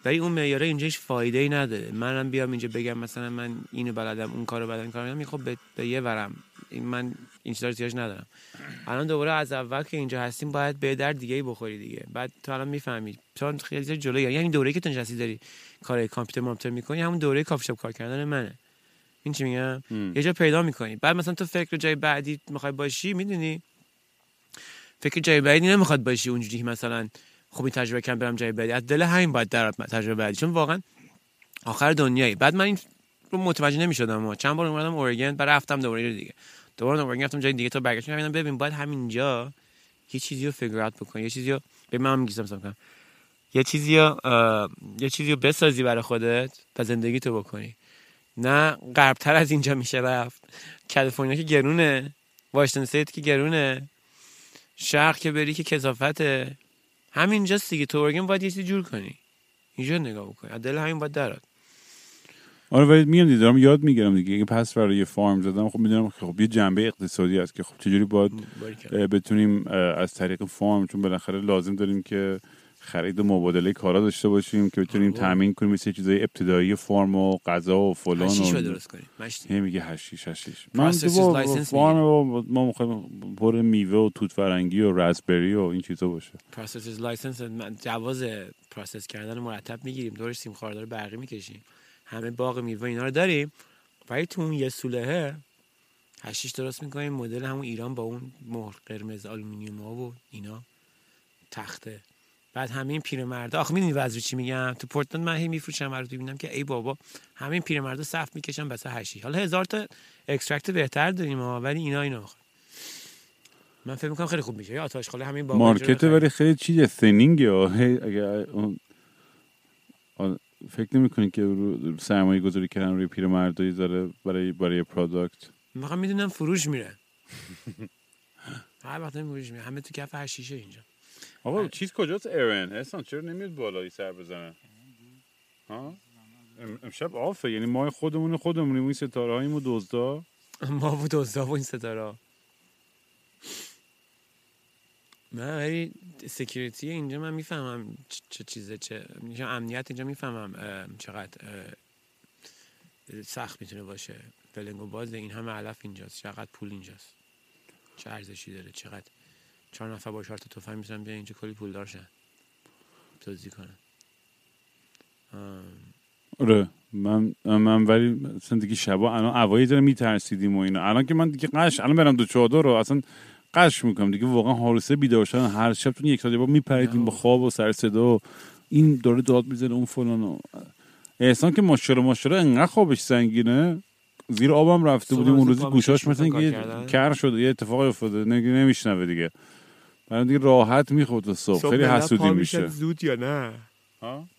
ولی 0.06 0.18
اون 0.18 0.32
معیاره 0.32 0.66
اینجا 0.66 0.86
هیچ 0.86 1.00
فایده 1.00 1.38
ای 1.38 1.50
نداره. 1.50 1.92
منم 1.92 2.30
بیام 2.30 2.52
اینجا 2.52 2.70
بگم 2.74 2.98
مثلا 2.98 3.30
من 3.30 3.56
اینو 3.72 3.94
بلدم 3.94 4.32
اون 4.32 4.46
کارو 4.46 4.68
بلدم 4.68 4.92
کارو 4.92 5.16
بلدم. 5.16 5.24
خب 5.24 5.44
به, 5.44 5.58
به 5.76 5.88
یه 5.88 6.02
ورم. 6.02 6.36
این 6.70 6.86
من 6.86 7.14
این 7.44 7.54
چیزا 7.54 7.68
رو 7.68 7.74
زیادش 7.74 7.96
ندارم. 7.96 8.26
الان 8.88 9.08
دوباره 9.08 9.32
از 9.32 9.52
اول 9.52 9.84
که 9.84 9.98
اینجا 9.98 10.22
هستیم 10.22 10.52
باید 10.52 10.80
به 10.80 10.96
در 10.96 11.14
دیگه 11.14 11.36
ای 11.36 11.42
بخوری 11.42 11.78
دیگه. 11.78 12.06
بعد 12.14 12.32
تو 12.44 12.52
الان 12.52 12.68
می‌فهمی. 12.68 13.18
چون 13.36 13.58
خیلی 13.58 13.84
زیاد 13.84 14.00
جلوی. 14.00 14.22
یعنی 14.22 14.38
همین 14.38 14.52
دوره 14.52 14.74
که 14.74 14.80
تو 14.80 14.90
نشستی 14.90 15.18
داری 15.18 15.40
کار 15.84 16.08
کامپیوتر 16.08 16.42
مامتر 16.42 16.70
می‌کنی 16.70 17.02
همون 17.02 17.18
دوره 17.18 17.44
کافی 17.44 17.66
شاپ 17.66 17.78
کار 17.78 17.92
کردن 17.92 18.24
منه. 18.24 18.54
این 19.24 19.34
چی 19.34 19.44
میگم. 19.44 19.84
یه 20.16 20.24
جا 20.24 20.34
پیدا 20.34 20.62
می‌کنی. 20.62 20.96
بعد 20.96 21.16
مثلا 21.16 21.34
تو 21.34 21.46
فکر 21.46 21.78
جای 21.78 21.96
بعدی 21.96 22.40
می‌خوای 22.50 22.72
باشی 22.72 23.14
می‌دونی؟ 23.14 23.62
فکر 25.00 25.22
جای 25.22 25.42
بعدی 25.42 25.68
نمی‌خواد 25.68 26.04
باشی 26.04 26.30
اونجوری 26.30 26.64
مثلا 26.64 27.10
خب 27.52 27.64
این 27.64 27.72
تجربه 27.72 28.02
کردم 28.02 28.20
برم 28.20 28.36
جای 28.36 28.52
بعدی. 28.52 28.72
از 28.72 28.86
دل 28.86 29.02
همین 29.02 29.32
باید 29.32 29.50
در 29.50 29.72
تجربه 29.72 30.16
بعدی. 30.16 30.36
چون 30.36 30.50
واقعا 30.50 30.82
آخر 31.66 31.94
دنیایی. 31.94 32.36
بعد 32.36 32.56
من 32.56 32.66
این 32.66 32.80
رو 33.32 33.38
متوجه 33.38 33.78
نمی‌شدم. 33.78 34.36
چند 34.36 34.56
بار 34.56 34.66
اومدم 34.66 34.96
اورگن 34.96 35.36
بعد 35.36 35.50
رفتم 35.50 35.80
دوباره 35.80 36.14
دیگه. 36.14 36.34
دوباره 36.78 37.02
اورگن 37.02 37.24
رفتم 37.24 37.40
جای 37.40 37.54
دیگه 37.54 37.70
تا 37.70 37.80
برگشتم 37.80 38.14
ببینم 38.14 38.32
ببین 38.32 38.58
باید 38.58 38.74
همینجا 38.74 39.52
یه 40.14 40.20
چیزی 40.20 40.46
رو 40.46 40.52
فیگر 40.52 40.82
اوت 40.82 40.96
بکنی 40.96 41.24
یه 41.24 41.30
چیزی 41.30 41.52
رو 41.52 41.60
به 41.90 41.98
من 41.98 42.20
مثلا 42.20 42.60
کنم 42.60 42.76
یه 43.54 43.64
چیزی 43.64 43.98
رو 43.98 44.20
یه 45.00 45.10
چیزی 45.10 45.32
رو 45.32 45.38
بسازی 45.38 45.84
برای 45.84 46.02
خودت 46.02 46.52
و 46.80 46.84
زندگی 46.84 47.20
تو 47.20 47.40
بکنی. 47.40 47.76
نه 48.38 48.72
غربتر 48.96 49.36
از 49.36 49.52
اینجا 49.52 49.76
میشه 49.76 49.98
رفت. 49.98 50.44
کالیفرنیا 50.94 51.36
که 51.36 51.44
گرونه 51.44 52.14
Washington 52.54 52.82
State 52.82 53.12
که 53.12 53.22
گرونه 53.22 53.90
شرق 54.76 55.18
که 55.18 55.32
بری 55.32 55.54
که 55.54 55.64
کثافته 55.64 56.58
همینجاست 57.12 57.70
دیگه. 57.70 57.86
تو 57.86 57.98
اورگن 57.98 58.26
باید 58.28 58.44
یه 58.44 58.50
چیزی 58.50 58.64
جور 58.64 58.84
کنی. 58.84 59.16
اینجا 59.76 59.98
نگاه 59.98 60.28
بکنی. 60.28 60.60
دل 60.60 60.78
همین 60.78 61.00
باید 61.00 61.12
درات 61.12 61.42
آره 62.70 62.86
ولی 62.86 63.06
میگم 63.06 63.26
دیگه 63.26 63.38
دارم 63.38 63.58
یاد 63.58 63.84
می‌گیرم 63.84 64.16
دیگه. 64.16 64.34
اگه 64.34 64.46
پس 64.46 64.74
برای 64.74 64.98
یه 64.98 65.06
farm 65.06 65.42
زدم 65.42 65.70
خب 65.70 65.80
می‌دونم 65.80 66.10
که 66.10 66.26
خب 66.26 66.42
یه 66.42 66.48
جنبه 66.48 66.88
اقتصادی 66.88 67.38
هست 67.38 67.56
که 67.56 67.64
خب 67.64 67.74
چجوری 67.80 68.06
باید 68.06 68.32
بتونیم 68.92 69.68
از 69.98 70.14
طریق 70.14 70.46
farm 70.46 70.88
چون 70.88 71.02
بالاخره 71.02 71.42
لازم 71.42 71.76
داریم 71.76 72.02
که 72.02 72.40
خرید 72.80 73.20
و 73.20 73.24
مبادله 73.24 73.74
کارا 73.74 74.00
داشته 74.00 74.30
باشیم 74.30 74.70
که 74.70 74.82
بتونیم. 74.82 75.12
تامین 75.12 75.54
کنیم 75.54 75.72
مثل 75.72 75.92
چیزای 75.92 76.20
ابتدایی 76.24 76.76
فرم 76.76 77.16
و 77.16 77.38
غذا 77.46 77.80
و 77.80 77.94
فلان 77.94 78.30
و 78.30 78.62
درست 78.62 78.88
کنی 78.88 79.02
مشتی 79.20 79.54
هی 79.54 79.60
میگه 79.60 79.82
حشیش 79.82 80.28
حشیش 80.28 80.68
من 80.74 80.92
farm 81.64 82.04
و 82.04 82.44
ما 82.48 82.66
می‌خوایم 82.66 83.04
پر 83.38 83.62
میوه 83.62 83.98
و 83.98 84.10
توت 84.16 84.32
فرنگی 84.32 84.82
و 84.82 85.00
raspberry 85.00 85.56
و 85.56 85.62
این 85.62 85.82
چیزا 85.82 86.08
باشه. 86.08 86.32
processor's 86.52 87.02
license 87.02 87.42
جواز 87.82 88.24
process 88.72 89.08
کردن 89.08 89.40
مرتب 89.40 89.80
می‌گیریم. 89.84 90.14
دورش 90.14 90.38
سیم 90.38 90.54
خاردار 90.54 90.86
برقی 90.86 91.18
می‌کشیم. 91.18 91.62
همه 92.08 92.32
باغ 92.32 92.60
میوه 92.60 92.84
اینا 92.84 93.04
رو 93.04 93.12
داریم. 93.12 93.52
ولی 94.10 94.26
تو 94.26 94.42
اون 94.42 94.54
یه 94.54 94.70
سولهه 94.70 95.36
حشیش 96.22 96.52
درست 96.52 96.84
می‌کنیم. 96.84 97.14
مدل 97.14 97.46
همون 97.46 97.66
ایران 97.66 97.96
با 97.96 98.04
اون 98.04 98.32
مهر 98.46 98.76
قرمز 98.86 99.26
آلومینیوم 99.26 99.78
ها 99.78 99.92
و 99.92 100.14
اینا. 100.32 100.64
تخته. 101.52 102.00
بعد 102.54 102.70
همه 102.70 102.92
این 102.94 103.02
پیرمردا 103.02 103.60
آخه 103.60 103.74
می‌دونی 103.74 103.94
وضع 103.94 104.20
چی 104.20 104.36
میگم؟ 104.36 104.74
تو 104.80 104.88
پورتلند 104.88 105.26
من 105.26 105.38
هی 105.38 105.48
میفروشم 105.48 105.94
رو 105.94 106.08
می‌بینم 106.12 106.38
که 106.38 106.56
ای 106.56 106.64
بابا 106.64 106.98
همه 107.36 107.52
این 107.52 107.62
پیرمردا 107.62 108.04
صف 108.04 108.30
می‌کشن 108.36 108.68
واسه 108.68 108.90
هشی 108.90 109.20
حالا 109.20 109.40
هزار 109.40 109.66
تا 109.66 109.88
اکسترکت 110.28 110.72
بهتر 110.72 111.12
داریم 111.12 111.40
ها 111.40 111.62
ولی 111.62 111.80
اینا 111.80 112.02
اینا 112.02 112.20
می‌خوان 112.20 112.42
من 113.86 113.96
فکر 113.96 114.10
می‌کنم 114.10 114.28
خیلی 114.28 114.42
خوب 114.42 114.58
میشه. 114.58 114.74
یا 114.74 114.84
آتش 114.84 115.10
خاله 115.10 115.26
همین 115.26 115.48
بابا 115.48 115.60
مارکت 115.60 116.04
ولی 116.04 116.30
خیلی 116.30 116.56
چیز 116.56 116.86
ثینینگ 116.86 117.42
اگر 117.42 118.26
اون 118.26 118.80
آ- 120.18 120.36
فکر 120.70 120.98
نمی 120.98 121.10
کنید 121.10 121.32
که 121.32 121.42
رو 121.42 121.98
سرمایه 121.98 122.42
گذاری 122.42 122.68
کردن 122.68 122.94
روی 122.94 123.08
پیرمردایی 123.08 123.72
داره 123.72 124.10
برای 124.26 124.52
برای 124.52 124.84
پروداکت 124.84 125.50
می‌خوام 125.76 126.00
می‌دونم 126.00 126.28
فروش 126.28 126.68
میره. 126.68 126.98
هر 128.84 129.02
وقت 129.02 129.14
فروش 129.14 129.52
میره 129.52 129.64
همه 129.64 129.82
تو 129.82 129.90
کف 129.94 130.16
هر 130.16 130.26
شیشه 130.26 130.56
اینجا. 130.56 130.80
آقا 131.44 131.68
چیز 131.68 131.94
کجاست 131.94 132.26
ارن 132.26 132.74
احسان 132.74 133.04
چرا 133.04 133.22
نمیاد 133.22 133.56
بالایی 133.56 133.90
سر 133.90 134.12
بزنه؟ 134.12 134.56
ها؟ 135.70 135.96
ام- 136.60 136.80
امشب 136.84 137.16
off 137.16 137.43
ه 137.43 137.52
یعنی 137.52 137.66
ما 137.66 137.90
خودمون 137.90 138.38
خودمونیم. 138.38 138.84
این 138.84 138.94
ستاره 138.94 139.34
هاییم 139.34 139.54
و 139.54 139.62
دزدا؟ 139.66 140.24
ما 140.70 140.96
بود 140.96 141.12
دزدا 141.12 141.46
و 141.46 141.52
این 141.52 141.64
ستاره 141.64 142.14
من 145.32 145.58
ولی 145.58 145.92
security 146.28 146.90
اینجا 146.90 147.20
من 147.20 147.34
می‌فهمم 147.34 147.98
چه- 148.30 148.44
چیزه 148.44 148.78
چه 148.78 149.06
امنیت 149.40 149.86
اینجا 149.90 150.04
می‌فهمم 150.04 150.54
چقدر 151.00 151.32
سخت 153.26 153.62
می‌تونه 153.62 153.84
باشه. 153.84 154.16
فلنگ 154.54 154.82
و 154.82 154.88
باز 154.88 155.14
این 155.14 155.32
همه 155.32 155.52
علف 155.52 155.78
اینجاست. 155.82 156.18
چقدر 156.24 156.48
پول 156.54 156.72
اینجاست. 156.72 157.14
چه 157.98 158.10
ارزشی 158.10 158.54
داره 158.54 158.72
چقدر 158.72 159.06
چهار 159.72 159.94
نفر 159.94 160.12
با 160.12 160.24
چهار 160.24 160.38
تا 160.38 160.62
تفنگ 160.62 160.78
می‌تونن 160.78 161.04
بیان 161.04 161.16
اینجا 161.16 161.36
کلی 161.42 161.54
پول 161.54 161.72
دارشن 161.72 162.08
توضیح 163.22 163.52
کنن 163.52 163.78
آره. 166.40 166.70
من 166.94 167.36
من 167.46 167.84
ولی 167.84 168.10
مثلا 168.10 168.60
دیگه 168.60 168.76
شبا 168.76 169.16
الان 169.16 169.36
اوایی 169.38 169.66
داره 169.66 169.82
میترسیدیم 169.82 170.56
و 170.56 170.60
اینا. 170.60 170.84
الان 170.84 171.06
که 171.06 171.14
من 171.14 171.30
دیگه 171.30 171.48
قش 171.48 171.80
الان 171.80 171.96
برم 171.96 172.16
دو 172.16 172.26
چادر 172.26 172.62
رو 172.62 172.70
اصلا 172.70 173.02
قش 173.54 173.86
می‌کنم 173.86 174.12
دیگه. 174.12 174.26
واقعا 174.26 174.54
حارسه 174.54 174.96
بیدار 174.96 175.26
شدن 175.26 175.48
هر 175.48 175.74
شب 175.74 175.92
تو 175.92 176.08
یک 176.08 176.22
ساعت 176.22 176.36
با 176.36 176.46
میپریدیم 176.46 177.06
با 177.06 177.12
خواب 177.12 177.42
و 177.42 177.50
سر 177.50 177.72
صدا 177.72 178.16
و 178.16 178.20
این 178.70 179.02
داره 179.04 179.22
داد 179.22 179.46
می‌زنه 179.46 179.74
اون 179.74 179.86
فلان 179.86 180.22
و 180.22 180.38
احسان 181.20 181.52
که 181.52 181.62
ماشاءالله 181.62 182.06
ماشاءالله 182.08 182.50
انقدر 182.50 182.66
خوابش 182.66 183.00
سنگینه. 183.00 183.84
زیر 184.30 184.54
آبم 184.54 184.84
رفته 184.84 185.16
بودیم 185.16 185.34
اون 185.34 185.48
روزی 185.48 185.64
گوشاش 185.64 186.08
مثلا 186.08 186.30
کردن؟ 186.30 186.86
کر 186.86 187.14
شده 187.14 187.42
یه 187.42 187.50
اتفاقی 187.50 187.88
افتاده 187.88 188.24
نمیشنوه 188.26 189.06
دیگه. 189.06 189.30
برای 190.10 190.26
دیگه 190.26 190.38
راحت 190.38 190.92
می‌خورد 190.92 191.26
تا 191.26 191.34
صبح. 191.34 191.70
خیلی 191.70 191.84
حسودی 191.84 192.30
میشه. 192.30 192.68
زود 192.68 193.04
یا 193.04 193.16
نه؟ 193.16 193.52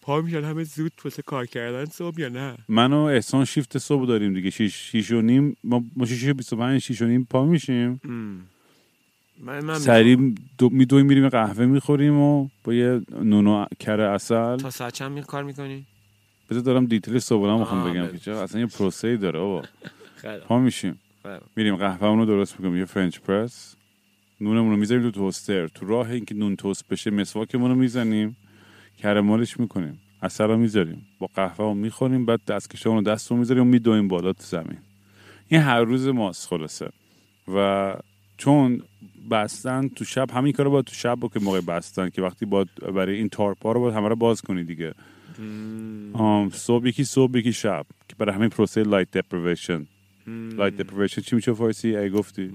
پا 0.03 0.21
میشن 0.21 0.45
همه 0.45 0.65
زود 0.65 0.93
واسه 1.05 1.23
کار 1.23 1.47
کردن 1.47 1.85
صبح 1.85 2.21
یا 2.21 2.29
نه؟ 2.29 2.57
من 2.69 2.93
و 2.93 2.97
احسان 2.97 3.45
شیفت 3.45 3.79
صبح 3.79 4.07
داریم 4.07 4.35
دیگه 4.35 4.51
شیش, 4.51 4.75
شیش 4.75 5.11
و 5.11 5.21
نیم. 5.21 5.57
ما, 5.65 5.85
ما 5.97 6.07
شیش 6.07 6.29
و 6.29 6.35
بیست 6.35 6.53
و 6.53 6.57
پنج 6.57 6.81
شیش 6.81 7.03
و 7.03 7.05
نیم 7.05 7.27
پا 7.31 7.47
میشیم. 7.47 8.01
من 9.41 9.65
من 9.65 9.79
سریع 9.79 10.35
دو 10.59 10.69
میدویم 10.69 11.07
میریم 11.07 11.25
یه 11.25 11.29
قهوه 11.31 11.67
می‌خوریم 11.67 12.19
و 12.19 12.49
با 12.65 12.75
یه 12.75 13.01
نون 13.23 13.47
و 13.47 13.67
کره 13.81 14.05
اصل 14.05 14.57
تا 14.57 14.71
ساعت 14.71 14.93
چند 14.93 15.13
می 15.13 15.23
کار 15.23 15.45
می‌کنی؟ 15.45 15.87
بذار 16.51 16.63
دارم 16.63 16.87
دیتیل 16.87 17.19
صبح 17.19 17.59
می‌خوام 17.59 17.91
بگم 17.91 18.03
بگو. 18.03 18.13
که 18.13 18.19
چرا؟ 18.19 18.43
اصلا 18.43 18.61
یه 18.61 18.67
پروسه 18.67 19.09
ای 19.09 19.17
داره 19.17 19.39
بابا. 19.39 19.63
پا 20.49 20.59
میشیم. 20.59 20.99
میریم 21.57 21.77
قهوه 21.77 22.17
رو 22.17 22.27
درست 22.27 22.61
می‌کنیم. 22.61 22.79
یه 22.79 22.85
French 22.85 23.19
press 23.19 23.77
نونمون 24.41 24.71
رو 24.71 24.77
می‌ذاریم 24.77 25.03
تو 25.03 25.11
توستر 25.11 25.69
تو 25.69 25.87
راه 25.87 26.11
اینکه 26.11 26.35
نون 26.35 26.57
توست 26.57 26.89
بشه 26.89 27.11
مسواکمون 27.11 27.71
رو 27.71 27.77
می‌زنیم. 27.77 28.37
کره 28.99 29.30
مالش 29.30 29.61
می‌کنیم. 29.61 30.01
عسل 30.23 30.45
رو 30.45 30.57
می‌ذاریم. 30.57 31.07
با 31.19 31.29
قهوه 31.35 31.57
رو 31.57 31.75
می‌خوریم. 31.75 32.27
بعد 32.27 32.45
دستکشمون 32.45 32.97
رو 32.97 33.03
دست 33.03 33.31
رو 33.31 33.37
می‌ذاریم 33.37 33.63
و 33.63 33.67
میدویم 33.67 34.09
بالا 34.09 34.33
تو 34.33 34.43
زمین. 34.43 34.79
این 35.49 35.61
هر 35.61 35.81
روز 35.81 36.09
ماست 36.09 36.49
خلاصه. 36.49 36.89
و 37.55 37.95
چون 38.39 38.83
بستن 39.31 39.89
تو 39.89 40.05
شب 40.05 40.31
همین 40.31 40.53
کارو 40.53 40.71
باید 40.71 40.85
تو 40.85 40.95
شب 40.95 41.19
بکنی 41.21 41.45
موقع 41.45 41.61
بستن 41.61 42.09
که 42.11 42.23
وقتی 42.23 42.47
باید 42.47 42.69
برای 42.75 43.17
این 43.17 43.29
tarp 43.29 43.64
ا 43.64 43.73
رو 43.73 43.81
باید 43.81 43.95
همه 43.95 44.09
رو 44.09 44.17
باز 44.17 44.43
کنی 44.43 44.65
دیگه. 44.65 44.95
آم، 46.13 46.51
صبح 46.51 46.87
یکی 46.87 47.05
صبح 47.05 47.39
یکی 47.39 47.53
شب 47.53 47.87
که 48.09 48.15
برای 48.19 48.35
همین 48.35 48.49
پروسه 48.49 48.83
light 48.83 49.09
deprivation. 49.19 49.83
لایت 50.27 50.83
deprivation 50.83 51.21
چی 51.21 51.37
میشه 51.37 51.53
فارسی؟ 51.53 51.97
ای 51.97 52.11
گفتی. 52.11 52.51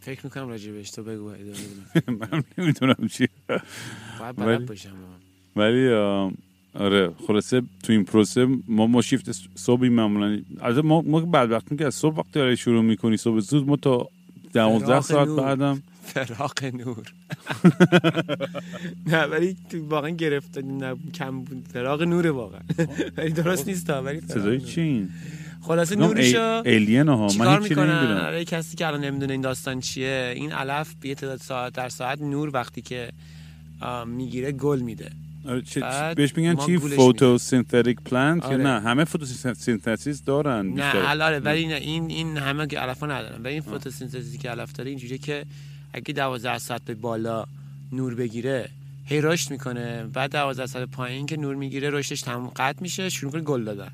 فکر 0.00 0.20
می‌کنم 0.24 0.48
راجع 0.48 0.72
بهش 0.72 0.90
تو 0.90 1.02
بگو. 1.02 1.30
من 2.20 2.44
نمی‌دونم 2.58 3.08
چی. 3.10 3.28
باید 4.20 4.36
بلد 4.36 4.66
باشم. 4.66 4.96
ولی 5.56 5.88
آره 6.80 7.10
خلاصه 7.26 7.62
تو 7.82 7.92
این 7.92 8.04
پروسه 8.04 8.46
ما 8.68 8.86
ما 8.86 9.02
شیفت 9.02 9.30
صبحی 9.54 9.88
معمولا 9.88 10.40
از 10.60 10.78
ما 10.78 11.02
ما 11.02 11.20
که 11.20 11.26
بدبختیم 11.26 11.78
که 11.78 11.86
از 11.86 11.94
صبح 11.94 12.16
وقتی 12.16 12.30
داره 12.32 12.56
شروع 12.56 12.82
می‌کنی 12.82 13.16
صبح 13.16 13.40
زود 13.40 13.66
ما 13.68 13.76
تا 13.76 14.08
دوازده 14.52 14.86
فراق 14.86 15.04
ساعت 15.04 15.28
نور. 15.28 15.40
بعدم 15.40 15.82
فراق 16.04 16.64
نور. 16.64 17.02
نه 19.12 19.22
ولی 19.24 19.56
تو 19.70 19.88
واقعا 19.88 20.10
گرفته 20.10 20.62
نه 20.62 20.96
کم 21.14 21.40
بود. 21.40 21.64
فراق 21.72 22.02
نوره 22.02 22.30
واقعا. 22.30 22.60
ولی 23.16 23.30
درست 23.30 23.68
نیست 23.68 23.90
ولی 23.90 24.20
صدای 24.20 24.58
نور. 24.58 24.66
چی 24.66 24.80
این؟ 24.80 25.08
خلاصه 25.60 25.96
نورشو 25.96 26.62
الین 26.66 27.08
ها؟ 27.08 27.26
من 27.38 27.62
می‌کنن؟ 27.62 27.98
نمی‌دونم. 27.98 28.14
برای 28.14 28.44
کسی 28.44 28.76
که 28.76 28.86
الان 28.86 29.04
نمی‌دونه 29.04 29.32
این 29.32 29.40
داستان 29.40 29.80
چیه. 29.80 30.32
این 30.36 30.52
علف 30.52 30.94
به 31.00 31.14
تعداد 31.14 31.38
ساعت 31.38 31.72
در 31.72 31.88
ساعت 31.88 32.20
نور 32.20 32.50
وقتی 32.54 32.82
که 32.82 33.08
می‌گیره 34.06 34.52
گل 34.52 34.80
میده. 34.80 35.04
آره، 35.04 35.14
بهش 36.16 36.36
میگن 36.36 36.56
چی؟ 36.56 36.78
photosynthetic 36.78 38.00
plant 38.00 38.42
یا 38.42 38.48
آره. 38.48 38.56
نه؟ 38.56 38.80
همه 38.80 39.04
photosynthesis 39.04 40.24
دارن 40.24 40.66
نه 40.66 40.72
بیشتر. 40.72 41.02
الاره 41.06 41.38
ولی 41.38 41.66
نه. 41.66 41.74
این 41.74 42.10
این 42.10 42.36
همه 42.36 42.66
که 42.66 42.78
علفا 42.78 43.06
ندارن. 43.06 43.42
ولی 43.42 43.52
این 43.52 43.62
فتوسنتزی 43.62 44.38
که 44.38 44.50
علف 44.50 44.72
داره 44.72 44.90
اینجوریه 44.90 45.18
که 45.18 45.44
اگه 45.92 46.14
12 46.14 46.58
ساعت 46.58 46.82
به 46.82 46.94
بالا 46.94 47.44
نور 47.92 48.14
بگیره 48.14 48.68
هی 49.04 49.20
رشد 49.20 49.50
می‌کنه. 49.50 50.04
بعد 50.12 50.32
12 50.32 50.66
ساعت 50.66 50.88
پایین 50.88 51.26
که 51.26 51.36
نور 51.36 51.54
می‌گیره 51.54 51.90
رشدش 51.90 52.20
تموم 52.20 52.52
قطع 52.56 52.82
میشه 52.82 53.08
شروع 53.08 53.32
کنه 53.32 53.40
گل 53.40 53.64
دادن. 53.64 53.90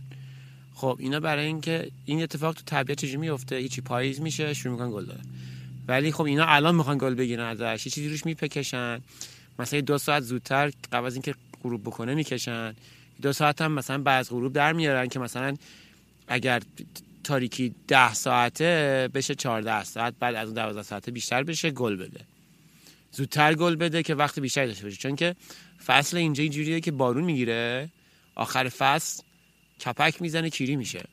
خب 0.74 0.96
اینا 1.00 1.20
برای 1.20 1.46
اینکه 1.46 1.90
این 2.05 2.22
اتفاق 2.22 2.55
تو 2.55 2.62
طبیعت 2.66 2.98
چجوری 2.98 3.16
میفته 3.16 3.57
هیچی 3.57 3.80
پاییز 3.80 4.20
میشه 4.20 4.55
شروع 4.55 4.72
می‌کنن 4.72 4.90
گل 4.90 5.05
دادن. 5.05 5.24
ولی 5.88 6.12
خب 6.12 6.22
اینا 6.24 6.44
الان 6.44 6.74
می‌خوان 6.74 6.98
گل 6.98 7.14
بگیرن 7.14 7.44
ازش 7.44 7.82
چیزی 7.82 8.09
روش 8.09 8.26
میپکشن. 8.26 9.00
مثلا 9.62 9.80
دو 9.80 9.98
ساعت 9.98 10.22
زودتر 10.22 10.72
قبل 10.92 11.06
از 11.06 11.14
اینکه 11.14 11.34
غروب 11.62 11.82
بکنه 11.82 12.14
می‌کشن. 12.14 12.74
دو 13.22 13.32
ساعت 13.32 13.60
هم 13.62 13.72
مثلا 13.72 13.98
بعد 13.98 14.26
غروب 14.26 14.52
در 14.52 14.72
میارن 14.72 15.08
که 15.08 15.18
مثلا 15.18 15.56
اگر 16.28 16.62
تاریکی 17.24 17.74
ده 17.88 18.14
ساعته 18.14 19.10
بشه 19.14 19.34
14 19.34 19.84
ساعت 19.84 20.14
بعد 20.20 20.34
از 20.34 20.46
اون 20.48 20.54
12 20.54 20.82
ساعته 20.82 21.10
بیشتر 21.10 21.42
بشه 21.42 21.70
گل 21.70 21.96
بده. 21.96 22.20
زودتر 23.12 23.54
گل 23.54 23.76
بده 23.76 24.02
که 24.02 24.14
وقت 24.14 24.38
بیشتری 24.38 24.66
داشته 24.66 24.84
باشه. 24.84 24.96
چون 24.96 25.16
که 25.16 25.36
فصل 25.86 26.16
اینجا 26.16 26.42
اینجوریه 26.42 26.80
که 26.80 26.90
بارون 26.90 27.24
می‌گیره 27.24 27.88
آخر 28.34 28.68
فصل 28.68 29.22
کپک 29.84 30.22
می‌زنه 30.22 30.50
کیری 30.50 30.76
میشه. 30.76 31.04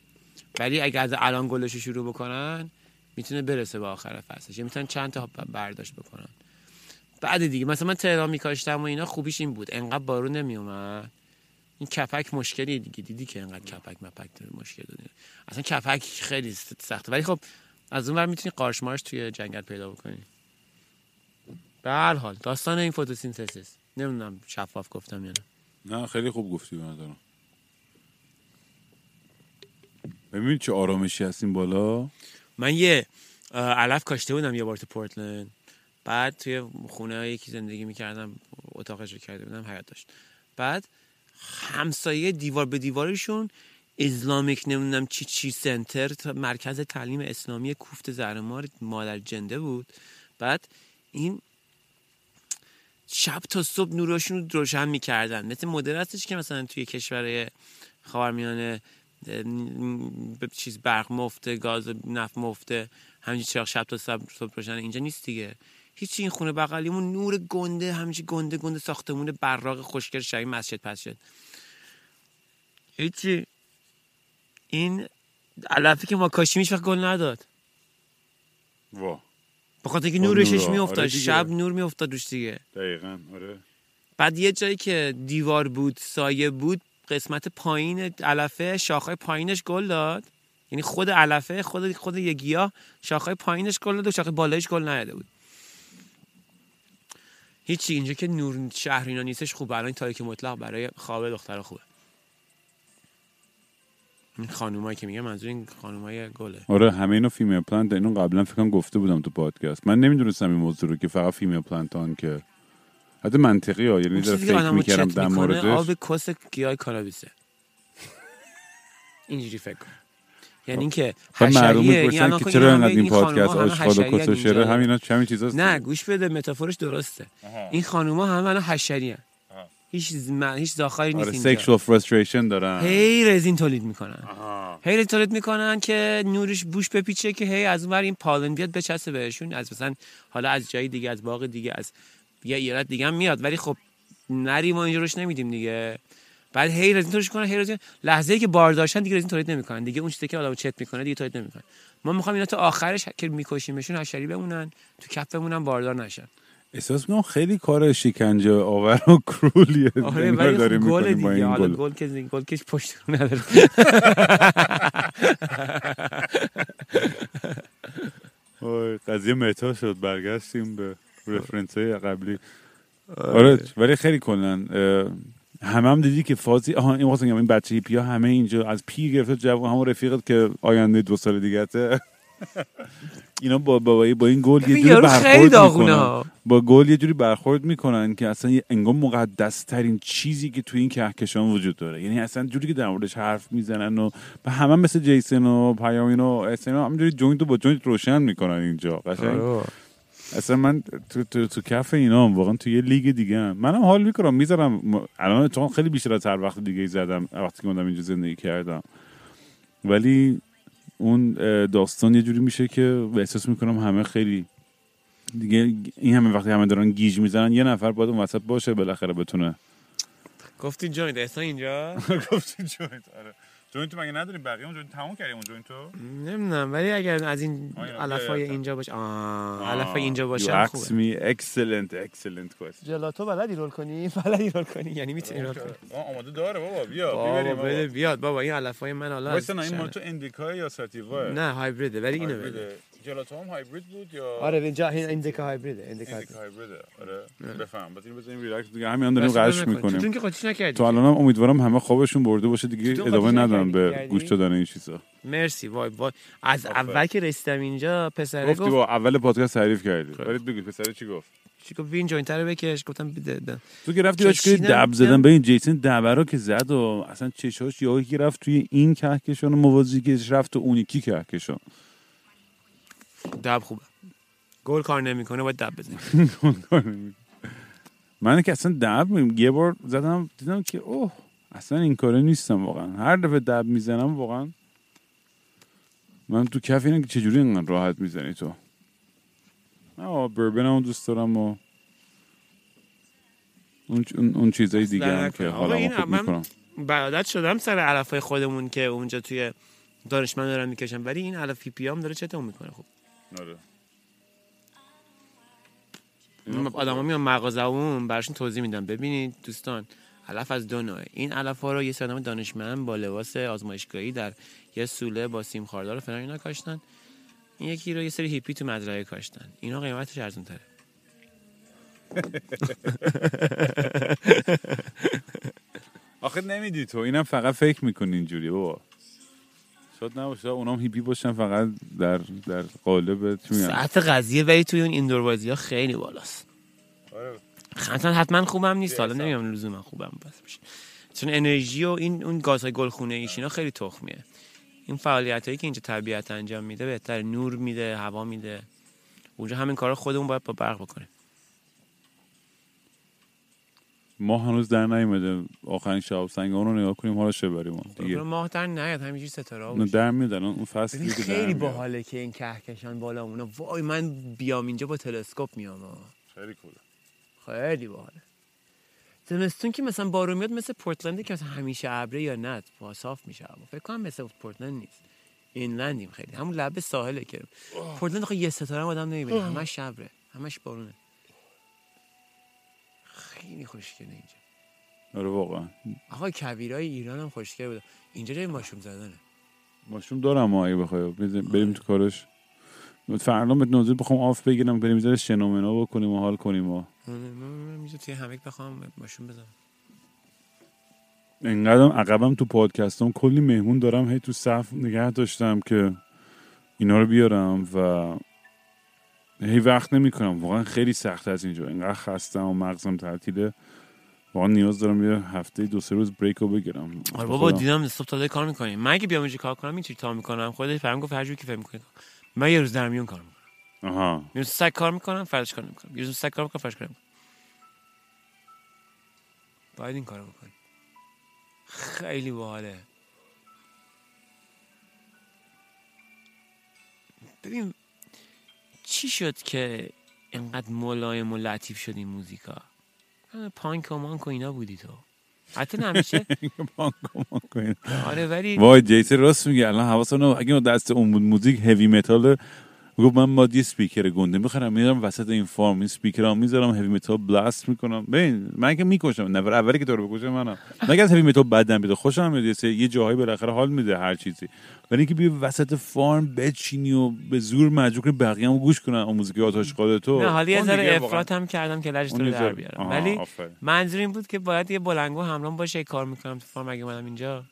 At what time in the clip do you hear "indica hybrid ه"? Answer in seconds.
245.08-245.92, 246.16-246.78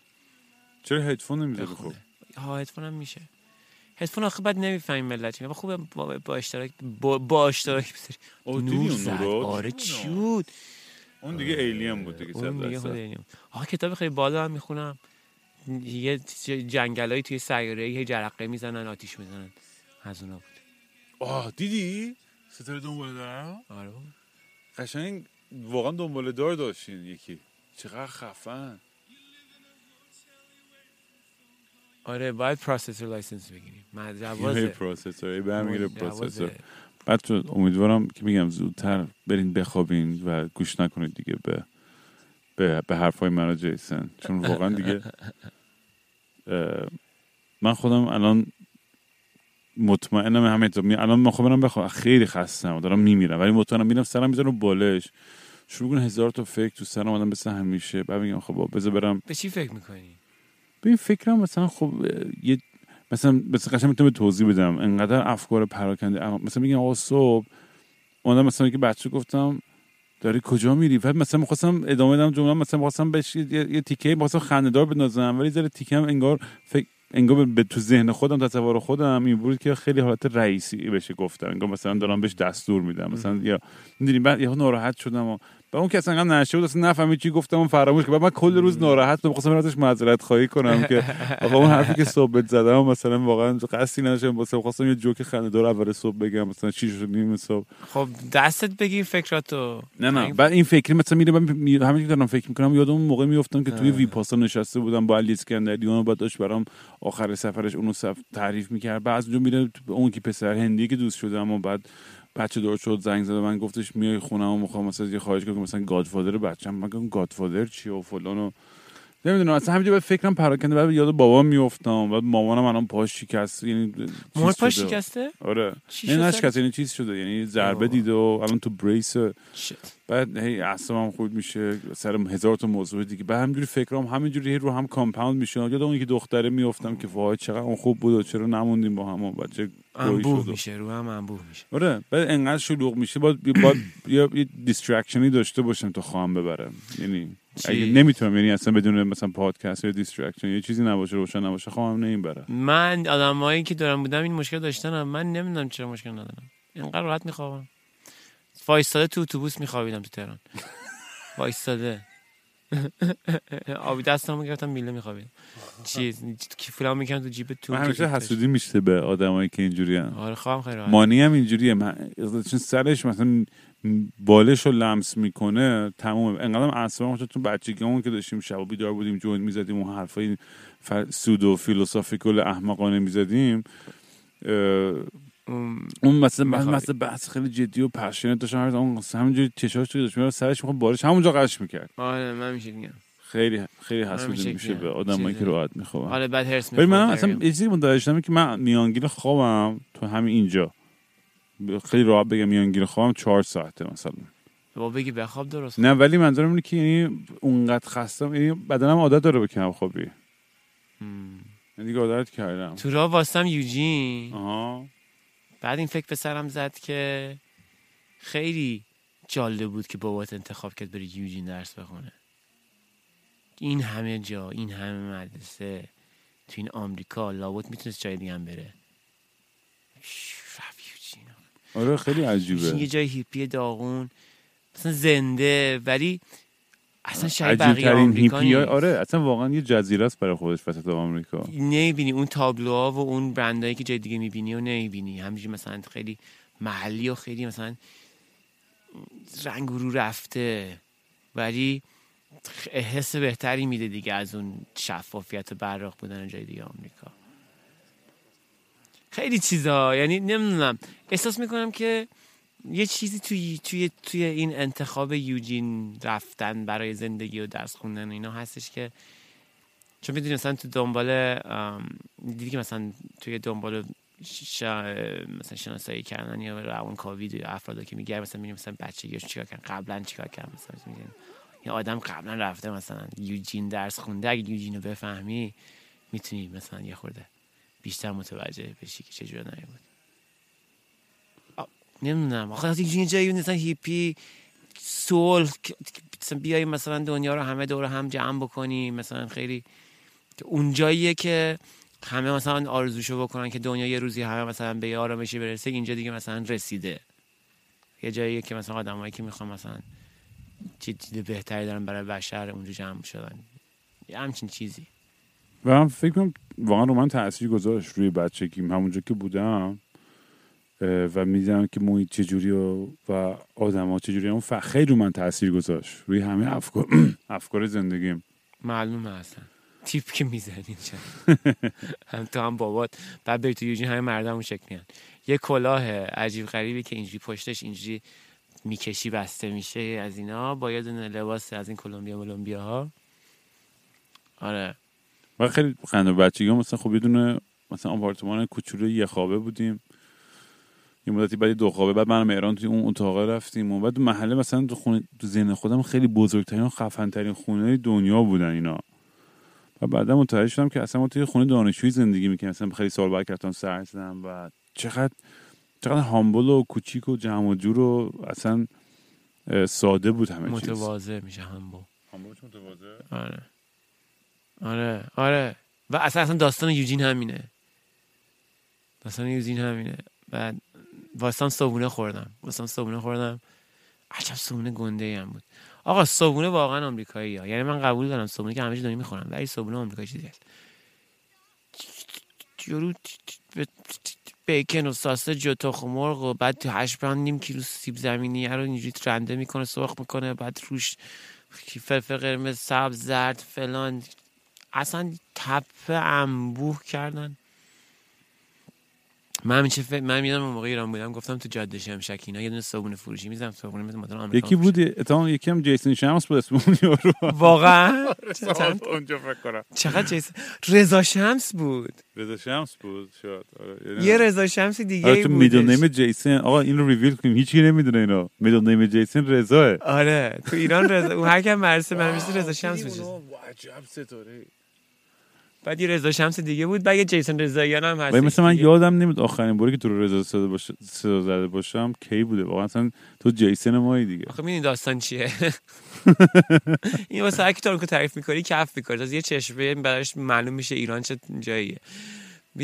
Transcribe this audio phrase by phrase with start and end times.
[0.83, 1.93] چرا هدفون نمی‌ذاری؟ خب.
[2.37, 3.21] ها هدفون هم میشه.
[3.99, 5.55] هدفون آخه بعد نمی‌فهمیم ملت میگه.
[5.55, 6.71] خوبه با, با اشتراک
[7.01, 10.47] با, با اشتراک بذاری نور زد؟ آره چی بود
[11.21, 12.91] اون دیگه ایلین بود دیگه اون دیگه خود.
[12.91, 13.27] اینیم.
[13.51, 14.99] آقا کتاب خیلی بالا هم می‌خونم
[15.85, 16.19] یه
[16.69, 19.51] جنگلایی توی سیاره هی جرقه می‌زنن آتیش می‌زنن
[20.03, 20.43] از اونا بود
[21.19, 22.17] آه دیدی
[22.51, 23.91] ستاره دنبال دارم آره.
[24.79, 27.39] قشنگ واقعا دنبال دار داشتین یکی
[27.77, 28.81] چقدر خفن
[32.09, 33.85] آره باید پروسسور لایسنس بگیریم.
[34.21, 34.67] جوازه.
[34.67, 35.89] پروسسور برمیگیره.
[35.89, 36.51] پروسسور.
[37.07, 41.65] بعد تو امیدوارم که میگم زودتر برین بخوابین و گوش نکنید دیگه به
[42.57, 44.11] به, به حرفای من و جیسن.
[44.21, 45.01] چون واقعا دیگه
[47.63, 48.47] من خودم الان
[49.77, 50.83] مطمئنم همه تو.
[50.99, 53.41] الان من خودم بخوام خیلی خستم و دارم میمیرم.
[53.41, 55.09] ولی مطمئنم میرم سرم می‌ذارم بالش.
[55.69, 58.03] شروع کنم هزار تا فکر تو سرم آدم مثل همیشه.
[58.03, 59.23] بعد میگم خب بذار برم.
[59.27, 60.18] به چی فکر می‌کنی؟
[60.81, 61.93] به این فکرم مثلا خب
[62.43, 62.59] یه
[63.13, 64.79] مثلا مثلا قشنگ می‌تونم توضیح بدم.
[64.79, 66.37] انقدر افکار پراکنده.
[66.37, 67.47] مثلا میگم آقا صبح.
[68.23, 69.59] اومدم مثلا که بچه گفتم
[70.21, 74.09] داری کجا میری؟ بعد مثلا می‌خواستم ادامه بدم جمله مثلا می‌خواستم بهش یه, یه تیکه
[74.09, 75.37] می‌خواستم خنده‌دار بندازم.
[75.39, 79.59] ولی تیکه هم انگار فکر انگار به- به تو ذهن خودم تصور خودم این بود
[79.59, 81.47] که خیلی حالت رئیسی بشه گفتم.
[81.47, 83.11] انگار مثلا دارم بهش دستور میدم.
[83.13, 83.59] مثلا یا
[84.01, 85.39] می‌دونی بعد یهو ناراحت شدم و
[85.73, 88.31] با اون که اصلا انقدر نشه بود اصلا نفهمید چی گفتم و فراموش بعد من
[88.31, 91.05] کل روز ناراحت بودم خواستم ازش معذرت خواهی کنم که
[91.43, 95.67] آقا اون حرفی که صبح زدم مثلا واقعا قصدی نداشتم واسه خواستم یه جوک خنده‌دار
[95.67, 97.67] اول صبح بگم مثلا چی شد نیم صبح.
[97.95, 99.83] خب دستت بگیر فکراتو.
[100.01, 100.33] نه نه.
[100.33, 103.27] بعد این فکری مثلا میره من می- همین که دارم فکر می‌کنم یادم اون موقع
[103.27, 106.65] میافتم که توی ویپاسا نشسته بودم با علی اسکندریان بعد داشت برام
[107.01, 108.19] آخر سفرش اونو سف...
[108.35, 109.03] تعریف می‌کرد.
[109.03, 111.89] بعد از اونجا میره اون که پسر هندی که دوست شدم و بعد
[112.39, 115.59] بچه دار شد زنگ زد من گفتش میای خونم و می‌خوام مثلا یه خواهش کنم
[115.59, 116.75] مثلا گادفادر بچم.
[116.75, 118.51] من گفتم گادفادر چی و فلان و
[119.29, 123.65] نمی‌دونم اصلا همینجا بعد فکرم پراکنده بعد یاد بابام میافتم بعد مامانم الان پاش شکست
[123.65, 123.95] یعنی
[124.37, 124.79] مور پاش.
[124.79, 125.73] شکسته آره
[126.09, 127.91] نه نشکست یعنی چیز شده یعنی ضربه آه.
[127.91, 129.17] دید و الان تو بریس.
[130.09, 134.71] بعد هی اعصابم خورد میشه سر هزار تا موضوع دیگه بعد همینجوری فکرام همینجوری رو
[134.71, 138.23] هم compound میشه یاد اون که دختره میافتم که وای چقدر اون خوب بود و
[138.23, 142.59] چرا نموندیم با هم و بچه انبوه میشه رو هم انبوه میشه آره بعد انقدر
[142.59, 143.77] شلوغ میشه باید باید
[144.07, 149.03] یا یه distraction ی داشته باشم تا خوابم ببره یعنی؟ اگه نمی‌تونم یعنی اصلا بدون
[149.03, 154.03] مثلا پادکست یا distraction یه چیزی نباشه روشن نباشه خوابم نمی‌بره من آدمایی که دارم
[154.03, 156.51] بودم این مشکل داشتن من نمی‌دونم چرا مشکل ندارم.
[156.75, 157.69] اینقدر راحت میخوابم.
[158.69, 160.39] وایستاده تو اتوبوس میخوابیدم تو تهران.
[161.39, 162.01] وایستاده.
[163.81, 165.31] آبی دستمو گرفتم میله میخوابیدم.
[165.85, 166.23] چیز
[166.59, 170.63] کیفلام می‌کنم تو جیب تو من همیشه حسودی میشه به آدمایی که اینجوری آره خوابم
[170.63, 171.75] خیلی مانی هم اینجوریه.
[171.75, 172.11] من
[172.51, 173.45] چون سرش مثلا
[174.19, 179.19] بالش رو لمس می‌کنه تموم انقدرم اعصابم تو بچگیمون که داشتیم شب و بیدار بودیم
[179.19, 180.37] جوین می‌زدیم اون حرفای.
[181.11, 183.65] سودو فیلوسافیکال احمقانه می‌زدیم
[186.03, 186.69] اون مثلا من.
[186.69, 190.79] مثلا بحث خیلی جدی و پشنت داشتم هر اون همینجوری چشاش تو داشت سرش می‌خواد
[190.79, 192.91] بالش همونجا قش می‌کرد آره من میشه میگم
[193.23, 195.35] خیلی خیلی میشه حسودی میشه به آدمایی.
[195.35, 197.31] که راحت میخوابن آره بعد هرس ولی من اصلا.
[197.31, 200.73] یه چیزی متوجه شدم که من میانگین خوابم تو همین اینجا
[201.85, 204.13] خیلی راحت بگم میانگین خوابم چهار ساعته مثلا.
[204.75, 205.79] با بگی بخواب درست.
[205.79, 210.11] نه ولی منظورم اینه که یعنی اونقدر خستم یعنی بدنم عادت داره به کم خوابی.
[211.01, 211.41] یعنی
[211.79, 212.75] دیگه عادت کردم.
[212.75, 214.35] تو راه واستم یوجین.
[214.35, 214.87] آها.
[215.61, 217.37] بعد این فکر به سرم زد که
[218.19, 218.85] خیلی
[219.29, 222.13] جالب بود که بابات انتخاب کرد بری یوجین درس بخونه.
[223.61, 225.89] این همه جا این همه مدرسه
[226.49, 228.75] تو این آمریکا لابد می‌تونست جای دیگه هم بره.
[231.75, 234.11] آره خیلی یوجین یه عجیبه جای هیپی داغون
[234.75, 236.21] مثلا زنده ولی
[237.05, 238.55] اصلا شاید بقیه آمریکا هیپی.
[238.55, 241.49] آره اصلا واقعا یه جزیره است برای خودش وسط آمریکا.
[241.53, 245.21] نمی‌بینی اون تابلوها و اون برندهایی که جای دیگه می‌بینی و نمی‌بینی.
[245.21, 246.19] همینجوری مثلا خیلی
[246.61, 247.75] محلی و خیلی مثلا
[249.45, 250.79] رنگ رو رفته.
[251.35, 251.83] ولی
[252.73, 257.18] حس بهتری میده دیگه از اون شفافیت و براق بودن جای دیگه آمریکا.
[259.19, 259.97] خیلی چیزا.
[259.97, 260.79] یعنی نمی‌دونم.
[261.11, 262.09] احساس می‌کنم که
[262.65, 268.33] یه چیزی توی توی توی این انتخاب یوجین رفتن برای زندگی و درس خوندن اینا
[268.33, 268.91] هستش که
[270.03, 271.39] چون می‌دونی مثلا تو دنبال
[272.27, 273.85] دیدی که مثلا توی دنبال
[274.25, 274.63] ش...
[274.63, 279.63] مثلا شناسایی کردن یا روانکاوی یا افرادی که میگه مثلا میگه مثلا بچگیش چیکار کردن
[279.77, 281.11] قبلا چیکار کردن مثلا میگن
[281.67, 284.31] یا آدم قبلا رفته مثلا یوجین درس خونده.
[284.31, 285.55] اگه یوجین رو بفهمی
[286.13, 287.27] می‌تونی مثلا یه خورده
[287.89, 289.45] بیشتر متوجه بشی که چجوری
[291.57, 291.65] آ،
[292.03, 292.53] نمی‌دونم.
[292.53, 294.15] آخه یه جایی مثلا هیپی
[294.79, 295.49] سول
[296.23, 299.65] مثلا بیای مثلا دنیا رو همه دور هم جمع بکنی مثلا خیلی
[300.37, 301.59] که اون جاییه که
[302.07, 306.11] همه مثلا آرزوشو بکنن که دنیا یه روزی همه مثلا به آرامشی برسه اینجا دیگه
[306.11, 307.01] مثلا رسیده.
[308.03, 309.79] یه جاییه که مثلا آدمایی که می‌خوان مثلا
[310.81, 313.39] چی چیز بهتری دارن برای بشر اونجا جمع شدن.
[314.09, 314.87] یه همچین چیزی.
[315.65, 319.79] و من فکر کنم واقعا رو من تاثیر گذاشت روی بچگیم همونجا که بودم
[320.83, 325.13] و می‌دیدم که محیط چجوری و, و آدم ها چجوری اون ف- خیلی رو من
[325.13, 325.97] تاثیر گذاشت.
[326.07, 326.87] روی همه افکار
[327.31, 328.23] افکار زندگیم.
[328.65, 329.45] معلومه اصلا
[329.85, 330.99] تیپ که می‌زنی اینجا.
[332.19, 332.91] هم تو هم بابات.
[333.25, 334.85] بعد بری تو یوجین همه مردم اون شکل میان.
[335.27, 338.03] یه کلاه عجیب غریبی که اینجوری پشتش اینجوری
[338.65, 340.55] می‌کشی بسته میشه از اینا.
[340.55, 342.91] با یه دونه لباس از این کلمبیا ملمبیا ها
[344.41, 344.75] آره.
[345.41, 349.81] و خیلی خنده بچگی مثلا خب یه دونه مثلا آپارتمان کوچولو یه خوابه بودیم.
[351.07, 354.35] یه مدتی بعد دو خوابه بعد منم ایران توی اون اتاق رفتیم و بعد محله
[354.35, 358.79] مثلا تو خونه تو ذهن خودم خیلی بزرگترین و خفنترین خونه دنیا بودن اینا.
[359.83, 362.51] و بعدا متوجه شدم که اصلا ما توی خونه دانشجویی زندگی می‌کنیم.
[362.51, 365.13] مثلا خیلی سال بعد کردم سر زدم و چقدر
[365.81, 368.67] چقدر هامبل و کوچیک و جمع و جور و اصلا
[369.67, 370.71] ساده بود همه چیز.
[370.71, 371.81] متواضع میشه هم با
[372.13, 373.43] هامبلش متواضع؟ آره.
[374.63, 375.57] آره آره.
[375.91, 377.45] و اصلا اصلا داستان یوجین همینه.
[379.01, 379.99] داستان یوجین همینه.
[380.29, 380.57] بعد
[381.15, 382.31] واسم صابونه خوردم.
[382.43, 383.41] واسم صابونه خوردم.
[384.11, 385.43] عجب صابونه گنده هم بود.
[385.85, 389.47] آقا صابونه واقعا آمریکایی ها یعنی من قبول دارم صابونه که همه چی دنیا ولی
[389.47, 390.43] صابونه آمریکایی چیزی هست
[392.67, 392.93] یارو
[394.47, 398.61] بیکن و ساسج و تخم مرغ و بعد هشت پاند نیم کیلو سیب زمینی رو
[398.61, 400.97] اینجوری رنده می‌کنه سرخ می‌کنه بعد روش
[401.83, 404.03] فلفل قرمز سبز زرد فلان
[404.73, 407.37] اصلا تپه انبوه کردن.
[409.45, 412.49] من همیشه فکر من می‌دونم اون موقع ایران بودم گفتم تو جاده شمشک اینا یه
[412.49, 416.27] دونه صابونه فروشی می‌زنم صابونه مثل مدل آمریکا یکی بود اتفاقا یکی هم جیسون شمس
[416.27, 417.13] بود اسم اون یارو.
[417.23, 418.15] واقعا؟
[418.59, 419.63] چند- اونجا فکر کنم.
[419.75, 420.31] چقدر جیس
[420.69, 421.93] رضا شمس بود.
[422.17, 423.45] رضا شمس بود شاید.
[423.61, 424.05] آره.
[424.05, 425.71] یه رضا شمس دیگه آره ای تو میدل.
[425.71, 426.33] نیم جیسون.
[426.39, 427.37] آقا این رو ریویل کنیم.
[427.37, 429.77] هیچی نمی‌دونه اینا میدل نیم جیسون رضاه.
[429.77, 433.03] آره تو ایران رضا اون هر کم مرسه من میشه رضا شمس بشه
[433.49, 434.47] عجب ستاره.
[435.65, 436.83] بعد یه رضا شمس دیگه بود.
[436.83, 440.03] بعد یه جیسون رضاییان هم هست مثلا من یادم نمیاد آخرین باری که تو رو
[440.03, 440.71] رضا صدا, باش...
[441.03, 442.91] زده باشم کی بوده؟ واقعا اصلا
[443.21, 444.25] تو جیسون مایی دیگه.
[444.29, 445.33] آخه می‌دونی داستان چیه؟
[447.11, 451.03] این واسه هر که تعریف می‌کنی کف می‌کنه از یه چشمه براش معلوم میشه ایران
[451.03, 451.77] چه جاییه.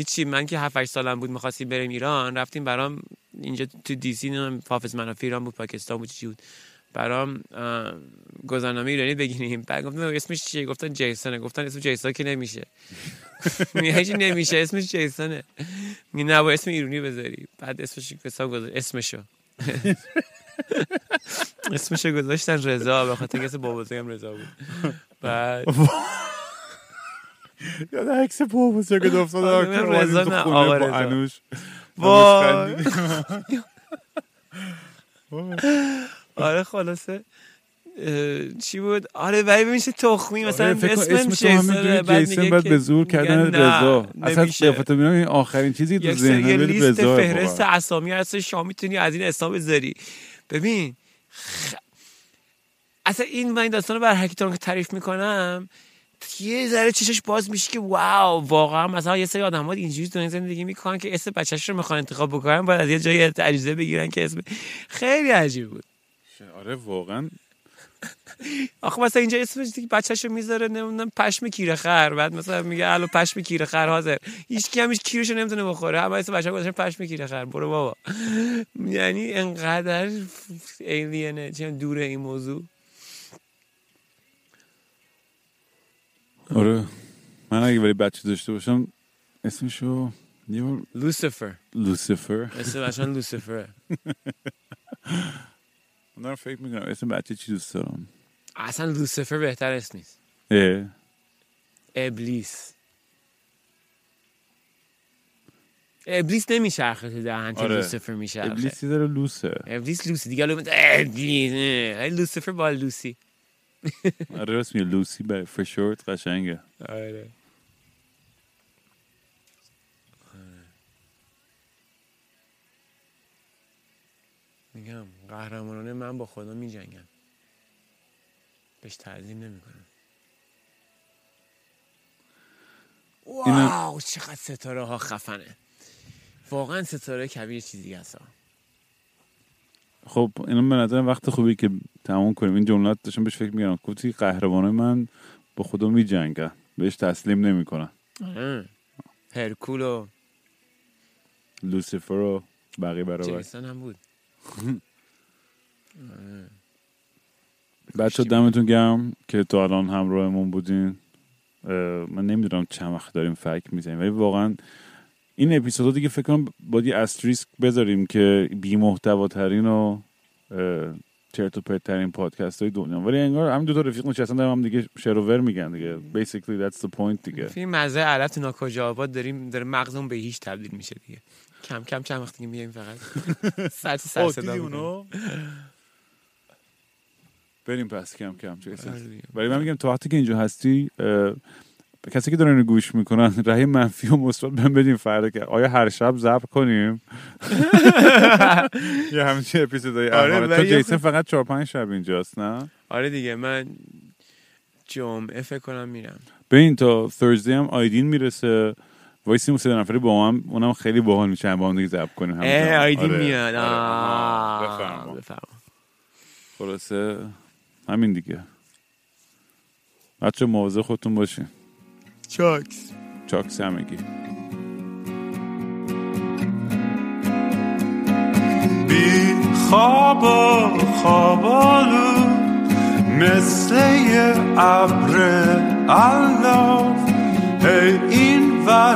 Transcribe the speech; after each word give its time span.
چی 0.07 0.25
من 0.25 0.45
که 0.45 0.59
7 0.59 0.77
8 0.77 0.91
سالم 0.91 1.19
بود 1.19 1.29
می‌خواستیم 1.29 1.69
بریم 1.69 1.89
ایران 1.91 2.37
رفتیم 2.37 2.63
برام 2.63 3.01
اینجا 3.41 3.65
تو 3.83 3.95
دی 3.95 4.13
سی 4.13 4.29
نمی‌دونم 4.29 4.61
حافظ 4.69 4.95
منافی 4.95 5.27
ایران 5.27 5.43
بود 5.43 5.55
پاکستان 5.55 5.97
بود 5.97 6.09
چی 6.09 6.27
بود. 6.27 6.41
برام 6.95 7.43
گذرنامه 8.47 8.91
ایرانی 8.91 9.15
بگیریم. 9.15 9.61
بعد 9.61 9.85
گفتم 9.85 9.99
اسمش 9.99 10.43
چیه؟ 10.43 10.65
گفتن 10.65 10.93
جیسونه. 10.93 11.39
گفتن 11.39 11.65
اسم 11.65 11.79
جیسون 11.79 12.11
که 12.11 12.23
نمیشه. 12.23 12.65
میگه 13.73 13.93
هیچی 13.93 14.13
نمیشه. 14.13 14.57
اسمش 14.57 14.87
جیسونه. 14.87 15.43
میگه 16.13 16.27
نه 16.27 16.41
با 16.41 16.51
اسم 16.51 16.71
ایرانی 16.71 17.01
بذاری. 17.01 17.47
بعد 17.59 17.81
اسمش 17.81 18.13
حساب 18.25 18.51
گذاشت. 18.51 18.75
اسمشو. 18.75 19.17
اسمشو 21.73 22.11
گذاشتن 22.11 22.63
رضا. 22.63 23.05
به 23.05 23.15
خاطر 23.15 23.45
کسی 23.45 23.57
بابا 23.57 23.85
هم 23.91 24.07
رضا 24.07 24.31
بود. 24.31 24.47
بعد 25.21 25.65
یاد 27.93 28.09
عکس 28.09 28.41
بابا 28.41 28.71
بزرگ 28.71 29.15
افتاده 29.15 29.47
آره، 29.47 29.65
که 29.65 29.79
اومدیم 29.79 30.01
رضا 30.01 30.23
نه، 30.23 30.35
آقا 30.35 30.77
با 31.97 32.65
رضا. 35.31 36.05
آره 36.35 36.63
خلاصه. 36.63 37.23
چی 38.63 38.79
بود؟ 38.79 39.05
آره 39.13 39.41
ولی 39.41 39.65
ببین 39.65 39.79
چه 39.79 39.91
تخمی 39.91 40.45
مثلا 40.45 40.67
آره، 40.67 40.91
اسمم 40.91 41.15
اسم 41.15 41.29
تو 41.29 41.47
همینجوری 41.47 41.81
جیسونه 41.81 42.01
بعد 42.01 42.29
میگه 42.29 42.49
بعد 42.49 42.63
به 42.63 42.77
زور 42.77 43.07
کردن 43.07 43.55
رضا. 43.55 44.07
اصلا. 44.23 44.45
قیافت 44.45 44.91
می‌بینم 44.91 45.11
این 45.11 45.25
آخرین 45.25 45.73
چیزی 45.73 45.99
تو 45.99 46.13
ذهنم 46.13 46.45
میاد 46.45 46.61
لیست 46.61 47.01
فهرست 47.01 47.61
اسامی 47.61 48.11
هست 48.11 48.39
شما 48.39 48.63
می‌تونی 48.63 48.97
از 48.97 49.13
این 49.13 49.23
اسم 49.23 49.51
بذاری. 49.51 49.93
ببین 50.49 50.95
خ... 51.31 51.73
اصلا 53.05 53.25
این 53.25 53.51
من 53.51 53.61
این 53.61 53.71
داستان 53.71 53.95
رو 53.95 54.01
بر 54.01 54.15
حکیتان 54.15 54.51
که 54.51 54.57
تعریف 54.57 54.93
می‌کنم 54.93 55.69
یه 56.39 56.69
ذره 56.69 56.91
چشش 56.91 57.21
باز 57.21 57.49
میشه 57.49 57.71
که 57.71 57.79
واو 57.79 58.47
واقعا 58.47 58.87
مثلا 58.87 59.17
یه 59.17 59.25
سری 59.25 59.41
آدم 59.41 59.65
ها 59.65 59.71
اینجوری 59.71 60.07
دنیا 60.07 60.29
زندگی 60.29 60.63
می‌کنن 60.63 60.97
که 60.97 61.13
اسم 61.13 61.31
بچهش 61.35 61.69
رو 61.69 61.77
می‌خوان 61.77 61.99
انتخاب 61.99 62.29
بکنن 62.29 62.61
باید 62.61 62.81
از 62.81 62.89
یه 62.89 62.99
جایی 62.99 63.21
اجازه 63.21 63.75
بگیرن 63.75 64.07
که 64.07 64.25
اسم. 64.25 64.41
خیلی 64.87 65.29
عجیب 65.29 65.69
بود. 65.69 65.83
آره 66.41 66.75
واقعا. 66.75 67.29
آخه 68.81 69.01
مثلا 69.01 69.19
اینجا 69.19 69.37
اسمش 69.41 69.71
دیگه 69.75 69.87
بچه‌شو 69.87 70.29
می‌ذاره 70.29 70.67
نمی‌دونم 70.67 71.11
پشم 71.17 71.47
کیره 71.47 71.75
خر. 71.75 72.13
بعد 72.13 72.33
مثلا 72.33 72.61
میگه 72.61 72.87
الو 72.87 73.07
پشم 73.07 73.41
کیره 73.41 73.65
خر 73.65 73.89
حاضر. 73.89 74.17
هیچ 74.47 74.69
کی 74.69 74.79
هم 74.79 74.91
هیچ 74.91 75.01
کیرشو 75.03 75.33
نمی‌تونه 75.33 75.63
بخوره. 75.63 76.01
همه 76.01 76.15
اسم 76.15 76.33
بچه‌ها 76.33 76.55
گذاشتن 76.55 76.83
پشم 76.83 77.05
کیره 77.05 77.27
خر. 77.27 77.45
برو 77.45 77.69
بابا. 77.69 77.95
یعنی 78.85 79.33
انقدر 79.33 80.11
ایلینه 80.79 81.51
چه 81.51 81.71
دوره 81.71 82.03
این 82.05 82.19
موضوع. 82.19 82.63
آره. 86.55 86.83
من 87.51 87.63
اگه 87.63 87.79
ولی 87.79 87.93
بچه 87.93 88.27
داشته 88.29 88.51
باشم 88.51 88.87
اسمشو 89.43 90.11
لوسیفر 90.95 91.53
لوسیفر 91.73 92.49
اسم 92.59 92.87
بچه‌ها 92.87 93.09
لوسیفره 93.09 93.69
من 96.17 96.35
فکر 96.35 96.61
می‌کنم 96.61 96.81
اسم 96.81 97.07
بچه 97.07 97.35
چی 97.35 97.51
دوست 97.51 97.73
دارم. 97.73 98.07
اصلا 98.55 98.85
لوسیفر 98.85 99.37
بهتر 99.37 99.71
اسم 99.71 99.97
نیست. 99.97 100.19
اه. 100.51 100.85
ابلیس. 101.95 102.73
ابلیس 106.07 106.45
نمیچرخه 106.51 107.09
تو 107.09 107.21
دهن 107.23 107.53
که 107.53 107.61
آره. 107.61 107.75
لوسیفر 107.75 108.13
میچرخه. 108.13 108.51
ابلیس 108.51 108.83
یه 108.83 108.89
ذره 108.89 109.07
لوسه. 109.07 109.53
ابلیس 109.67 110.07
لوسی. 110.07 110.29
دیگه 110.29 110.43
الان 110.43 110.63
ابلیس. 110.67 111.51
لوسیفر 112.19 112.51
با 112.51 112.69
لوسی. 112.69 113.17
آره 114.39 114.53
راست 114.53 114.75
میگه 114.75 114.87
لوسی 114.87 115.23
به 115.23 115.45
فشورت 115.45 116.09
قشنگه. 116.09 116.59
آره. 116.89 117.29
میگم. 124.73 125.05
قهرمانانه 125.27 125.93
من 125.93 126.17
با 126.17 126.25
خدا 126.25 126.53
می 126.53 126.69
جنگم 126.69 127.07
بهش 128.81 128.95
تعظیم 128.95 129.39
نمی 129.43 129.61
کنم 129.61 129.85
واو 133.25 133.99
چقدر 134.01 134.35
ستاره 134.35 134.83
ها 134.83 134.97
خفنه. 134.97 135.57
واقعا 136.51 136.83
ستاره 136.83 137.27
کبیر 137.27 137.61
چیزی 137.61 137.93
هست. 137.93 138.17
خب 140.07 140.31
اینا 140.47 140.61
به 140.61 140.75
نظرم 140.75 141.07
وقت 141.07 141.29
خوبی 141.29 141.55
که 141.55 141.69
تموم 142.03 142.33
کنیم. 142.33 142.55
این 142.55 142.65
جملات 142.65 142.97
داشتم 143.03 143.23
بهش 143.23 143.37
فکر 143.37 143.51
می‌کردم. 143.51 143.79
گفتی 143.83 144.11
قهرمانای 144.11 144.71
من 144.71 145.07
با 145.55 145.63
خدا 145.63 145.89
می 145.89 146.03
جنگن 146.03 146.51
بهش 146.77 146.95
تسلیم 146.95 147.45
نمی‌کنن. 147.45 147.89
هرکول 149.31 149.81
و 149.81 150.07
لوسیفر 151.63 152.13
و 152.13 152.43
بقیه 152.81 153.03
برابر. 153.03 153.43
هم 153.53 153.79
بود. 153.79 153.97
بچه 157.97 158.23
دمتون 158.23 158.65
گرم 158.65 159.13
که 159.27 159.43
تا 159.43 159.63
الان 159.63 159.89
همراهمون 159.89 160.51
بودین. 160.51 160.95
من 162.11 162.25
نمی‌دونم 162.25 162.67
چند 162.69 162.93
وقت 162.93 163.13
داریم 163.13 163.33
فکر 163.33 163.75
می‌زنیم 163.75 163.99
ولی 163.99 164.09
واقعا 164.09 164.55
این 165.35 165.57
اپیزودا 165.57 165.91
دیگه 165.91 166.09
فکر 166.09 166.21
کنم 166.21 166.45
باید 166.59 166.85
یه 166.85 166.95
استریسک 166.95 167.47
بذاریم 167.61 168.05
که 168.05 168.49
بی 168.61 168.75
محتواترین 168.75 169.65
و 169.65 170.01
اه، 170.51 170.95
چرت 171.33 171.57
و 171.57 171.61
پرت 171.61 171.83
ترین 171.83 172.11
پادکست 172.11 172.61
های 172.61 172.71
دنیا. 172.71 172.99
ولی 172.99 173.19
انگار 173.19 173.51
هم 173.51 173.65
دو 173.65 173.73
تا 173.73 173.81
رفیق 173.81 174.07
نشستن 174.07 174.35
دارم 174.35 174.51
هم 174.51 174.61
دیگه 174.61 174.85
شروور 174.97 175.39
میگن 175.39 175.71
دیگه. 175.71 175.97
Basically 176.13 176.71
that's 176.71 176.77
the 176.77 176.89
point 176.97 177.21
دیگه. 177.23 177.47
فیلم 177.47 177.69
مزه 177.69 178.27
تو 178.27 178.41
ناکجا 178.41 178.89
آباد 178.89 179.11
داریم 179.11 179.49
داره 179.49 179.65
مغزمون 179.65 180.07
به 180.07 180.15
هیچ 180.15 180.39
تبدیل 180.39 180.71
میشه 180.71 180.95
دیگه. 181.07 181.21
کم 181.63 181.83
کم 181.83 182.03
چند 182.03 182.21
وقت 182.21 182.37
دیگه 182.37 182.49
میایم 182.49 182.71
فقط. 182.71 182.97
سر 183.81 183.97
تو 183.97 184.09
سر 184.09 184.29
صدا؟ 184.29 185.05
بریم 187.65 187.87
پس 187.87 188.15
کم 188.15 188.35
کم 188.41 188.55
دیگه. 188.55 189.23
ولی 189.33 189.47
من 189.47 189.59
میگم 189.59 189.75
تا 189.75 189.91
وقتی 189.91 190.09
که 190.09 190.17
اینجا 190.17 190.37
هستی 190.37 190.89
به 190.97 192.11
کسی 192.11 192.31
که 192.31 192.37
دارن 192.37 192.63
گوش 192.63 192.95
می‌کنن 192.95 193.33
رأی 193.45 193.65
منفی 193.65 194.07
و 194.07 194.15
مثبت 194.15 194.51
بهم 194.51 194.73
بدین 194.73 194.95
فردا 194.95 195.29
که 195.29 195.43
آیا 195.43 195.69
هر 195.69 195.89
شب 195.89 196.17
ضبط 196.17 196.45
کنیم؟ 196.49 197.01
یا 199.13 199.27
همچین 199.27 199.61
اپیزودهای 199.63 200.09
آره، 200.09 200.35
آره 200.35 200.57
تو 200.57 200.63
جیسن 200.63 200.97
فقط 200.97 201.25
چهار 201.25 201.43
پنج 201.43 201.67
شب 201.67 201.89
اینجاست 201.91 202.39
نه؟ 202.39 202.69
آره 202.89 203.09
دیگه 203.09 203.35
من 203.35 203.65
جمعه 204.87 205.41
فکر 205.41 205.59
کنم 205.59 205.89
میرم. 205.89 206.19
ببین 206.51 206.75
تا 206.75 207.09
ثرزدی 207.09 207.53
هم 207.53 207.65
آیدین 207.65 208.05
می‌رسه. 208.05 208.75
وایسیم 209.27 209.57
سه 209.57 209.69
نفری 209.69 209.99
با 209.99 210.27
هم 210.27 210.43
اونم 210.49 210.73
خیلی 210.73 211.01
باحال 211.01 211.29
میشه 211.29 211.55
با 211.55 211.69
هم 211.69 211.75
دیگه 211.75 211.87
ضبط 211.87 212.13
کنیم 212.15 212.39
آیدین 212.39 213.11
آره، 213.11 213.17
میاد. 213.17 213.55
آره. 213.55 215.17
بفرما. 215.17 215.47
خلاصه 216.57 217.17
همین 217.89 218.13
دیگه. 218.13 218.43
بچه 220.21 220.45
مواظب 220.45 220.81
خودتون 220.81 221.15
باشین. 221.15 221.47
چاکس. 222.29 222.91
چاکس 223.27 223.61
همگی. 223.61 223.97
بی 228.87 229.35
خواب 229.69 230.23
و 230.23 230.69
خوابالو 230.79 232.15
مثل 233.19 233.75
یه 233.95 234.33
ابر 234.57 235.19
الاف 235.89 237.09
هی 237.61 237.99
این 238.09 238.65
ور 238.65 238.95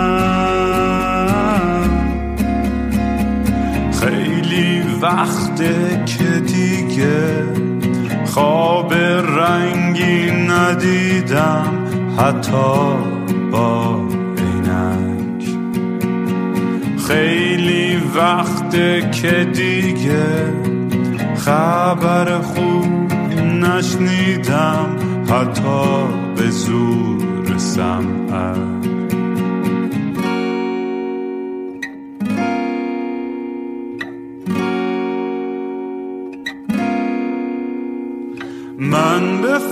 وقته 5.01 6.03
که 6.05 6.39
دیگه 6.39 7.45
خواب 8.25 8.93
رنگی 8.93 10.31
ندیدم 10.31 11.67
حتی 12.17 12.95
با 13.51 13.95
عینک. 14.37 15.45
خیلی 17.07 18.01
وقته 18.15 19.09
که 19.11 19.47
دیگه 19.53 20.53
خبر 21.35 22.39
خوب 22.41 23.13
نشنیدم 23.41 24.95
حتی 25.29 26.07
به 26.35 26.49
زور 26.49 27.57
سمعک. 27.57 28.80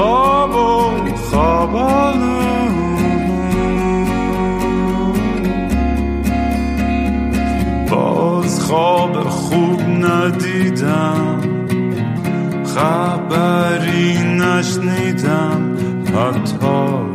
خواب 0.00 0.54
و 0.54 1.14
خوابالو 1.14 2.40
باز 7.90 8.60
خواب 8.60 9.28
خوب 9.28 9.80
ندیدم 9.82 11.40
خبری 12.64 14.18
نشنیدم 14.18 15.76
حتی 16.14 17.09